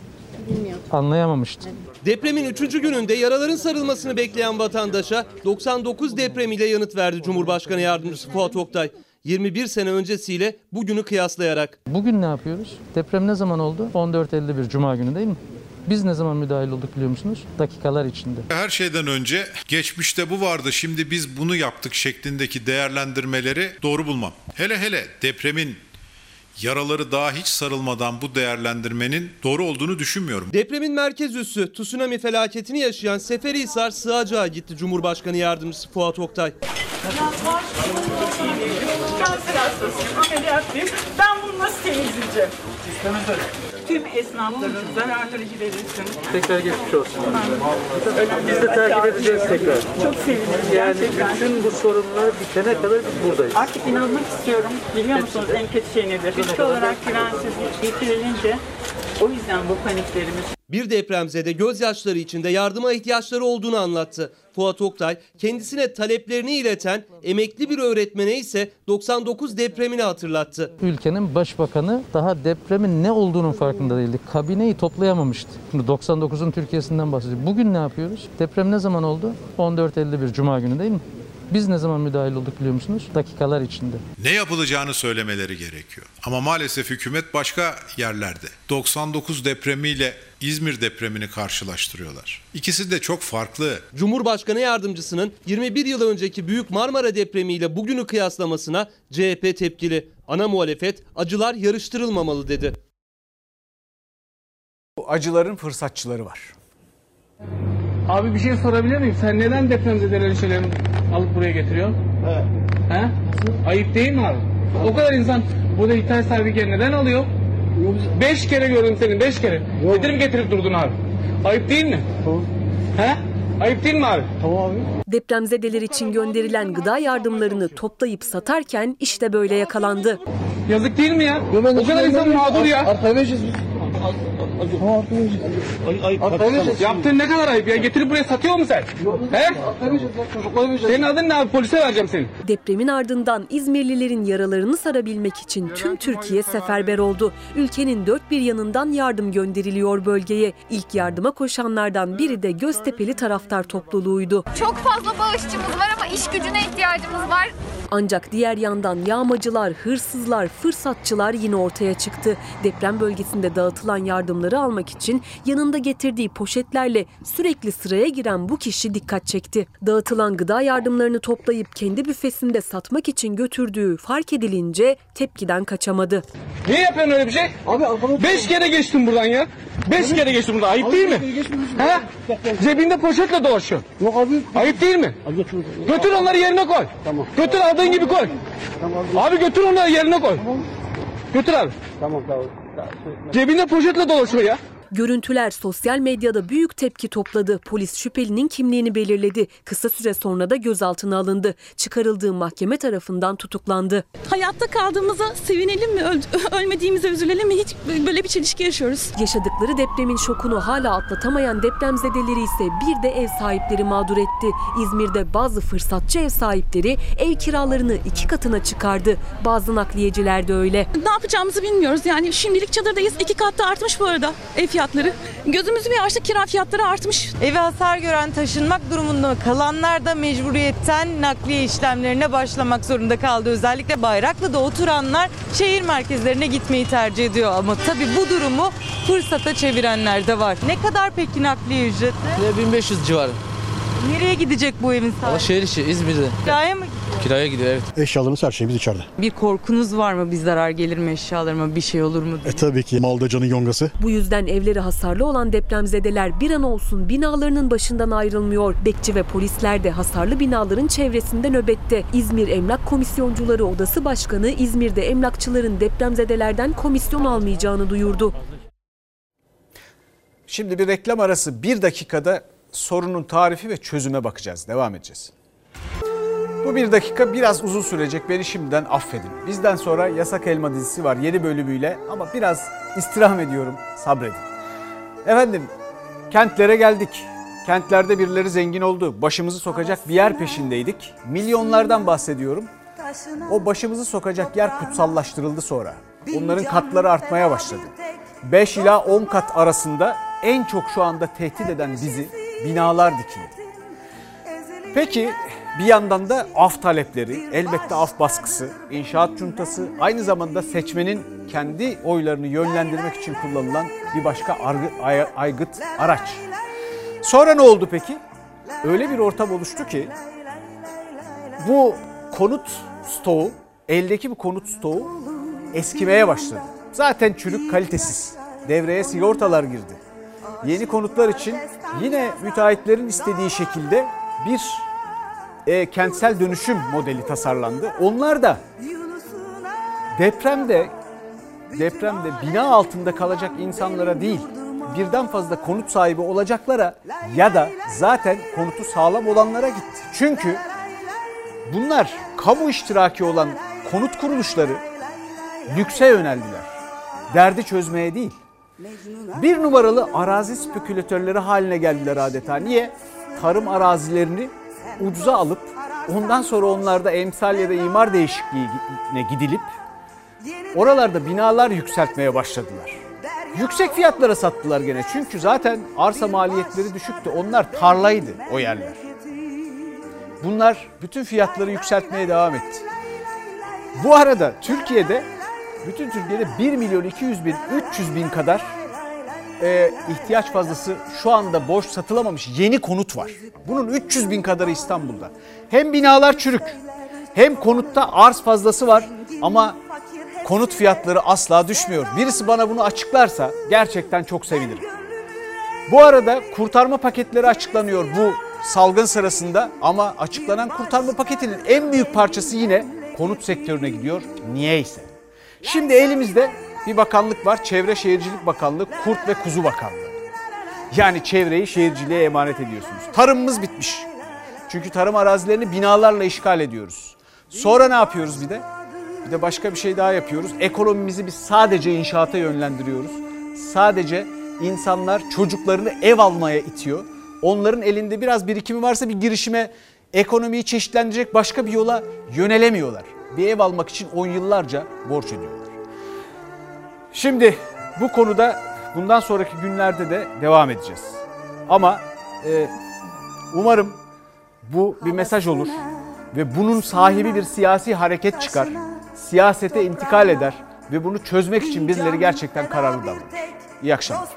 anlayamamıştı. 0.90 1.68
Depremin 2.04 2.44
3. 2.44 2.58
gününde 2.58 3.14
yaraların 3.14 3.56
sarılmasını 3.56 4.16
bekleyen 4.16 4.58
vatandaşa 4.58 5.26
99 5.44 6.16
depremiyle 6.16 6.64
yanıt 6.64 6.96
verdi 6.96 7.22
Cumhurbaşkanı 7.22 7.80
Yardımcısı 7.80 8.30
Fuat 8.30 8.56
Oktay. 8.56 8.90
21 9.24 9.66
sene 9.66 9.90
öncesiyle 9.92 10.56
bugünü 10.72 11.02
kıyaslayarak. 11.02 11.78
Bugün 11.88 12.22
ne 12.22 12.26
yapıyoruz? 12.26 12.78
Deprem 12.94 13.26
ne 13.26 13.34
zaman 13.34 13.58
oldu? 13.58 13.88
14.51 13.94 14.68
Cuma 14.68 14.96
günü 14.96 15.14
değil 15.14 15.26
mi? 15.26 15.36
Biz 15.90 16.04
ne 16.04 16.14
zaman 16.14 16.36
müdahil 16.36 16.68
olduk 16.68 16.96
biliyor 16.96 17.10
musunuz? 17.10 17.44
Dakikalar 17.58 18.04
içinde. 18.04 18.40
Her 18.48 18.68
şeyden 18.68 19.06
önce 19.06 19.46
geçmişte 19.68 20.30
bu 20.30 20.40
vardı 20.40 20.72
şimdi 20.72 21.10
biz 21.10 21.36
bunu 21.38 21.56
yaptık 21.56 21.94
şeklindeki 21.94 22.66
değerlendirmeleri 22.66 23.70
doğru 23.82 24.06
bulmam. 24.06 24.32
Hele 24.54 24.78
hele 24.78 25.04
depremin 25.22 25.76
yaraları 26.62 27.12
daha 27.12 27.32
hiç 27.32 27.46
sarılmadan 27.46 28.20
bu 28.22 28.34
değerlendirmenin 28.34 29.30
doğru 29.42 29.64
olduğunu 29.64 29.98
düşünmüyorum. 29.98 30.50
Depremin 30.52 30.92
merkez 30.92 31.34
üssü 31.34 31.72
tsunami 31.72 32.18
felaketini 32.18 32.78
yaşayan 32.78 33.18
Seferihisar 33.18 33.90
Sığacak'a 33.90 34.46
gitti 34.46 34.76
Cumhurbaşkanı 34.76 35.36
Yardımcısı 35.36 35.90
Fuat 35.90 36.18
Oktay. 36.18 36.52
Ben 41.18 41.36
bunu 41.42 41.58
nasıl 41.58 41.88
Tüm 43.88 44.02
zararları 44.94 45.42
giderilsin. 45.42 46.04
Tekrar 46.32 46.58
geçmiş 46.58 46.94
olsun. 46.94 47.24
Biz 48.48 48.62
de 48.62 48.66
takip 48.66 49.04
edeceğiz 49.06 49.42
tekrar. 49.48 49.76
Çok 50.02 50.14
sevinirim 50.14 50.76
Yani 50.76 50.94
gerçekten. 51.00 51.34
bütün 51.34 51.64
bu 51.64 51.70
sorunlar 51.70 52.30
bitene 52.40 52.74
kadar 52.82 52.98
biz 52.98 53.30
buradayız. 53.30 53.56
Artık 53.56 53.86
inanmak 53.86 54.22
istiyorum. 54.38 54.70
Biliyor 54.96 55.18
musunuz 55.20 55.46
en 55.54 55.66
kötü 55.66 55.92
şey 55.94 56.08
nedir? 56.08 56.34
Ülke 56.38 56.62
olarak 56.62 56.94
güvensizlik 57.06 57.82
getirilince 57.82 58.56
o 59.22 59.28
yüzden 59.28 59.60
bu 59.68 59.88
paniklerimiz. 59.88 60.44
Bir 60.70 60.90
depremzede 60.90 61.52
gözyaşları 61.52 62.18
içinde 62.18 62.48
yardıma 62.48 62.92
ihtiyaçları 62.92 63.44
olduğunu 63.44 63.76
anlattı. 63.76 64.32
Fuat 64.54 64.80
Oktay 64.82 65.16
kendisine 65.38 65.92
taleplerini 65.92 66.56
ileten 66.56 67.04
emekli 67.22 67.70
bir 67.70 67.78
öğretmene 67.78 68.38
ise 68.38 68.70
99 68.88 69.56
depremini 69.56 70.02
hatırlattı. 70.02 70.70
Ülkenin 70.82 71.34
başbakanı 71.34 72.02
daha 72.14 72.44
depremin 72.44 73.02
ne 73.02 73.12
olduğunun 73.12 73.52
farkında 73.52 73.96
değildi. 73.96 74.20
Kabineyi 74.32 74.76
toplayamamıştı. 74.76 75.50
Şimdi 75.70 75.84
99'un 75.86 76.50
Türkiye'sinden 76.50 77.12
bahsediyor. 77.12 77.38
Bugün 77.46 77.74
ne 77.74 77.78
yapıyoruz? 77.78 78.28
Deprem 78.38 78.70
ne 78.70 78.78
zaman 78.78 79.02
oldu? 79.02 79.32
14.51 79.58 80.32
Cuma 80.32 80.60
günü 80.60 80.78
değil 80.78 80.90
mi? 80.90 81.00
Biz 81.54 81.68
ne 81.68 81.78
zaman 81.78 82.00
müdahil 82.00 82.32
olduk 82.34 82.60
biliyor 82.60 82.74
musunuz? 82.74 83.08
Dakikalar 83.14 83.60
içinde. 83.60 83.96
Ne 84.22 84.30
yapılacağını 84.32 84.94
söylemeleri 84.94 85.56
gerekiyor. 85.56 86.06
Ama 86.26 86.40
maalesef 86.40 86.90
hükümet 86.90 87.34
başka 87.34 87.76
yerlerde 87.96 88.46
99 88.68 89.44
depremiyle 89.44 90.14
İzmir 90.40 90.80
depremini 90.80 91.30
karşılaştırıyorlar. 91.30 92.42
İkisi 92.54 92.90
de 92.90 93.00
çok 93.00 93.22
farklı. 93.22 93.80
Cumhurbaşkanı 93.94 94.60
Yardımcısının 94.60 95.32
21 95.46 95.86
yıl 95.86 96.10
önceki 96.10 96.48
Büyük 96.48 96.70
Marmara 96.70 97.14
depremiyle 97.14 97.76
bugünü 97.76 98.06
kıyaslamasına 98.06 98.90
CHP 99.12 99.56
tepkili. 99.56 100.08
Ana 100.28 100.48
muhalefet 100.48 101.02
acılar 101.16 101.54
yarıştırılmamalı 101.54 102.48
dedi. 102.48 102.72
Bu 104.98 105.10
acıların 105.10 105.56
fırsatçıları 105.56 106.24
var. 106.24 106.40
Abi 108.08 108.34
bir 108.34 108.38
şey 108.38 108.56
sorabilir 108.56 108.98
miyim? 108.98 109.16
Sen 109.20 109.38
neden 109.38 109.70
depremzedelerin 109.70 110.34
şeylerini 110.34 110.66
alıp 111.16 111.34
buraya 111.34 111.50
getiriyorsun? 111.50 111.96
He. 112.26 112.44
He? 112.94 113.08
Ayıp 113.68 113.94
değil 113.94 114.12
mi 114.12 114.26
abi? 114.26 114.38
O 114.90 114.94
kadar 114.96 115.12
insan 115.12 115.42
burada 115.78 115.94
ihtiyaç 115.94 116.26
sahibi 116.26 116.70
neden 116.70 116.92
alıyor? 116.92 117.24
Beş 118.20 118.46
kere 118.48 118.66
gördüm 118.68 118.96
seni, 119.00 119.20
beş 119.20 119.40
kere. 119.40 119.62
Getirip 119.94 120.20
getirip 120.20 120.50
durdun 120.50 120.72
abi. 120.74 120.90
Ayıp 121.44 121.68
değil 121.68 121.84
mi? 121.84 122.00
Tamam. 122.24 122.42
He? 122.96 123.14
Ayıp 123.64 123.84
değil 123.84 123.94
mi 123.94 124.06
abi? 124.06 124.22
Tamam 124.42 124.58
abi. 124.64 124.74
Depremzedeler 125.12 125.82
için 125.82 126.12
gönderilen 126.12 126.72
gıda 126.72 126.98
yardımlarını 126.98 127.68
toplayıp 127.68 128.24
satarken 128.24 128.96
işte 129.00 129.32
böyle 129.32 129.54
yakalandı. 129.54 130.18
Yazık 130.70 130.98
değil 130.98 131.12
mi 131.12 131.24
ya? 131.24 131.40
o 131.78 131.86
kadar 131.86 132.04
insan 132.04 132.28
mağdur 132.28 132.64
ya. 132.64 132.86
Arkadaşız 132.86 133.42
biz. 133.44 133.54
Yaptığın 136.80 137.18
ne 137.18 137.28
kadar 137.28 137.48
ayıp 137.48 137.68
ya? 137.68 137.76
Getirip 137.76 138.10
buraya 138.10 138.24
satıyor 138.24 138.54
musun 138.54 138.66
sen? 138.68 138.82
He? 139.38 139.48
Senin 140.86 141.02
adın 141.02 141.28
ne 141.28 141.34
abi? 141.34 141.48
Polise 141.50 141.76
vereceğim 141.76 142.08
seni. 142.08 142.26
Depremin 142.48 142.88
ardından 142.88 143.46
İzmirlilerin 143.50 144.24
yaralarını 144.24 144.76
sarabilmek 144.76 145.36
için 145.36 145.68
tüm 145.68 145.96
Türkiye 145.96 146.42
seferber 146.42 146.98
oldu. 146.98 147.32
Ülkenin 147.56 148.06
dört 148.06 148.30
bir 148.30 148.40
yanından 148.40 148.92
yardım 148.92 149.32
gönderiliyor 149.32 150.04
bölgeye. 150.04 150.52
İlk 150.70 150.94
yardıma 150.94 151.30
koşanlardan 151.30 152.18
biri 152.18 152.42
de 152.42 152.50
Göztepe'li 152.50 153.14
taraftar 153.14 153.62
topluluğuydu. 153.62 154.44
Çok 154.58 154.76
fazla 154.76 155.18
bağışçımız 155.18 155.78
var 155.78 155.88
ama 155.96 156.06
iş 156.06 156.26
gücüne 156.28 156.60
ihtiyacımız 156.60 157.20
var. 157.30 157.50
Ancak 157.90 158.32
diğer 158.32 158.56
yandan 158.56 158.98
yağmacılar, 159.06 159.72
hırsızlar, 159.72 160.48
fırsatçılar 160.48 161.34
yine 161.34 161.56
ortaya 161.56 161.94
çıktı. 161.94 162.36
Deprem 162.64 163.00
bölgesinde 163.00 163.54
dağıtılan 163.54 164.04
yardımları 164.04 164.58
almak 164.58 164.90
için 164.90 165.22
yanında 165.46 165.78
getirdiği 165.78 166.28
poşetlerle 166.28 167.04
sürekli 167.24 167.72
sıraya 167.72 168.08
giren 168.08 168.48
bu 168.48 168.56
kişi 168.56 168.94
dikkat 168.94 169.26
çekti. 169.26 169.66
Dağıtılan 169.86 170.36
gıda 170.36 170.60
yardımlarını 170.62 171.20
toplayıp 171.20 171.76
kendi 171.76 172.04
büfesinde 172.04 172.60
satmak 172.60 173.08
için 173.08 173.36
götürdüğü 173.36 173.96
fark 173.96 174.32
edilince 174.32 174.96
tepkiden 175.14 175.64
kaçamadı. 175.64 176.22
Niye 176.68 176.80
yapıyorsun 176.80 177.12
öyle 177.12 177.26
bir 177.26 177.32
şey? 177.32 177.44
Abi 177.66 177.84
Beş 178.22 178.46
kere 178.48 178.68
geçtim 178.68 179.06
buradan 179.06 179.24
ya. 179.24 179.46
Beş 179.90 180.12
kere 180.14 180.32
geçtim 180.32 180.54
buradan. 180.54 180.70
Ayıp 180.70 180.92
değil 180.92 181.08
mi? 181.08 181.20
He? 181.78 182.00
Cebinde 182.62 182.96
poşetle 182.96 183.44
dolaşıyorsun. 183.44 183.88
Yok 184.00 184.16
abi. 184.16 184.42
Ayıp 184.54 184.80
değil 184.80 184.96
mi? 184.96 185.14
Götür 185.88 186.12
onları 186.12 186.38
yerine 186.38 186.66
koy. 186.66 186.86
Tamam. 187.04 187.26
Götür 187.36 187.58
aldığın 187.76 187.92
gibi 187.92 188.06
koy. 188.06 188.28
Abi 189.16 189.38
götür 189.38 189.62
onları 189.62 189.90
yerine 189.90 190.20
koy. 190.20 190.36
Götür 191.34 191.52
abi. 191.52 191.70
Tamam 192.00 192.22
tamam. 192.28 192.44
Cebinde 193.32 193.66
poşetle 193.66 194.08
dolaşıyor 194.08 194.44
ya. 194.44 194.58
Görüntüler 194.92 195.50
sosyal 195.50 195.98
medyada 195.98 196.48
büyük 196.48 196.76
tepki 196.76 197.08
topladı. 197.08 197.58
Polis 197.58 197.94
şüphelinin 197.96 198.48
kimliğini 198.48 198.94
belirledi. 198.94 199.46
Kısa 199.64 199.88
süre 199.88 200.14
sonra 200.14 200.50
da 200.50 200.56
gözaltına 200.56 201.18
alındı. 201.18 201.54
Çıkarıldığı 201.76 202.32
mahkeme 202.32 202.76
tarafından 202.76 203.36
tutuklandı. 203.36 204.04
Hayatta 204.30 204.66
kaldığımıza 204.66 205.34
sevinelim 205.34 205.94
mi? 205.94 206.00
Öl- 206.00 206.22
ölmediğimize 206.62 207.08
üzülelim 207.08 207.48
mi? 207.48 207.54
Hiç 207.54 207.76
böyle 208.06 208.24
bir 208.24 208.28
çelişki 208.28 208.62
yaşıyoruz. 208.64 209.10
Yaşadıkları 209.20 209.78
depremin 209.78 210.16
şokunu 210.16 210.60
hala 210.66 210.96
atlatamayan 210.96 211.62
depremzedeleri 211.62 212.42
ise 212.42 212.64
bir 212.86 213.02
de 213.02 213.08
ev 213.08 213.28
sahipleri 213.38 213.84
mağdur 213.84 214.16
etti. 214.16 214.46
İzmir'de 214.82 215.34
bazı 215.34 215.60
fırsatçı 215.60 216.18
ev 216.18 216.28
sahipleri 216.28 216.96
ev 217.18 217.34
kiralarını 217.34 217.94
iki 218.06 218.26
katına 218.26 218.64
çıkardı. 218.64 219.16
Bazı 219.44 219.74
nakliyeciler 219.74 220.48
de 220.48 220.54
öyle. 220.54 220.86
Ne 221.04 221.10
yapacağımızı 221.10 221.62
bilmiyoruz. 221.62 222.00
Yani 222.06 222.32
şimdilik 222.32 222.72
çadırdayız. 222.72 223.14
İki 223.20 223.34
katta 223.34 223.66
artmış 223.66 224.00
bu 224.00 224.04
arada 224.06 224.32
ev 224.56 224.66
fiyatları. 224.76 225.12
Gözümüzü 225.46 225.90
bir 225.90 226.04
açtık 226.04 226.24
kira 226.24 226.46
fiyatları 226.46 226.86
artmış. 226.86 227.32
Evi 227.42 227.58
hasar 227.58 227.98
gören 227.98 228.30
taşınmak 228.30 228.80
durumunda 228.90 229.36
kalanlar 229.44 230.04
da 230.04 230.14
mecburiyetten 230.14 231.22
nakliye 231.22 231.64
işlemlerine 231.64 232.32
başlamak 232.32 232.84
zorunda 232.84 233.16
kaldı. 233.16 233.50
Özellikle 233.50 234.02
Bayraklı'da 234.02 234.58
oturanlar 234.58 235.30
şehir 235.54 235.82
merkezlerine 235.82 236.46
gitmeyi 236.46 236.86
tercih 236.86 237.26
ediyor. 237.26 237.52
Ama 237.52 237.74
tabii 237.86 238.06
bu 238.16 238.28
durumu 238.28 238.70
fırsata 239.06 239.54
çevirenler 239.54 240.26
de 240.26 240.38
var. 240.38 240.58
Ne 240.66 240.76
kadar 240.82 241.10
peki 241.16 241.42
nakliye 241.42 241.88
ücreti? 241.88 242.16
1500 242.58 243.06
civarı. 243.06 243.30
Nereye 244.12 244.34
gidecek 244.34 244.74
bu 244.82 244.94
evin 244.94 245.12
Ama 245.22 245.38
sahibi? 245.38 245.40
şehir 245.42 245.62
içi 245.62 245.82
İzmir'de. 245.82 246.26
Kiraya 246.44 246.74
mı? 246.74 246.84
Kiraya 247.22 247.46
gidiyor 247.46 247.70
evet. 247.70 247.82
Eşyalarımız 247.98 248.42
her 248.42 248.50
şeyimiz 248.50 248.76
içeride. 248.76 249.02
Bir 249.18 249.30
korkunuz 249.30 249.96
var 249.96 250.14
mı? 250.14 250.30
Bir 250.32 250.36
zarar 250.36 250.70
gelir 250.70 250.98
mi 250.98 251.10
eşyalarıma? 251.10 251.74
Bir 251.76 251.80
şey 251.80 252.02
olur 252.02 252.22
mu? 252.22 252.38
E 252.44 252.52
tabii 252.52 252.82
ki 252.82 253.00
malda 253.00 253.28
canın 253.28 253.44
yongası. 253.46 253.90
Bu 254.02 254.10
yüzden 254.10 254.46
evleri 254.46 254.80
hasarlı 254.80 255.26
olan 255.26 255.52
depremzedeler 255.52 256.40
bir 256.40 256.50
an 256.50 256.62
olsun 256.62 257.08
binalarının 257.08 257.70
başından 257.70 258.10
ayrılmıyor. 258.10 258.74
Bekçi 258.84 259.14
ve 259.14 259.22
polisler 259.22 259.84
de 259.84 259.90
hasarlı 259.90 260.40
binaların 260.40 260.86
çevresinde 260.86 261.50
nöbette. 261.50 262.02
İzmir 262.12 262.48
Emlak 262.48 262.86
Komisyoncuları 262.86 263.64
Odası 263.64 264.04
Başkanı 264.04 264.48
İzmir'de 264.50 265.02
emlakçıların 265.08 265.80
depremzedelerden 265.80 266.72
komisyon 266.72 267.24
almayacağını 267.24 267.90
duyurdu. 267.90 268.32
Şimdi 270.46 270.78
bir 270.78 270.86
reklam 270.86 271.20
arası 271.20 271.62
bir 271.62 271.82
dakikada 271.82 272.42
sorunun 272.72 273.22
tarifi 273.22 273.68
ve 273.68 273.76
çözüme 273.76 274.24
bakacağız. 274.24 274.68
Devam 274.68 274.94
edeceğiz. 274.94 275.32
Bu 276.66 276.76
bir 276.76 276.92
dakika 276.92 277.32
biraz 277.32 277.64
uzun 277.64 277.80
sürecek. 277.80 278.28
Beni 278.28 278.44
şimdiden 278.44 278.86
affedin. 278.90 279.30
Bizden 279.46 279.76
sonra 279.76 280.08
Yasak 280.08 280.46
Elma 280.46 280.74
dizisi 280.74 281.04
var 281.04 281.16
yeni 281.16 281.44
bölümüyle 281.44 281.98
ama 282.10 282.28
biraz 282.34 282.68
istirham 282.96 283.40
ediyorum. 283.40 283.74
Sabredin. 283.96 284.36
Efendim 285.26 285.62
kentlere 286.30 286.76
geldik. 286.76 287.24
Kentlerde 287.66 288.18
birileri 288.18 288.50
zengin 288.50 288.80
oldu. 288.80 289.22
Başımızı 289.22 289.58
sokacak 289.58 290.08
bir 290.08 290.14
yer 290.14 290.38
peşindeydik. 290.38 291.14
Milyonlardan 291.28 292.06
bahsediyorum. 292.06 292.64
O 293.50 293.66
başımızı 293.66 294.04
sokacak 294.04 294.56
yer 294.56 294.78
kutsallaştırıldı 294.78 295.60
sonra. 295.60 295.94
Onların 296.36 296.64
katları 296.64 297.10
artmaya 297.10 297.50
başladı. 297.50 297.82
5 298.52 298.76
ila 298.76 298.98
10 298.98 299.24
kat 299.24 299.56
arasında 299.56 300.16
en 300.42 300.64
çok 300.64 300.82
şu 300.94 301.02
anda 301.02 301.26
tehdit 301.26 301.68
eden 301.70 301.92
bizi 301.92 302.28
binalar 302.64 303.12
dikildi. 303.18 303.66
Peki 304.94 305.30
bir 305.78 305.84
yandan 305.84 306.28
da 306.28 306.46
af 306.54 306.82
talepleri, 306.82 307.48
elbette 307.52 307.94
af 307.94 308.18
baskısı, 308.20 308.68
inşaat 308.90 309.38
cuntası, 309.38 309.88
aynı 310.00 310.24
zamanda 310.24 310.62
seçmenin 310.62 311.22
kendi 311.50 311.98
oylarını 312.04 312.46
yönlendirmek 312.46 313.16
için 313.16 313.34
kullanılan 313.34 313.86
bir 314.16 314.24
başka 314.24 314.52
argı, 314.64 314.90
ay- 315.02 315.26
aygıt 315.36 315.68
araç. 315.98 316.36
Sonra 317.22 317.54
ne 317.54 317.60
oldu 317.60 317.88
peki? 317.90 318.18
Öyle 318.84 319.10
bir 319.10 319.18
ortam 319.18 319.52
oluştu 319.52 319.86
ki 319.86 320.08
bu 321.68 321.94
konut 322.36 322.70
stoğu, 323.08 323.50
eldeki 323.88 324.30
bu 324.30 324.34
konut 324.34 324.68
stoğu 324.68 325.22
eskimeye 325.74 326.28
başladı. 326.28 326.60
Zaten 326.92 327.32
çürük 327.32 327.70
kalitesiz. 327.70 328.34
Devreye 328.68 329.04
sigortalar 329.04 329.64
girdi. 329.64 329.96
Yeni 330.66 330.86
konutlar 330.86 331.28
için 331.28 331.56
yine 332.02 332.30
müteahhitlerin 332.42 333.08
istediği 333.08 333.50
şekilde 333.50 334.06
bir 334.46 334.60
e, 335.66 335.90
kentsel 335.90 336.40
dönüşüm 336.40 336.78
modeli 336.92 337.26
tasarlandı. 337.26 337.92
Onlar 338.00 338.42
da 338.42 338.56
depremde 340.18 340.86
depremde 341.78 342.28
bina 342.42 342.62
altında 342.62 343.14
kalacak 343.14 343.50
insanlara 343.58 344.20
değil, 344.20 344.40
birden 344.98 345.26
fazla 345.26 345.62
konut 345.62 345.90
sahibi 345.90 346.20
olacaklara 346.20 346.94
ya 347.34 347.54
da 347.54 347.68
zaten 347.98 348.36
konutu 348.54 348.84
sağlam 348.84 349.28
olanlara 349.28 349.68
gitti. 349.68 350.00
Çünkü 350.12 350.56
bunlar 351.74 352.12
kamu 352.36 352.70
iştiraki 352.70 353.24
olan 353.24 353.48
konut 353.90 354.18
kuruluşları 354.18 354.72
lükse 355.76 356.06
yöneldiler. 356.06 356.60
Derdi 357.34 357.64
çözmeye 357.64 358.14
değil. 358.14 358.34
Bir 359.42 359.58
numaralı 359.62 360.08
arazi 360.14 360.56
spekülatörleri 360.56 361.38
haline 361.38 361.76
geldiler 361.76 362.16
adeta. 362.16 362.56
Niye? 362.56 362.90
Tarım 363.42 363.68
arazilerini 363.68 364.48
ucuza 365.00 365.34
alıp 365.34 365.58
ondan 366.14 366.42
sonra 366.42 366.66
onlarda 366.66 367.10
emsal 367.10 367.58
ya 367.58 367.68
da 367.68 367.74
imar 367.74 368.12
değişikliğine 368.12 369.26
gidilip 369.30 369.60
oralarda 370.76 371.26
binalar 371.26 371.70
yükseltmeye 371.70 372.34
başladılar. 372.34 372.96
Yüksek 373.58 373.94
fiyatlara 373.94 374.34
sattılar 374.34 374.80
gene 374.80 375.02
çünkü 375.12 375.40
zaten 375.40 375.80
arsa 375.98 376.28
maliyetleri 376.28 376.94
düşüktü. 376.94 377.30
Onlar 377.30 377.72
tarlaydı 377.72 378.30
o 378.52 378.58
yerler. 378.58 378.92
Bunlar 380.44 380.88
bütün 381.02 381.24
fiyatları 381.24 381.70
yükseltmeye 381.70 382.28
devam 382.28 382.54
etti. 382.54 382.82
Bu 384.04 384.16
arada 384.16 384.52
Türkiye'de 384.62 385.24
bütün 385.86 386.10
Türkiye'de 386.10 386.48
1 386.58 386.76
milyon 386.76 387.04
200 387.04 387.44
bin 387.44 387.54
300 387.90 388.14
bin 388.14 388.28
kadar 388.28 388.62
e, 389.62 389.90
ihtiyaç 390.08 390.52
fazlası 390.52 390.94
şu 391.22 391.32
anda 391.32 391.68
boş 391.68 391.86
satılamamış 391.86 392.48
yeni 392.58 392.78
konut 392.78 393.16
var. 393.16 393.30
Bunun 393.68 393.88
300 393.88 394.30
bin 394.30 394.42
kadarı 394.42 394.70
İstanbul'da. 394.70 395.30
Hem 395.70 395.92
binalar 395.92 396.38
çürük 396.38 396.76
hem 397.34 397.54
konutta 397.54 398.12
arz 398.12 398.42
fazlası 398.42 398.86
var 398.86 399.04
ama 399.42 399.76
konut 400.44 400.74
fiyatları 400.74 401.20
asla 401.20 401.68
düşmüyor. 401.68 402.06
Birisi 402.16 402.46
bana 402.46 402.70
bunu 402.70 402.82
açıklarsa 402.82 403.50
gerçekten 403.70 404.24
çok 404.24 404.46
sevinirim. 404.46 404.84
Bu 405.92 406.02
arada 406.02 406.40
kurtarma 406.56 406.96
paketleri 406.96 407.46
açıklanıyor 407.46 408.04
bu 408.16 408.32
salgın 408.62 409.04
sırasında 409.04 409.70
ama 409.82 410.14
açıklanan 410.18 410.68
kurtarma 410.68 411.12
paketinin 411.12 411.58
en 411.66 411.92
büyük 411.92 412.14
parçası 412.14 412.56
yine 412.56 412.84
konut 413.16 413.44
sektörüne 413.44 413.90
gidiyor. 413.90 414.22
Niyeyse. 414.52 415.05
Şimdi 415.66 415.94
elimizde 415.94 416.50
bir 416.86 416.96
bakanlık 416.96 417.46
var. 417.46 417.64
Çevre 417.64 417.94
Şehircilik 417.94 418.46
Bakanlığı, 418.46 418.86
Kurt 419.04 419.28
ve 419.28 419.34
Kuzu 419.34 419.64
Bakanlığı. 419.64 420.06
Yani 420.96 421.24
çevreyi 421.24 421.66
şehirciliğe 421.66 422.22
emanet 422.22 422.60
ediyorsunuz. 422.60 423.02
Tarımımız 423.12 423.62
bitmiş. 423.62 423.98
Çünkü 424.68 424.90
tarım 424.90 425.16
arazilerini 425.16 425.72
binalarla 425.72 426.24
işgal 426.24 426.60
ediyoruz. 426.60 427.16
Sonra 427.48 427.88
ne 427.88 427.94
yapıyoruz 427.94 428.42
bir 428.42 428.48
de? 428.48 428.60
Bir 429.26 429.32
de 429.32 429.42
başka 429.42 429.72
bir 429.72 429.78
şey 429.78 429.96
daha 429.96 430.12
yapıyoruz. 430.12 430.50
Ekonomimizi 430.60 431.26
biz 431.26 431.34
sadece 431.34 431.94
inşaata 431.94 432.38
yönlendiriyoruz. 432.38 433.10
Sadece 433.72 434.26
insanlar 434.62 435.22
çocuklarını 435.36 435.94
ev 436.02 436.18
almaya 436.18 436.58
itiyor. 436.58 437.04
Onların 437.42 437.82
elinde 437.82 438.20
biraz 438.20 438.46
birikimi 438.46 438.82
varsa 438.82 439.08
bir 439.08 439.20
girişime 439.20 439.70
ekonomiyi 440.12 440.64
çeşitlendirecek 440.64 441.34
başka 441.34 441.66
bir 441.66 441.72
yola 441.72 442.02
yönelemiyorlar. 442.36 443.15
Bir 443.36 443.48
ev 443.48 443.58
almak 443.58 443.88
için 443.88 444.08
on 444.14 444.26
yıllarca 444.26 444.84
borç 445.10 445.26
ödüyorlar. 445.26 445.66
Şimdi 447.12 447.56
bu 448.00 448.12
konuda 448.12 448.60
bundan 448.96 449.20
sonraki 449.20 449.56
günlerde 449.62 450.10
de 450.10 450.26
devam 450.40 450.70
edeceğiz. 450.70 451.04
Ama 451.68 452.00
e, 452.46 452.68
umarım 453.54 453.92
bu 454.62 454.98
bir 455.04 455.12
mesaj 455.12 455.46
olur. 455.46 455.68
ve 456.36 456.56
bunun 456.56 456.80
sahibi 456.80 457.34
bir 457.34 457.42
siyasi 457.42 457.94
hareket 457.94 458.40
çıkar, 458.40 458.68
siyasete 459.14 459.84
intikal 459.84 460.28
eder 460.28 460.54
ve 460.92 461.04
bunu 461.04 461.24
çözmek 461.24 461.62
için 461.62 461.88
birileri 461.88 462.18
gerçekten 462.18 462.68
kararlı 462.68 463.02
davranır. 463.02 463.22
İyi 463.82 463.94
akşamlar. 463.94 464.28